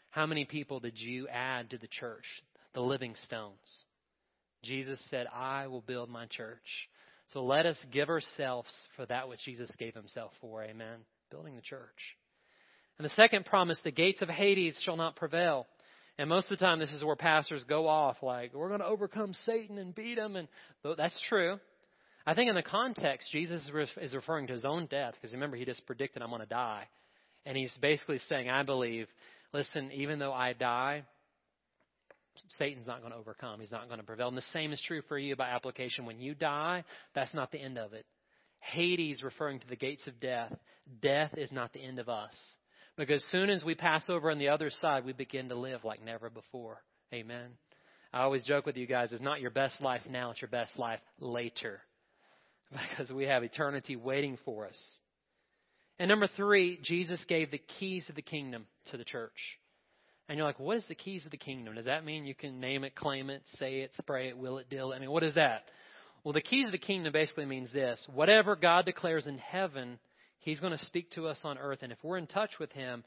How 0.10 0.26
many 0.26 0.46
people 0.46 0.80
did 0.80 1.00
you 1.00 1.28
add 1.28 1.72
to 1.72 1.78
the 1.78 1.88
church? 1.88 2.26
The 2.74 2.82
living 2.82 3.16
stones. 3.26 3.84
Jesus 4.64 5.00
said, 5.10 5.28
I 5.34 5.68
will 5.68 5.82
build 5.82 6.10
my 6.10 6.26
church. 6.28 6.90
So 7.30 7.44
let 7.44 7.66
us 7.66 7.78
give 7.92 8.10
ourselves 8.10 8.70
for 8.96 9.06
that 9.08 9.28
which 9.28 9.40
Jesus 9.46 9.70
gave 9.78 9.94
himself 9.94 10.32
for. 10.40 10.64
Amen. 10.64 11.00
Building 11.32 11.56
the 11.56 11.62
church. 11.62 11.98
And 12.98 13.06
the 13.06 13.10
second 13.10 13.46
promise, 13.46 13.80
the 13.84 13.92
gates 13.92 14.22
of 14.22 14.30
Hades 14.30 14.80
shall 14.84 14.98
not 14.98 15.16
prevail. 15.16 15.68
And 16.18 16.30
most 16.30 16.52
of 16.52 16.60
the 16.60 16.66
time, 16.66 16.80
this 16.80 16.92
is 16.92 17.04
where 17.04 17.16
pastors 17.16 17.64
go 17.64 17.88
off 17.88 18.18
like, 18.22 18.54
we're 18.54 18.68
going 18.68 18.82
to 18.82 18.86
overcome 18.86 19.34
Satan 19.46 19.80
and 19.80 19.96
beat 19.96 20.18
him. 20.18 20.36
And 20.36 20.48
that's 20.98 21.20
true. 21.28 21.60
I 22.26 22.36
think 22.36 22.50
in 22.50 22.56
the 22.56 22.64
context, 22.64 23.32
Jesus 23.32 23.70
is 23.98 24.14
referring 24.14 24.48
to 24.48 24.54
his 24.54 24.64
own 24.64 24.86
death 24.86 25.16
because 25.20 25.34
remember, 25.34 25.58
he 25.58 25.66
just 25.66 25.86
predicted, 25.86 26.22
I'm 26.22 26.30
going 26.30 26.42
to 26.42 26.48
die. 26.48 26.88
And 27.46 27.58
he's 27.58 27.74
basically 27.82 28.20
saying, 28.30 28.50
I 28.50 28.64
believe, 28.64 29.08
listen, 29.54 29.92
even 29.92 30.20
though 30.20 30.32
I 30.32 30.54
die, 30.54 31.04
Satan's 32.58 32.88
not 32.88 33.00
going 33.00 33.12
to 33.12 33.18
overcome. 33.18 33.60
He's 33.60 33.72
not 33.72 33.88
going 33.88 34.00
to 34.00 34.06
prevail. 34.06 34.28
And 34.28 34.38
the 34.38 34.44
same 34.54 34.72
is 34.72 34.82
true 34.88 35.02
for 35.08 35.18
you 35.18 35.36
by 35.36 35.50
application. 35.50 36.06
When 36.06 36.20
you 36.20 36.36
die, 36.36 36.84
that's 37.16 37.34
not 37.34 37.52
the 37.52 37.60
end 37.60 37.78
of 37.78 37.94
it. 37.94 38.06
Hades, 38.60 39.24
referring 39.24 39.60
to 39.60 39.68
the 39.68 39.76
gates 39.76 40.08
of 40.08 40.20
death, 40.20 40.54
death 41.02 41.32
is 41.38 41.52
not 41.52 41.74
the 41.74 41.84
end 41.84 42.00
of 42.00 42.08
us. 42.08 42.34
Because 42.98 43.24
as 43.24 43.32
soon 43.32 43.50
as 43.50 43.64
we 43.64 43.76
pass 43.76 44.06
over 44.10 44.30
on 44.30 44.38
the 44.38 44.50
other 44.50 44.70
side, 44.70 45.06
we 45.06 45.14
begin 45.14 45.50
to 45.50 45.56
live 45.56 45.84
like 45.84 46.04
never 46.04 46.30
before. 46.30 46.82
Amen. 47.14 47.50
I 48.14 48.22
always 48.22 48.44
joke 48.44 48.68
with 48.68 48.78
you 48.78 48.86
guys, 48.86 49.12
it's 49.12 49.22
not 49.22 49.42
your 49.42 49.50
best 49.50 49.82
life 49.82 50.02
now, 50.08 50.32
it's 50.32 50.42
your 50.42 50.50
best 50.50 50.78
life 50.78 51.00
later. 51.20 51.82
Because 52.90 53.12
we 53.12 53.26
have 53.26 53.44
eternity 53.44 53.96
waiting 53.96 54.38
for 54.46 54.66
us. 54.66 54.98
And 56.00 56.10
number 56.10 56.28
three, 56.36 56.80
Jesus 56.82 57.24
gave 57.28 57.52
the 57.52 57.62
keys 57.80 58.06
of 58.10 58.16
the 58.16 58.24
kingdom 58.24 58.66
to 58.90 58.98
the 58.98 59.04
church. 59.04 59.60
And 60.28 60.38
you're 60.38 60.48
like, 60.48 60.60
what 60.60 60.78
is 60.78 60.86
the 60.88 60.96
keys 60.96 61.26
of 61.26 61.32
the 61.32 61.38
kingdom? 61.38 61.76
Does 61.76 61.86
that 61.86 62.06
mean 62.06 62.26
you 62.26 62.34
can 62.34 62.60
name 62.60 62.84
it, 62.84 62.96
claim 62.96 63.30
it, 63.30 63.44
say 63.60 63.82
it, 63.82 63.92
spray 63.96 64.30
it, 64.30 64.38
will 64.38 64.58
it, 64.58 64.70
deal 64.70 64.92
it? 64.92 64.96
I 64.96 65.00
mean, 65.00 65.12
what 65.12 65.24
is 65.24 65.36
that? 65.36 65.66
Well, 66.24 66.34
the 66.34 66.42
keys 66.42 66.68
of 66.68 66.72
the 66.72 66.78
kingdom 66.78 67.12
basically 67.12 67.46
means 67.46 67.72
this 67.72 68.04
whatever 68.14 68.56
God 68.56 68.86
declares 68.86 69.28
in 69.28 69.38
heaven, 69.38 70.00
He's 70.44 70.60
going 70.60 70.78
to 70.78 70.86
speak 70.86 71.10
to 71.12 71.28
us 71.28 71.40
on 71.44 71.58
earth. 71.58 71.80
And 71.82 71.92
if 71.92 71.98
we're 72.04 72.18
in 72.18 72.28
touch 72.28 72.52
with 72.60 72.72
Him, 72.74 73.04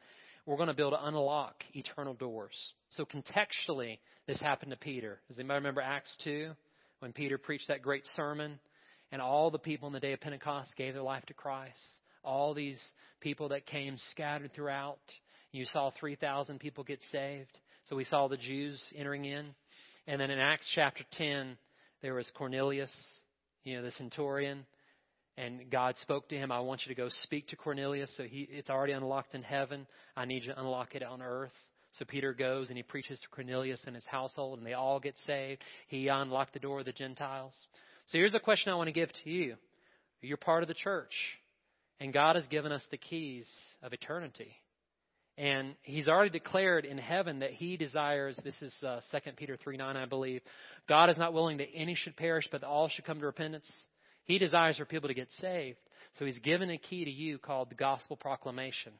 we're 0.46 0.56
going 0.56 0.68
to 0.68 0.74
be 0.74 0.82
able 0.82 0.92
to 0.92 1.06
unlock 1.06 1.54
eternal 1.74 2.14
doors. 2.14 2.56
So 2.90 3.04
contextually, 3.04 3.98
this 4.26 4.40
happened 4.40 4.70
to 4.70 4.78
Peter. 4.78 5.20
Does 5.28 5.38
anybody 5.38 5.58
remember 5.58 5.82
Acts 5.82 6.16
2 6.24 6.52
when 7.00 7.12
Peter 7.12 7.36
preached 7.36 7.68
that 7.68 7.82
great 7.82 8.04
sermon 8.16 8.58
and 9.12 9.20
all 9.20 9.50
the 9.50 9.58
people 9.58 9.86
in 9.86 9.92
the 9.92 10.00
day 10.00 10.14
of 10.14 10.20
Pentecost 10.20 10.70
gave 10.76 10.94
their 10.94 11.02
life 11.02 11.26
to 11.26 11.34
Christ? 11.34 11.78
All 12.24 12.54
these 12.54 12.80
people 13.20 13.50
that 13.50 13.66
came 13.66 13.96
scattered 14.12 14.54
throughout. 14.54 14.98
You 15.52 15.66
saw 15.66 15.90
3,000 16.00 16.58
people 16.58 16.84
get 16.84 17.00
saved. 17.12 17.58
So 17.88 17.96
we 17.96 18.04
saw 18.04 18.28
the 18.28 18.38
Jews 18.38 18.82
entering 18.96 19.26
in. 19.26 19.54
And 20.06 20.18
then 20.20 20.30
in 20.30 20.38
Acts 20.38 20.66
chapter 20.74 21.04
10, 21.12 21.58
there 22.00 22.14
was 22.14 22.30
Cornelius, 22.34 22.92
you 23.62 23.76
know, 23.76 23.82
the 23.82 23.92
centurion 23.92 24.64
and 25.38 25.70
God 25.70 25.96
spoke 26.00 26.28
to 26.30 26.36
him, 26.36 26.50
I 26.50 26.60
want 26.60 26.82
you 26.86 26.94
to 26.94 27.00
go 27.00 27.08
speak 27.22 27.48
to 27.48 27.56
Cornelius. 27.56 28.10
So 28.16 28.24
he, 28.24 28.48
it's 28.50 28.70
already 28.70 28.92
unlocked 28.92 29.34
in 29.34 29.42
heaven. 29.42 29.86
I 30.16 30.24
need 30.24 30.44
you 30.44 30.52
to 30.52 30.60
unlock 30.60 30.94
it 30.94 31.02
on 31.02 31.20
earth. 31.20 31.52
So 31.98 32.04
Peter 32.04 32.32
goes 32.32 32.68
and 32.68 32.76
he 32.76 32.82
preaches 32.82 33.20
to 33.20 33.28
Cornelius 33.28 33.82
and 33.86 33.94
his 33.94 34.04
household, 34.04 34.58
and 34.58 34.66
they 34.66 34.74
all 34.74 35.00
get 35.00 35.14
saved. 35.26 35.62
He 35.88 36.08
unlocked 36.08 36.52
the 36.52 36.58
door 36.58 36.80
of 36.80 36.86
the 36.86 36.92
Gentiles. 36.92 37.54
So 38.08 38.18
here's 38.18 38.34
a 38.34 38.40
question 38.40 38.72
I 38.72 38.76
want 38.76 38.88
to 38.88 38.92
give 38.92 39.10
to 39.24 39.30
you. 39.30 39.56
You're 40.22 40.36
part 40.36 40.62
of 40.62 40.68
the 40.68 40.74
church, 40.74 41.12
and 42.00 42.12
God 42.12 42.36
has 42.36 42.46
given 42.46 42.72
us 42.72 42.84
the 42.90 42.96
keys 42.96 43.48
of 43.82 43.92
eternity. 43.92 44.52
And 45.38 45.74
he's 45.82 46.08
already 46.08 46.30
declared 46.30 46.86
in 46.86 46.96
heaven 46.96 47.40
that 47.40 47.50
he 47.50 47.76
desires, 47.76 48.38
this 48.42 48.60
is 48.62 48.74
uh, 48.82 49.00
2 49.12 49.32
Peter 49.36 49.58
3 49.62 49.76
9, 49.76 49.96
I 49.96 50.06
believe, 50.06 50.40
God 50.88 51.10
is 51.10 51.18
not 51.18 51.34
willing 51.34 51.58
that 51.58 51.68
any 51.74 51.94
should 51.94 52.16
perish, 52.16 52.48
but 52.50 52.64
all 52.64 52.88
should 52.88 53.04
come 53.04 53.20
to 53.20 53.26
repentance. 53.26 53.70
He 54.26 54.38
desires 54.38 54.76
for 54.76 54.84
people 54.84 55.08
to 55.08 55.14
get 55.14 55.28
saved. 55.40 55.78
So 56.18 56.24
he's 56.24 56.38
given 56.38 56.70
a 56.70 56.78
key 56.78 57.04
to 57.04 57.10
you 57.10 57.38
called 57.38 57.70
the 57.70 57.74
gospel 57.74 58.16
proclamation. 58.16 58.92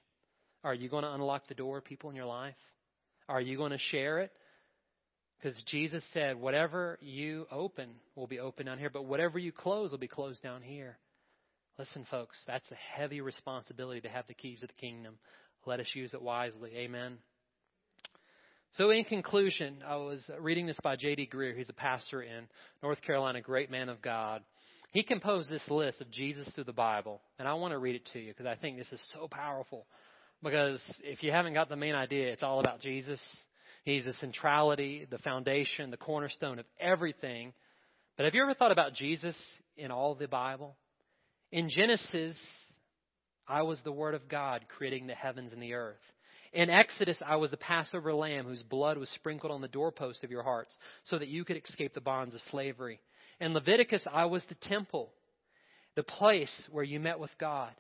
Are 0.64 0.74
you 0.74 0.88
going 0.88 1.04
to 1.04 1.12
unlock 1.12 1.48
the 1.48 1.54
door, 1.54 1.80
people 1.80 2.10
in 2.10 2.16
your 2.16 2.26
life? 2.26 2.54
Are 3.28 3.40
you 3.40 3.56
going 3.56 3.72
to 3.72 3.78
share 3.78 4.20
it? 4.20 4.32
Because 5.38 5.56
Jesus 5.66 6.04
said, 6.12 6.36
whatever 6.36 6.98
you 7.00 7.46
open 7.50 7.90
will 8.14 8.26
be 8.26 8.38
open 8.38 8.66
down 8.66 8.78
here, 8.78 8.90
but 8.90 9.04
whatever 9.04 9.38
you 9.38 9.52
close 9.52 9.90
will 9.90 9.98
be 9.98 10.08
closed 10.08 10.42
down 10.42 10.62
here. 10.62 10.98
Listen, 11.78 12.06
folks, 12.10 12.38
that's 12.46 12.68
a 12.70 12.98
heavy 12.98 13.20
responsibility 13.20 14.00
to 14.00 14.08
have 14.08 14.26
the 14.28 14.34
keys 14.34 14.62
of 14.62 14.68
the 14.68 14.74
kingdom. 14.74 15.18
Let 15.66 15.80
us 15.80 15.86
use 15.94 16.14
it 16.14 16.22
wisely. 16.22 16.70
Amen. 16.76 17.18
So, 18.76 18.90
in 18.90 19.04
conclusion, 19.04 19.78
I 19.86 19.96
was 19.96 20.28
reading 20.40 20.66
this 20.66 20.78
by 20.82 20.96
J.D. 20.96 21.30
Greear. 21.32 21.56
He's 21.56 21.68
a 21.68 21.74
pastor 21.74 22.22
in 22.22 22.46
North 22.82 23.00
Carolina, 23.02 23.40
great 23.40 23.70
man 23.70 23.88
of 23.88 24.00
God. 24.00 24.42
He 24.96 25.02
composed 25.02 25.50
this 25.50 25.68
list 25.68 26.00
of 26.00 26.10
Jesus 26.10 26.48
through 26.54 26.64
the 26.64 26.72
Bible, 26.72 27.20
and 27.38 27.46
I 27.46 27.52
want 27.52 27.72
to 27.72 27.78
read 27.78 27.96
it 27.96 28.08
to 28.14 28.18
you 28.18 28.28
because 28.28 28.46
I 28.46 28.54
think 28.54 28.78
this 28.78 28.90
is 28.92 29.10
so 29.12 29.28
powerful. 29.28 29.84
Because 30.42 30.80
if 31.04 31.22
you 31.22 31.30
haven't 31.30 31.52
got 31.52 31.68
the 31.68 31.76
main 31.76 31.94
idea, 31.94 32.32
it's 32.32 32.42
all 32.42 32.60
about 32.60 32.80
Jesus. 32.80 33.20
He's 33.84 34.06
the 34.06 34.14
centrality, 34.20 35.06
the 35.10 35.18
foundation, 35.18 35.90
the 35.90 35.98
cornerstone 35.98 36.58
of 36.58 36.64
everything. 36.80 37.52
But 38.16 38.24
have 38.24 38.34
you 38.34 38.42
ever 38.42 38.54
thought 38.54 38.72
about 38.72 38.94
Jesus 38.94 39.36
in 39.76 39.90
all 39.90 40.14
the 40.14 40.28
Bible? 40.28 40.78
In 41.52 41.68
Genesis, 41.68 42.38
I 43.46 43.64
was 43.64 43.78
the 43.84 43.92
Word 43.92 44.14
of 44.14 44.30
God 44.30 44.64
creating 44.78 45.08
the 45.08 45.14
heavens 45.14 45.52
and 45.52 45.60
the 45.60 45.74
earth. 45.74 46.00
In 46.54 46.70
Exodus, 46.70 47.20
I 47.20 47.36
was 47.36 47.50
the 47.50 47.58
Passover 47.58 48.14
lamb 48.14 48.46
whose 48.46 48.62
blood 48.62 48.96
was 48.96 49.10
sprinkled 49.10 49.52
on 49.52 49.60
the 49.60 49.68
doorposts 49.68 50.24
of 50.24 50.30
your 50.30 50.42
hearts 50.42 50.74
so 51.04 51.18
that 51.18 51.28
you 51.28 51.44
could 51.44 51.62
escape 51.62 51.92
the 51.92 52.00
bonds 52.00 52.34
of 52.34 52.40
slavery. 52.50 52.98
In 53.40 53.52
Leviticus, 53.52 54.06
I 54.10 54.26
was 54.26 54.44
the 54.46 54.54
temple, 54.54 55.10
the 55.94 56.02
place 56.02 56.68
where 56.70 56.84
you 56.84 57.00
met 57.00 57.18
with 57.18 57.30
God. 57.38 57.72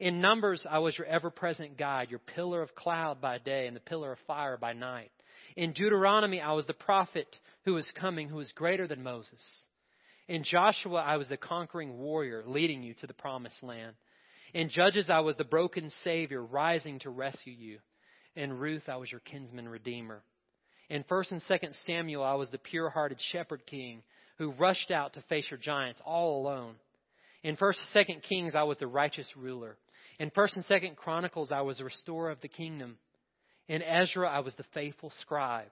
In 0.00 0.20
Numbers, 0.20 0.66
I 0.68 0.78
was 0.78 0.96
your 0.96 1.06
ever 1.06 1.30
present 1.30 1.76
guide, 1.76 2.10
your 2.10 2.18
pillar 2.18 2.62
of 2.62 2.74
cloud 2.74 3.20
by 3.20 3.38
day 3.38 3.66
and 3.66 3.76
the 3.76 3.80
pillar 3.80 4.12
of 4.12 4.18
fire 4.26 4.56
by 4.56 4.72
night. 4.72 5.12
In 5.54 5.72
Deuteronomy, 5.72 6.40
I 6.40 6.52
was 6.52 6.66
the 6.66 6.72
prophet 6.72 7.28
who 7.64 7.74
was 7.74 7.90
coming, 8.00 8.28
who 8.28 8.36
was 8.36 8.50
greater 8.52 8.88
than 8.88 9.02
Moses. 9.02 9.40
In 10.28 10.44
Joshua, 10.44 11.02
I 11.02 11.18
was 11.18 11.28
the 11.28 11.36
conquering 11.36 11.98
warrior 11.98 12.42
leading 12.46 12.82
you 12.82 12.94
to 12.94 13.06
the 13.06 13.12
promised 13.12 13.62
land. 13.62 13.94
In 14.54 14.70
Judges, 14.70 15.10
I 15.10 15.20
was 15.20 15.36
the 15.36 15.44
broken 15.44 15.90
Savior 16.04 16.42
rising 16.42 16.98
to 17.00 17.10
rescue 17.10 17.52
you. 17.52 17.78
In 18.34 18.52
Ruth, 18.54 18.88
I 18.88 18.96
was 18.96 19.10
your 19.10 19.20
kinsman 19.20 19.68
redeemer. 19.68 20.22
In 20.88 21.04
1st 21.04 21.32
and 21.32 21.42
2nd 21.42 21.86
Samuel, 21.86 22.24
I 22.24 22.34
was 22.34 22.50
the 22.50 22.58
pure 22.58 22.90
hearted 22.90 23.18
shepherd 23.30 23.66
king 23.66 24.02
who 24.42 24.50
rushed 24.50 24.90
out 24.90 25.14
to 25.14 25.22
face 25.28 25.46
your 25.50 25.58
giants 25.58 26.00
all 26.04 26.40
alone. 26.42 26.74
In 27.44 27.56
1st 27.56 27.76
and 27.94 28.06
2nd 28.06 28.22
Kings, 28.22 28.54
I 28.56 28.64
was 28.64 28.76
the 28.78 28.88
righteous 28.88 29.28
ruler. 29.36 29.76
In 30.18 30.30
1st 30.30 30.56
and 30.56 30.64
2nd 30.64 30.96
Chronicles, 30.96 31.52
I 31.52 31.60
was 31.60 31.78
the 31.78 31.84
restorer 31.84 32.30
of 32.30 32.40
the 32.40 32.48
kingdom. 32.48 32.96
In 33.68 33.82
Ezra, 33.82 34.28
I 34.28 34.40
was 34.40 34.54
the 34.56 34.64
faithful 34.74 35.12
scribe. 35.20 35.70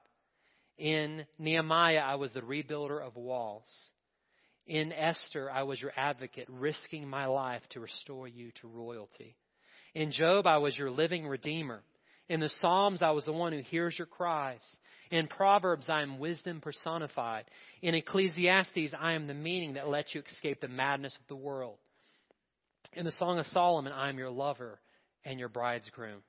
In 0.79 1.27
Nehemiah, 1.37 1.99
I 1.99 2.15
was 2.15 2.33
the 2.33 2.43
rebuilder 2.43 3.05
of 3.05 3.17
walls. 3.17 3.67
In 4.69 4.93
Esther, 4.93 5.51
I 5.51 5.65
was 5.65 5.83
your 5.83 5.93
advocate, 5.97 6.47
risking 6.49 7.09
my 7.09 7.27
life 7.27 7.63
to 7.71 7.81
restore 7.81 8.29
you 8.29 8.53
to 8.61 8.69
royalty. 8.69 9.35
In 9.97 10.13
Job, 10.13 10.47
I 10.47 10.59
was 10.59 10.79
your 10.79 10.93
living 10.93 11.27
redeemer. 11.27 11.83
In 12.31 12.39
the 12.39 12.49
Psalms, 12.49 13.03
I 13.03 13.11
was 13.11 13.25
the 13.25 13.33
one 13.33 13.53
who 13.53 13.59
hears 13.59 13.99
your 13.99 14.07
cries. 14.07 14.63
In 15.11 15.27
Proverbs, 15.27 15.87
I 15.89 16.03
am 16.03 16.21
wisdom 16.21 16.61
personified. 16.61 17.45
In 17.83 17.97
Ecclesiastes, 17.97 18.95
I 18.97 19.15
am 19.15 19.27
the 19.27 19.35
meaning 19.35 19.75
that 19.75 19.89
lets 19.89 20.15
you 20.15 20.23
escape 20.23 20.61
the 20.61 20.69
madness 20.69 21.13
of 21.21 21.27
the 21.27 21.35
world. 21.35 21.79
In 22.93 23.05
the 23.05 23.11
Song 23.11 23.41
of 23.41 23.47
Solomon, 23.47 23.93
I 23.93 24.11
am 24.11 24.17
your 24.17 24.31
lover 24.31 24.79
and 25.25 25.41
your 25.41 25.49
bridegroom. 25.49 26.23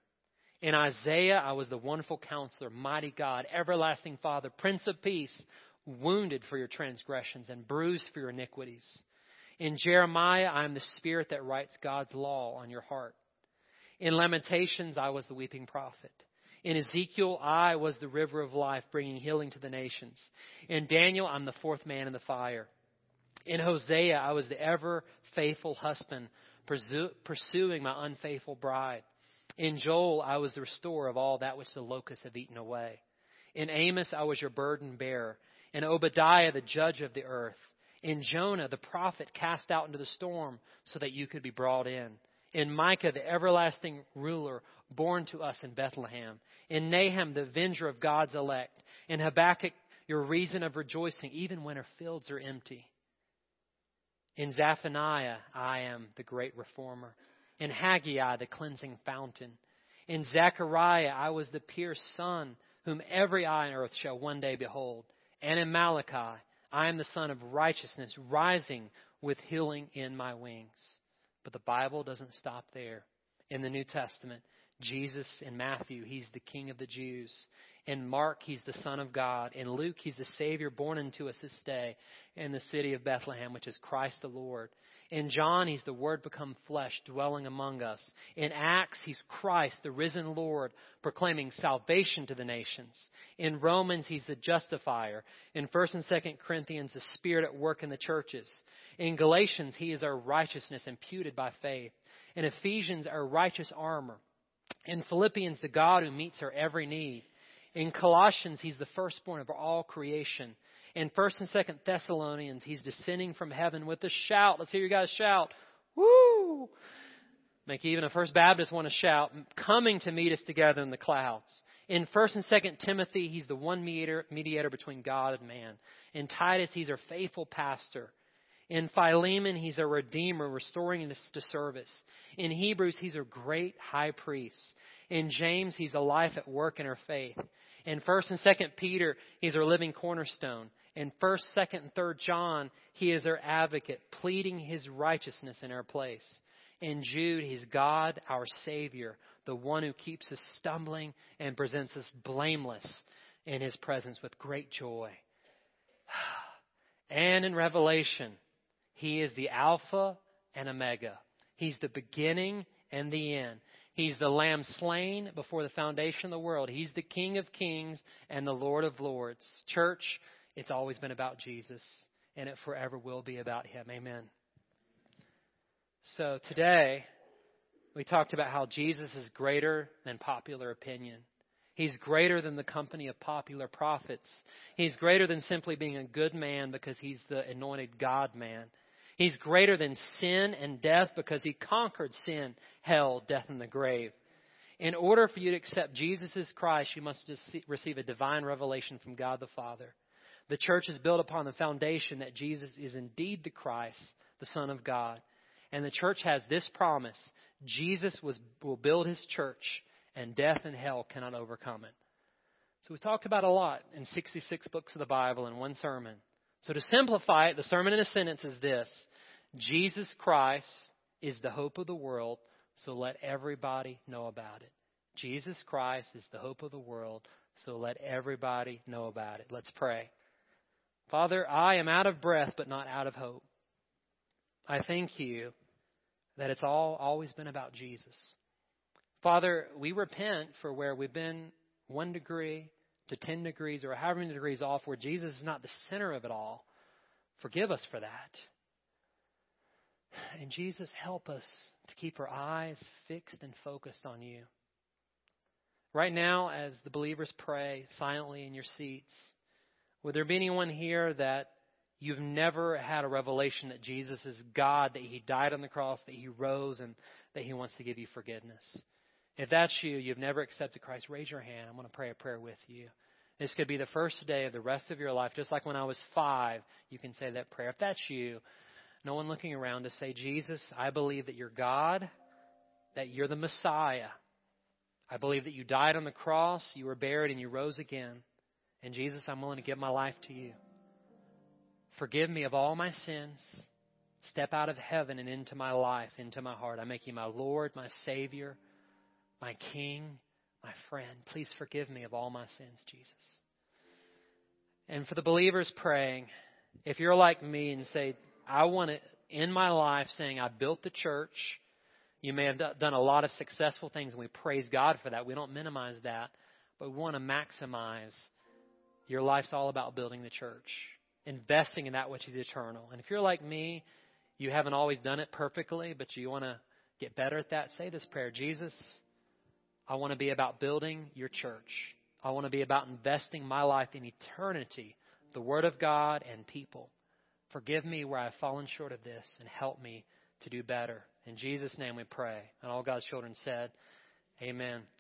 In 0.64 0.74
Isaiah, 0.74 1.38
I 1.38 1.52
was 1.52 1.70
the 1.70 1.78
wonderful 1.78 2.18
counselor, 2.18 2.72
mighty 2.72 3.14
God, 3.16 3.46
everlasting 3.54 4.18
Father, 4.24 4.50
Prince 4.58 4.82
of 4.88 5.04
Peace, 5.04 5.34
wounded 5.86 6.42
for 6.50 6.58
your 6.58 6.68
transgressions 6.68 7.48
and 7.50 7.68
bruised 7.68 8.10
for 8.12 8.22
your 8.22 8.32
iniquities. 8.32 8.88
In 9.60 9.78
Jeremiah, 9.78 10.50
I 10.52 10.66
am 10.66 10.74
the 10.74 10.82
spirit 10.98 11.30
that 11.30 11.46
writes 11.46 11.78
God's 11.84 12.14
law 12.16 12.56
on 12.56 12.72
your 12.72 12.82
heart. 12.82 13.14
In 14.02 14.18
Lamentations, 14.18 14.98
I 14.98 15.10
was 15.12 15.28
the 15.28 15.36
weeping 15.36 15.68
prophet. 15.68 16.12
In 16.64 16.76
Ezekiel, 16.76 17.40
I 17.40 17.76
was 17.76 17.96
the 18.00 18.08
river 18.08 18.42
of 18.42 18.54
life, 18.54 18.84
bringing 18.92 19.18
healing 19.18 19.52
to 19.52 19.60
the 19.60 19.70
nations. 19.70 20.20
In 20.68 20.88
Daniel, 20.88 21.28
I'm 21.28 21.46
the 21.46 21.54
fourth 21.62 21.86
man 21.86 22.08
in 22.08 22.14
the 22.14 22.20
fire. 22.20 22.68
In 23.46 23.60
Hosea, 23.60 24.18
I 24.18 24.32
was 24.32 24.50
the 24.50 24.60
ever 24.60 25.04
faithful 25.36 25.76
husband, 25.76 26.30
pursuing 27.24 27.84
my 27.84 28.06
unfaithful 28.08 28.56
bride. 28.56 29.04
In 29.60 29.78
Joel, 29.78 30.24
I 30.24 30.38
was 30.38 30.56
the 30.56 30.62
restorer 30.62 31.08
of 31.08 31.16
all 31.16 31.38
that 31.38 31.58
which 31.58 31.72
the 31.76 31.82
locusts 31.82 32.24
have 32.24 32.36
eaten 32.36 32.58
away. 32.58 33.00
In 33.54 33.70
Amos, 33.70 34.08
I 34.18 34.24
was 34.24 34.42
your 34.42 34.50
burden 34.50 34.96
bearer. 34.98 35.38
In 35.74 35.84
Obadiah, 35.84 36.52
the 36.52 36.62
judge 36.62 37.02
of 37.02 37.14
the 37.14 37.26
earth. 37.26 37.54
In 38.02 38.24
Jonah, 38.24 38.68
the 38.68 38.78
prophet 38.78 39.30
cast 39.36 39.70
out 39.70 39.86
into 39.86 40.00
the 40.00 40.06
storm 40.08 40.60
so 40.86 40.98
that 40.98 41.12
you 41.12 41.28
could 41.28 41.44
be 41.44 41.52
brought 41.52 41.86
in. 41.86 42.14
In 42.54 42.74
Micah, 42.74 43.12
the 43.14 43.28
everlasting 43.28 44.02
ruler 44.16 44.62
born 44.96 45.26
to 45.28 45.42
us 45.42 45.58
in 45.64 45.72
Bethlehem. 45.72 46.40
In 46.70 46.90
Nahum, 46.90 47.34
the 47.34 47.42
avenger 47.42 47.88
of 47.88 48.00
God's 48.00 48.36
elect. 48.36 48.78
In 49.08 49.20
Habakkuk, 49.20 49.74
your 50.08 50.24
reason 50.24 50.64
of 50.64 50.76
rejoicing, 50.76 51.32
even 51.32 51.64
when 51.64 51.78
our 51.78 51.86
fields 51.98 52.30
are 52.30 52.40
empty. 52.40 52.86
In 54.36 54.54
Zephaniah, 54.54 55.38
I 55.54 55.82
am 55.82 56.08
the 56.18 56.24
great 56.24 56.56
reformer. 56.58 57.14
In 57.60 57.70
Haggai, 57.70 58.38
the 58.38 58.46
cleansing 58.46 58.98
fountain. 59.06 59.52
In 60.08 60.26
Zechariah, 60.26 61.14
I 61.16 61.30
was 61.30 61.48
the 61.50 61.60
pierced 61.60 62.02
son, 62.18 62.56
whom 62.84 63.02
every 63.10 63.46
eye 63.46 63.68
on 63.68 63.74
earth 63.74 63.92
shall 64.02 64.18
one 64.18 64.42
day 64.42 64.56
behold. 64.56 65.06
And 65.42 65.60
in 65.60 65.72
Malachi, 65.72 66.40
I 66.72 66.88
am 66.88 66.98
the 66.98 67.06
sun 67.14 67.32
of 67.32 67.42
righteousness, 67.44 68.14
rising 68.30 68.90
with 69.22 69.38
healing 69.48 69.88
in 69.94 70.18
my 70.18 70.34
wings. 70.34 70.70
But 71.44 71.54
the 71.54 71.60
Bible 71.60 72.04
doesn't 72.04 72.34
stop 72.36 72.66
there. 72.74 73.04
In 73.50 73.62
the 73.62 73.70
New 73.70 73.84
Testament, 73.84 74.42
Jesus 74.82 75.28
in 75.42 75.58
Matthew, 75.58 76.04
he's 76.04 76.26
the 76.34 76.40
King 76.40 76.70
of 76.70 76.78
the 76.78 76.86
Jews. 76.86 77.32
In 77.88 78.08
Mark, 78.08 78.40
he's 78.44 78.62
the 78.66 78.78
Son 78.84 79.00
of 79.00 79.12
God. 79.12 79.52
In 79.54 79.72
Luke, 79.72 79.98
he's 80.00 80.16
the 80.16 80.26
Savior 80.38 80.70
born 80.70 80.98
unto 80.98 81.28
us 81.30 81.36
this 81.42 81.58
day 81.66 81.96
in 82.36 82.52
the 82.52 82.62
city 82.72 82.94
of 82.94 83.04
Bethlehem, 83.04 83.54
which 83.54 83.68
is 83.68 83.78
Christ 83.82 84.22
the 84.22 84.28
Lord. 84.28 84.70
In 85.12 85.30
John, 85.30 85.68
he's 85.68 85.84
the 85.84 85.92
Word 85.92 86.24
become 86.24 86.56
flesh, 86.68 86.94
dwelling 87.06 87.46
among 87.46 87.84
us. 87.84 88.00
In 88.38 88.54
Acts, 88.54 88.98
he's 89.04 89.22
Christ, 89.28 89.76
the 89.84 89.92
risen 89.92 90.36
Lord, 90.36 90.72
proclaiming 91.04 91.52
salvation 91.52 92.26
to 92.28 92.36
the 92.36 92.46
nations. 92.46 92.98
In 93.38 93.60
Romans, 93.60 94.06
he's 94.08 94.24
the 94.26 94.38
justifier. 94.38 95.26
In 95.54 95.68
1st 95.68 95.96
and 95.96 96.06
2nd 96.06 96.38
Corinthians, 96.40 96.92
the 96.94 97.02
Spirit 97.16 97.44
at 97.44 97.54
work 97.54 97.84
in 97.84 97.90
the 97.90 97.98
churches. 97.98 98.48
In 98.98 99.18
Galatians, 99.18 99.76
he 99.78 99.92
is 99.92 100.02
our 100.02 100.18
righteousness 100.18 100.84
imputed 100.88 101.36
by 101.36 101.52
faith. 101.62 101.92
In 102.38 102.46
Ephesians, 102.46 103.06
our 103.06 103.26
righteous 103.26 103.72
armor. 103.76 104.18
In 104.86 105.04
Philippians, 105.10 105.60
the 105.60 105.68
God 105.68 106.04
who 106.04 106.12
meets 106.12 106.42
our 106.42 106.52
every 106.52 106.86
need. 106.86 107.26
In 107.76 107.92
Colossians, 107.92 108.60
he's 108.62 108.78
the 108.78 108.88
firstborn 108.96 109.42
of 109.42 109.50
all 109.50 109.84
creation. 109.84 110.56
In 110.96 111.10
1st 111.12 111.40
and 111.40 111.50
2nd 111.52 111.76
Thessalonians, 111.86 112.64
he's 112.64 112.82
descending 112.82 113.34
from 113.34 113.52
heaven 113.52 113.86
with 113.86 114.04
a 114.04 114.10
shout. 114.28 114.60
Let's 114.60 114.72
hear 114.72 114.82
you 114.82 114.90
guys 114.90 115.10
shout. 115.18 115.54
Woo! 115.96 116.70
Make 117.68 117.86
even 117.86 118.04
a 118.04 118.10
First 118.10 118.34
Baptist 118.34 118.72
want 118.72 118.88
to 118.88 118.94
shout, 118.94 119.32
coming 119.56 120.00
to 120.02 120.12
meet 120.12 120.34
us 120.34 120.42
together 120.46 120.82
in 120.82 120.90
the 120.90 120.98
clouds. 120.98 121.46
In 121.88 122.08
1st 122.14 122.36
and 122.36 122.46
2nd 122.46 122.80
Timothy, 122.80 123.28
he's 123.28 123.48
the 123.48 123.56
one 123.56 123.84
mediator, 123.84 124.26
mediator 124.32 124.70
between 124.70 125.02
God 125.02 125.38
and 125.40 125.48
man. 125.48 125.74
In 126.14 126.28
Titus, 126.28 126.70
he's 126.74 126.90
our 126.90 127.00
faithful 127.08 127.46
pastor. 127.46 128.12
In 128.70 128.90
Philemon, 128.96 129.58
he's 129.58 129.78
a 129.78 129.86
redeemer, 129.86 130.50
restoring 130.50 131.12
us 131.12 131.30
to 131.34 131.42
service. 131.42 131.90
In 132.38 132.52
Hebrews, 132.52 132.98
he's 133.00 133.16
a 133.16 133.22
great 133.22 133.76
high 133.80 134.12
priest. 134.12 134.56
In 135.10 135.30
James, 135.30 135.76
he's 135.76 135.94
a 135.94 136.00
life 136.00 136.34
at 136.38 136.48
work 136.48 136.80
in 136.80 136.86
our 136.86 136.98
faith. 137.06 137.38
In 137.86 138.00
1st 138.00 138.32
and 138.32 138.40
2nd 138.40 138.76
Peter, 138.78 139.18
he's 139.40 139.56
our 139.56 139.66
living 139.66 139.92
cornerstone. 139.92 140.70
In 140.96 141.12
1st, 141.22 141.42
2nd, 141.56 141.82
and 141.84 141.94
3rd 141.96 142.20
John, 142.20 142.72
he 142.94 143.12
is 143.12 143.26
our 143.26 143.40
advocate, 143.44 144.02
pleading 144.22 144.60
his 144.60 144.88
righteousness 144.90 145.58
in 145.62 145.72
our 145.72 145.84
place. 145.84 146.26
In 146.82 147.04
Jude, 147.04 147.44
he's 147.44 147.64
God, 147.66 148.20
our 148.28 148.46
Savior, 148.66 149.18
the 149.46 149.56
one 149.56 149.84
who 149.84 149.94
keeps 149.94 150.32
us 150.32 150.40
stumbling 150.58 151.14
and 151.40 151.56
presents 151.56 151.96
us 151.96 152.10
blameless 152.24 152.86
in 153.46 153.62
his 153.62 153.76
presence 153.78 154.20
with 154.22 154.38
great 154.38 154.72
joy. 154.72 155.12
And 157.10 157.44
in 157.44 157.54
Revelation, 157.54 158.32
he 158.94 159.20
is 159.20 159.34
the 159.36 159.50
Alpha 159.50 160.18
and 160.56 160.70
Omega. 160.70 161.20
He's 161.58 161.78
the 161.82 161.90
beginning 161.90 162.66
and 162.90 163.12
the 163.12 163.36
end. 163.36 163.60
He's 163.94 164.18
the 164.18 164.30
Lamb 164.30 164.64
slain 164.80 165.30
before 165.36 165.64
the 165.64 165.70
foundation 165.70 166.26
of 166.26 166.32
the 166.32 166.40
world. 166.40 166.70
He's 166.70 166.94
the 166.96 167.02
King 167.02 167.38
of 167.38 167.52
kings 167.52 168.00
and 168.30 168.48
the 168.48 168.54
Lord 168.54 168.86
of 168.86 169.02
lords. 169.02 169.46
Church, 169.68 170.02
it's 170.56 170.72
always 170.72 171.00
been 171.00 171.12
about 171.12 171.40
Jesus, 171.40 171.84
and 172.36 172.50
it 172.50 172.56
forever 172.66 172.98
will 172.98 173.22
be 173.22 173.38
about 173.38 173.68
Him. 173.68 173.86
Amen. 173.90 174.24
So 176.16 176.40
today, 176.48 177.06
we 177.96 178.04
talked 178.04 178.34
about 178.34 178.52
how 178.52 178.66
Jesus 178.66 179.14
is 179.16 179.30
greater 179.34 179.90
than 180.06 180.18
popular 180.18 180.72
opinion. 180.72 181.20
He's 181.74 181.96
greater 181.98 182.42
than 182.42 182.56
the 182.56 182.64
company 182.64 183.08
of 183.08 183.20
popular 183.20 183.68
prophets. 183.68 184.30
He's 184.76 184.96
greater 184.98 185.26
than 185.26 185.42
simply 185.42 185.76
being 185.76 185.98
a 185.98 186.04
good 186.04 186.34
man 186.34 186.72
because 186.72 186.98
he's 187.00 187.20
the 187.30 187.48
anointed 187.50 187.98
God 187.98 188.36
man. 188.36 188.66
He's 189.18 189.38
greater 189.38 189.78
than 189.78 189.96
sin 190.20 190.54
and 190.54 190.82
death 190.82 191.12
because 191.16 191.44
he 191.44 191.54
conquered 191.54 192.12
sin, 192.26 192.56
hell, 192.82 193.24
death, 193.28 193.46
and 193.50 193.62
the 193.62 193.68
grave. 193.68 194.12
In 194.80 194.96
order 194.96 195.28
for 195.28 195.40
you 195.40 195.52
to 195.52 195.58
accept 195.58 195.94
Jesus 195.94 196.36
as 196.36 196.52
Christ, 196.56 196.92
you 196.96 197.02
must 197.04 197.30
receive 197.68 197.98
a 198.00 198.04
divine 198.04 198.44
revelation 198.44 199.00
from 199.04 199.16
God 199.16 199.40
the 199.40 199.48
Father. 199.56 199.94
The 200.50 200.58
church 200.58 200.90
is 200.90 201.00
built 201.00 201.20
upon 201.20 201.46
the 201.46 201.54
foundation 201.54 202.20
that 202.20 202.36
Jesus 202.36 202.70
is 202.78 202.96
indeed 202.96 203.44
the 203.44 203.50
Christ, 203.50 204.00
the 204.40 204.46
Son 204.48 204.70
of 204.70 204.84
God. 204.84 205.22
And 205.72 205.86
the 205.86 205.92
church 205.92 206.22
has 206.24 206.42
this 206.50 206.70
promise 206.74 207.18
Jesus 207.66 208.18
was, 208.24 208.40
will 208.64 208.78
build 208.78 209.08
his 209.08 209.24
church, 209.30 209.64
and 210.16 210.36
death 210.36 210.62
and 210.66 210.76
hell 210.76 211.06
cannot 211.12 211.34
overcome 211.34 211.86
it. 211.86 211.94
So 212.88 212.94
we 212.94 212.98
talked 212.98 213.26
about 213.26 213.44
a 213.44 213.50
lot 213.50 213.82
in 213.96 214.06
66 214.06 214.68
books 214.70 214.96
of 214.96 215.00
the 215.00 215.06
Bible 215.06 215.48
in 215.48 215.58
one 215.58 215.76
sermon. 215.76 216.16
So 216.62 216.74
to 216.74 216.82
simplify 216.82 217.50
it, 217.50 217.58
the 217.58 217.64
sermon 217.64 217.94
in 217.94 218.00
a 218.00 218.06
sentence 218.06 218.44
is 218.44 218.60
this 218.60 218.90
Jesus 219.58 220.12
Christ 220.18 220.68
is 221.22 221.38
the 221.42 221.52
hope 221.52 221.78
of 221.78 221.88
the 221.88 221.96
world, 221.96 222.40
so 222.86 222.94
let 222.94 223.18
everybody 223.22 224.00
know 224.08 224.28
about 224.28 224.62
it. 224.62 224.72
Jesus 225.16 225.62
Christ 225.68 226.08
is 226.16 226.24
the 226.32 226.40
hope 226.40 226.64
of 226.64 226.72
the 226.72 226.80
world, 226.80 227.28
so 227.66 227.78
let 227.78 227.98
everybody 227.98 228.82
know 228.88 229.06
about 229.06 229.40
it. 229.40 229.48
Let's 229.52 229.70
pray. 229.76 230.10
Father, 231.12 231.48
I 231.48 231.76
am 231.76 231.90
out 231.90 232.08
of 232.08 232.22
breath, 232.22 232.54
but 232.56 232.70
not 232.70 232.88
out 232.88 233.06
of 233.06 233.14
hope. 233.14 233.44
I 234.68 234.82
thank 234.82 235.20
you 235.20 235.52
that 236.38 236.50
it's 236.50 236.64
all 236.64 236.96
always 236.96 237.34
been 237.34 237.48
about 237.48 237.74
Jesus. 237.74 238.18
Father, 239.22 239.68
we 239.78 239.92
repent 239.92 240.50
for 240.62 240.72
where 240.72 240.96
we've 240.96 241.12
been 241.12 241.52
one 241.88 242.14
degree 242.14 242.70
to 243.10 243.18
10 243.18 243.44
degrees 243.44 243.84
or 243.84 243.94
however 243.94 244.22
many 244.22 244.34
degrees 244.34 244.62
off 244.62 244.84
where 244.86 244.96
Jesus 244.96 245.36
is 245.36 245.44
not 245.44 245.62
the 245.62 245.70
center 245.90 246.14
of 246.14 246.24
it 246.24 246.32
all. 246.32 246.64
Forgive 247.42 247.72
us 247.72 247.86
for 247.92 248.00
that. 248.00 248.32
And 250.40 250.50
Jesus, 250.50 250.90
help 251.04 251.28
us 251.28 251.44
to 251.90 251.96
keep 251.96 252.20
our 252.22 252.30
eyes 252.30 252.82
fixed 253.10 253.38
and 253.42 253.54
focused 253.66 254.06
on 254.06 254.22
you. 254.22 254.40
Right 255.94 256.14
now, 256.14 256.50
as 256.50 256.74
the 256.86 256.90
believers 256.90 257.32
pray 257.38 257.86
silently 257.98 258.46
in 258.46 258.54
your 258.54 258.64
seats, 258.78 259.12
would 260.04 260.16
there 260.16 260.26
be 260.26 260.36
anyone 260.36 260.70
here 260.70 261.14
that 261.14 261.50
you've 262.00 262.20
never 262.20 262.78
had 262.78 263.04
a 263.04 263.08
revelation 263.08 263.70
that 263.70 263.82
Jesus 263.82 264.24
is 264.26 264.36
God, 264.56 264.92
that 264.94 265.04
He 265.04 265.24
died 265.26 265.54
on 265.54 265.62
the 265.62 265.68
cross, 265.68 266.00
that 266.06 266.16
He 266.16 266.28
rose, 266.28 266.80
and 266.80 266.96
that 267.36 267.44
He 267.44 267.54
wants 267.54 267.76
to 267.78 267.84
give 267.84 267.98
you 267.98 268.08
forgiveness? 268.14 268.78
If 269.38 269.50
that's 269.50 269.76
you, 269.82 269.98
you've 269.98 270.18
never 270.18 270.42
accepted 270.42 270.82
Christ, 270.82 271.10
raise 271.10 271.32
your 271.32 271.40
hand. 271.40 271.68
I'm 271.70 271.76
going 271.76 271.88
to 271.88 271.94
pray 271.94 272.10
a 272.10 272.16
prayer 272.16 272.40
with 272.40 272.58
you. 272.68 272.88
This 273.40 273.54
could 273.56 273.68
be 273.68 273.78
the 273.78 273.88
first 273.88 274.26
day 274.28 274.46
of 274.46 274.54
the 274.54 274.62
rest 274.62 274.92
of 274.92 275.00
your 275.00 275.14
life, 275.14 275.32
just 275.36 275.52
like 275.52 275.66
when 275.66 275.76
I 275.76 275.84
was 275.84 275.98
five, 276.14 276.62
you 276.90 277.00
can 277.00 277.14
say 277.16 277.32
that 277.32 277.50
prayer. 277.50 277.70
If 277.70 277.78
that's 277.80 278.00
you, 278.08 278.40
no 279.04 279.16
one 279.16 279.28
looking 279.28 279.54
around 279.54 279.84
to 279.84 279.90
say, 279.92 280.14
Jesus, 280.14 280.62
I 280.78 280.92
believe 280.92 281.26
that 281.26 281.36
you're 281.36 281.50
God, 281.50 282.08
that 282.96 283.10
you're 283.10 283.28
the 283.28 283.36
Messiah. 283.36 284.10
I 285.10 285.18
believe 285.18 285.46
that 285.46 285.54
you 285.54 285.64
died 285.64 285.96
on 285.96 286.04
the 286.04 286.12
cross, 286.12 286.64
you 286.76 286.86
were 286.86 286.96
buried, 286.96 287.32
and 287.32 287.40
you 287.40 287.50
rose 287.50 287.80
again. 287.80 288.18
And 288.84 288.94
Jesus, 288.94 289.24
I'm 289.28 289.42
willing 289.42 289.58
to 289.58 289.64
give 289.64 289.78
my 289.78 289.90
life 289.90 290.16
to 290.28 290.34
you. 290.34 290.52
Forgive 292.00 292.30
me 292.30 292.44
of 292.44 292.54
all 292.54 292.76
my 292.76 292.92
sins. 292.92 293.40
Step 294.30 294.54
out 294.54 294.70
of 294.70 294.78
heaven 294.78 295.20
and 295.20 295.28
into 295.28 295.56
my 295.56 295.72
life, 295.72 296.10
into 296.18 296.42
my 296.42 296.54
heart. 296.54 296.80
I 296.80 296.84
make 296.84 297.08
you 297.08 297.14
my 297.14 297.26
Lord, 297.26 297.72
my 297.76 297.88
Savior, 298.06 298.56
my 299.42 299.56
King, 299.74 300.20
my 300.64 300.72
friend. 300.90 301.10
Please 301.32 301.50
forgive 301.58 301.90
me 301.90 302.04
of 302.04 302.14
all 302.14 302.30
my 302.30 302.46
sins, 302.58 302.78
Jesus. 302.92 303.12
And 304.90 305.08
for 305.08 305.16
the 305.16 305.22
believers 305.22 305.72
praying, 305.76 306.28
if 306.86 307.00
you're 307.00 307.16
like 307.16 307.42
me 307.42 307.72
and 307.72 307.86
say, 307.88 308.16
I 308.48 308.66
want 308.66 308.92
to 308.92 308.98
end 309.36 309.54
my 309.54 309.70
life 309.70 310.08
saying 310.18 310.40
I 310.40 310.50
built 310.50 310.84
the 310.84 310.90
church, 310.90 311.30
you 312.22 312.34
may 312.34 312.46
have 312.46 312.58
done 312.80 312.94
a 312.94 313.02
lot 313.02 313.24
of 313.24 313.32
successful 313.32 313.90
things, 313.90 314.14
and 314.14 314.20
we 314.20 314.28
praise 314.28 314.68
God 314.72 315.00
for 315.02 315.10
that. 315.10 315.26
We 315.26 315.34
don't 315.34 315.54
minimize 315.54 315.96
that, 316.04 316.30
but 316.80 316.92
we 316.92 316.98
want 316.98 317.16
to 317.16 317.20
maximize 317.20 318.14
your 319.12 319.22
life's 319.22 319.52
all 319.52 319.68
about 319.68 319.94
building 319.94 320.24
the 320.24 320.30
church, 320.30 320.68
investing 321.26 321.86
in 321.86 321.94
that 321.94 322.10
which 322.10 322.28
is 322.28 322.34
eternal. 322.34 322.88
And 322.92 323.02
if 323.02 323.10
you're 323.10 323.20
like 323.20 323.44
me, 323.44 323.84
you 324.38 324.50
haven't 324.50 324.74
always 324.74 324.98
done 325.00 325.20
it 325.20 325.32
perfectly, 325.34 325.94
but 325.94 326.16
you 326.16 326.30
want 326.30 326.46
to 326.46 326.58
get 327.00 327.16
better 327.16 327.38
at 327.38 327.50
that, 327.50 327.70
say 327.78 327.90
this 327.90 328.06
prayer 328.12 328.32
Jesus, 328.32 328.74
I 329.88 329.96
want 329.96 330.14
to 330.14 330.18
be 330.18 330.30
about 330.30 330.62
building 330.62 331.08
your 331.14 331.28
church. 331.28 331.60
I 332.24 332.32
want 332.32 332.46
to 332.46 332.50
be 332.50 332.62
about 332.62 332.88
investing 332.88 333.44
my 333.44 333.64
life 333.64 333.90
in 333.94 334.06
eternity, 334.06 334.96
the 335.34 335.42
Word 335.42 335.66
of 335.66 335.78
God, 335.78 336.24
and 336.32 336.48
people. 336.48 336.90
Forgive 337.52 337.84
me 337.84 338.06
where 338.06 338.20
I've 338.20 338.34
fallen 338.40 338.68
short 338.78 338.94
of 338.94 339.04
this 339.04 339.26
and 339.40 339.50
help 339.50 339.82
me 339.82 340.06
to 340.44 340.50
do 340.50 340.64
better. 340.64 341.04
In 341.26 341.36
Jesus' 341.36 341.78
name 341.78 341.98
we 341.98 342.06
pray. 342.06 342.40
And 342.62 342.72
all 342.72 342.84
God's 342.84 343.06
children 343.06 343.36
said, 343.44 343.72
Amen. 344.42 344.82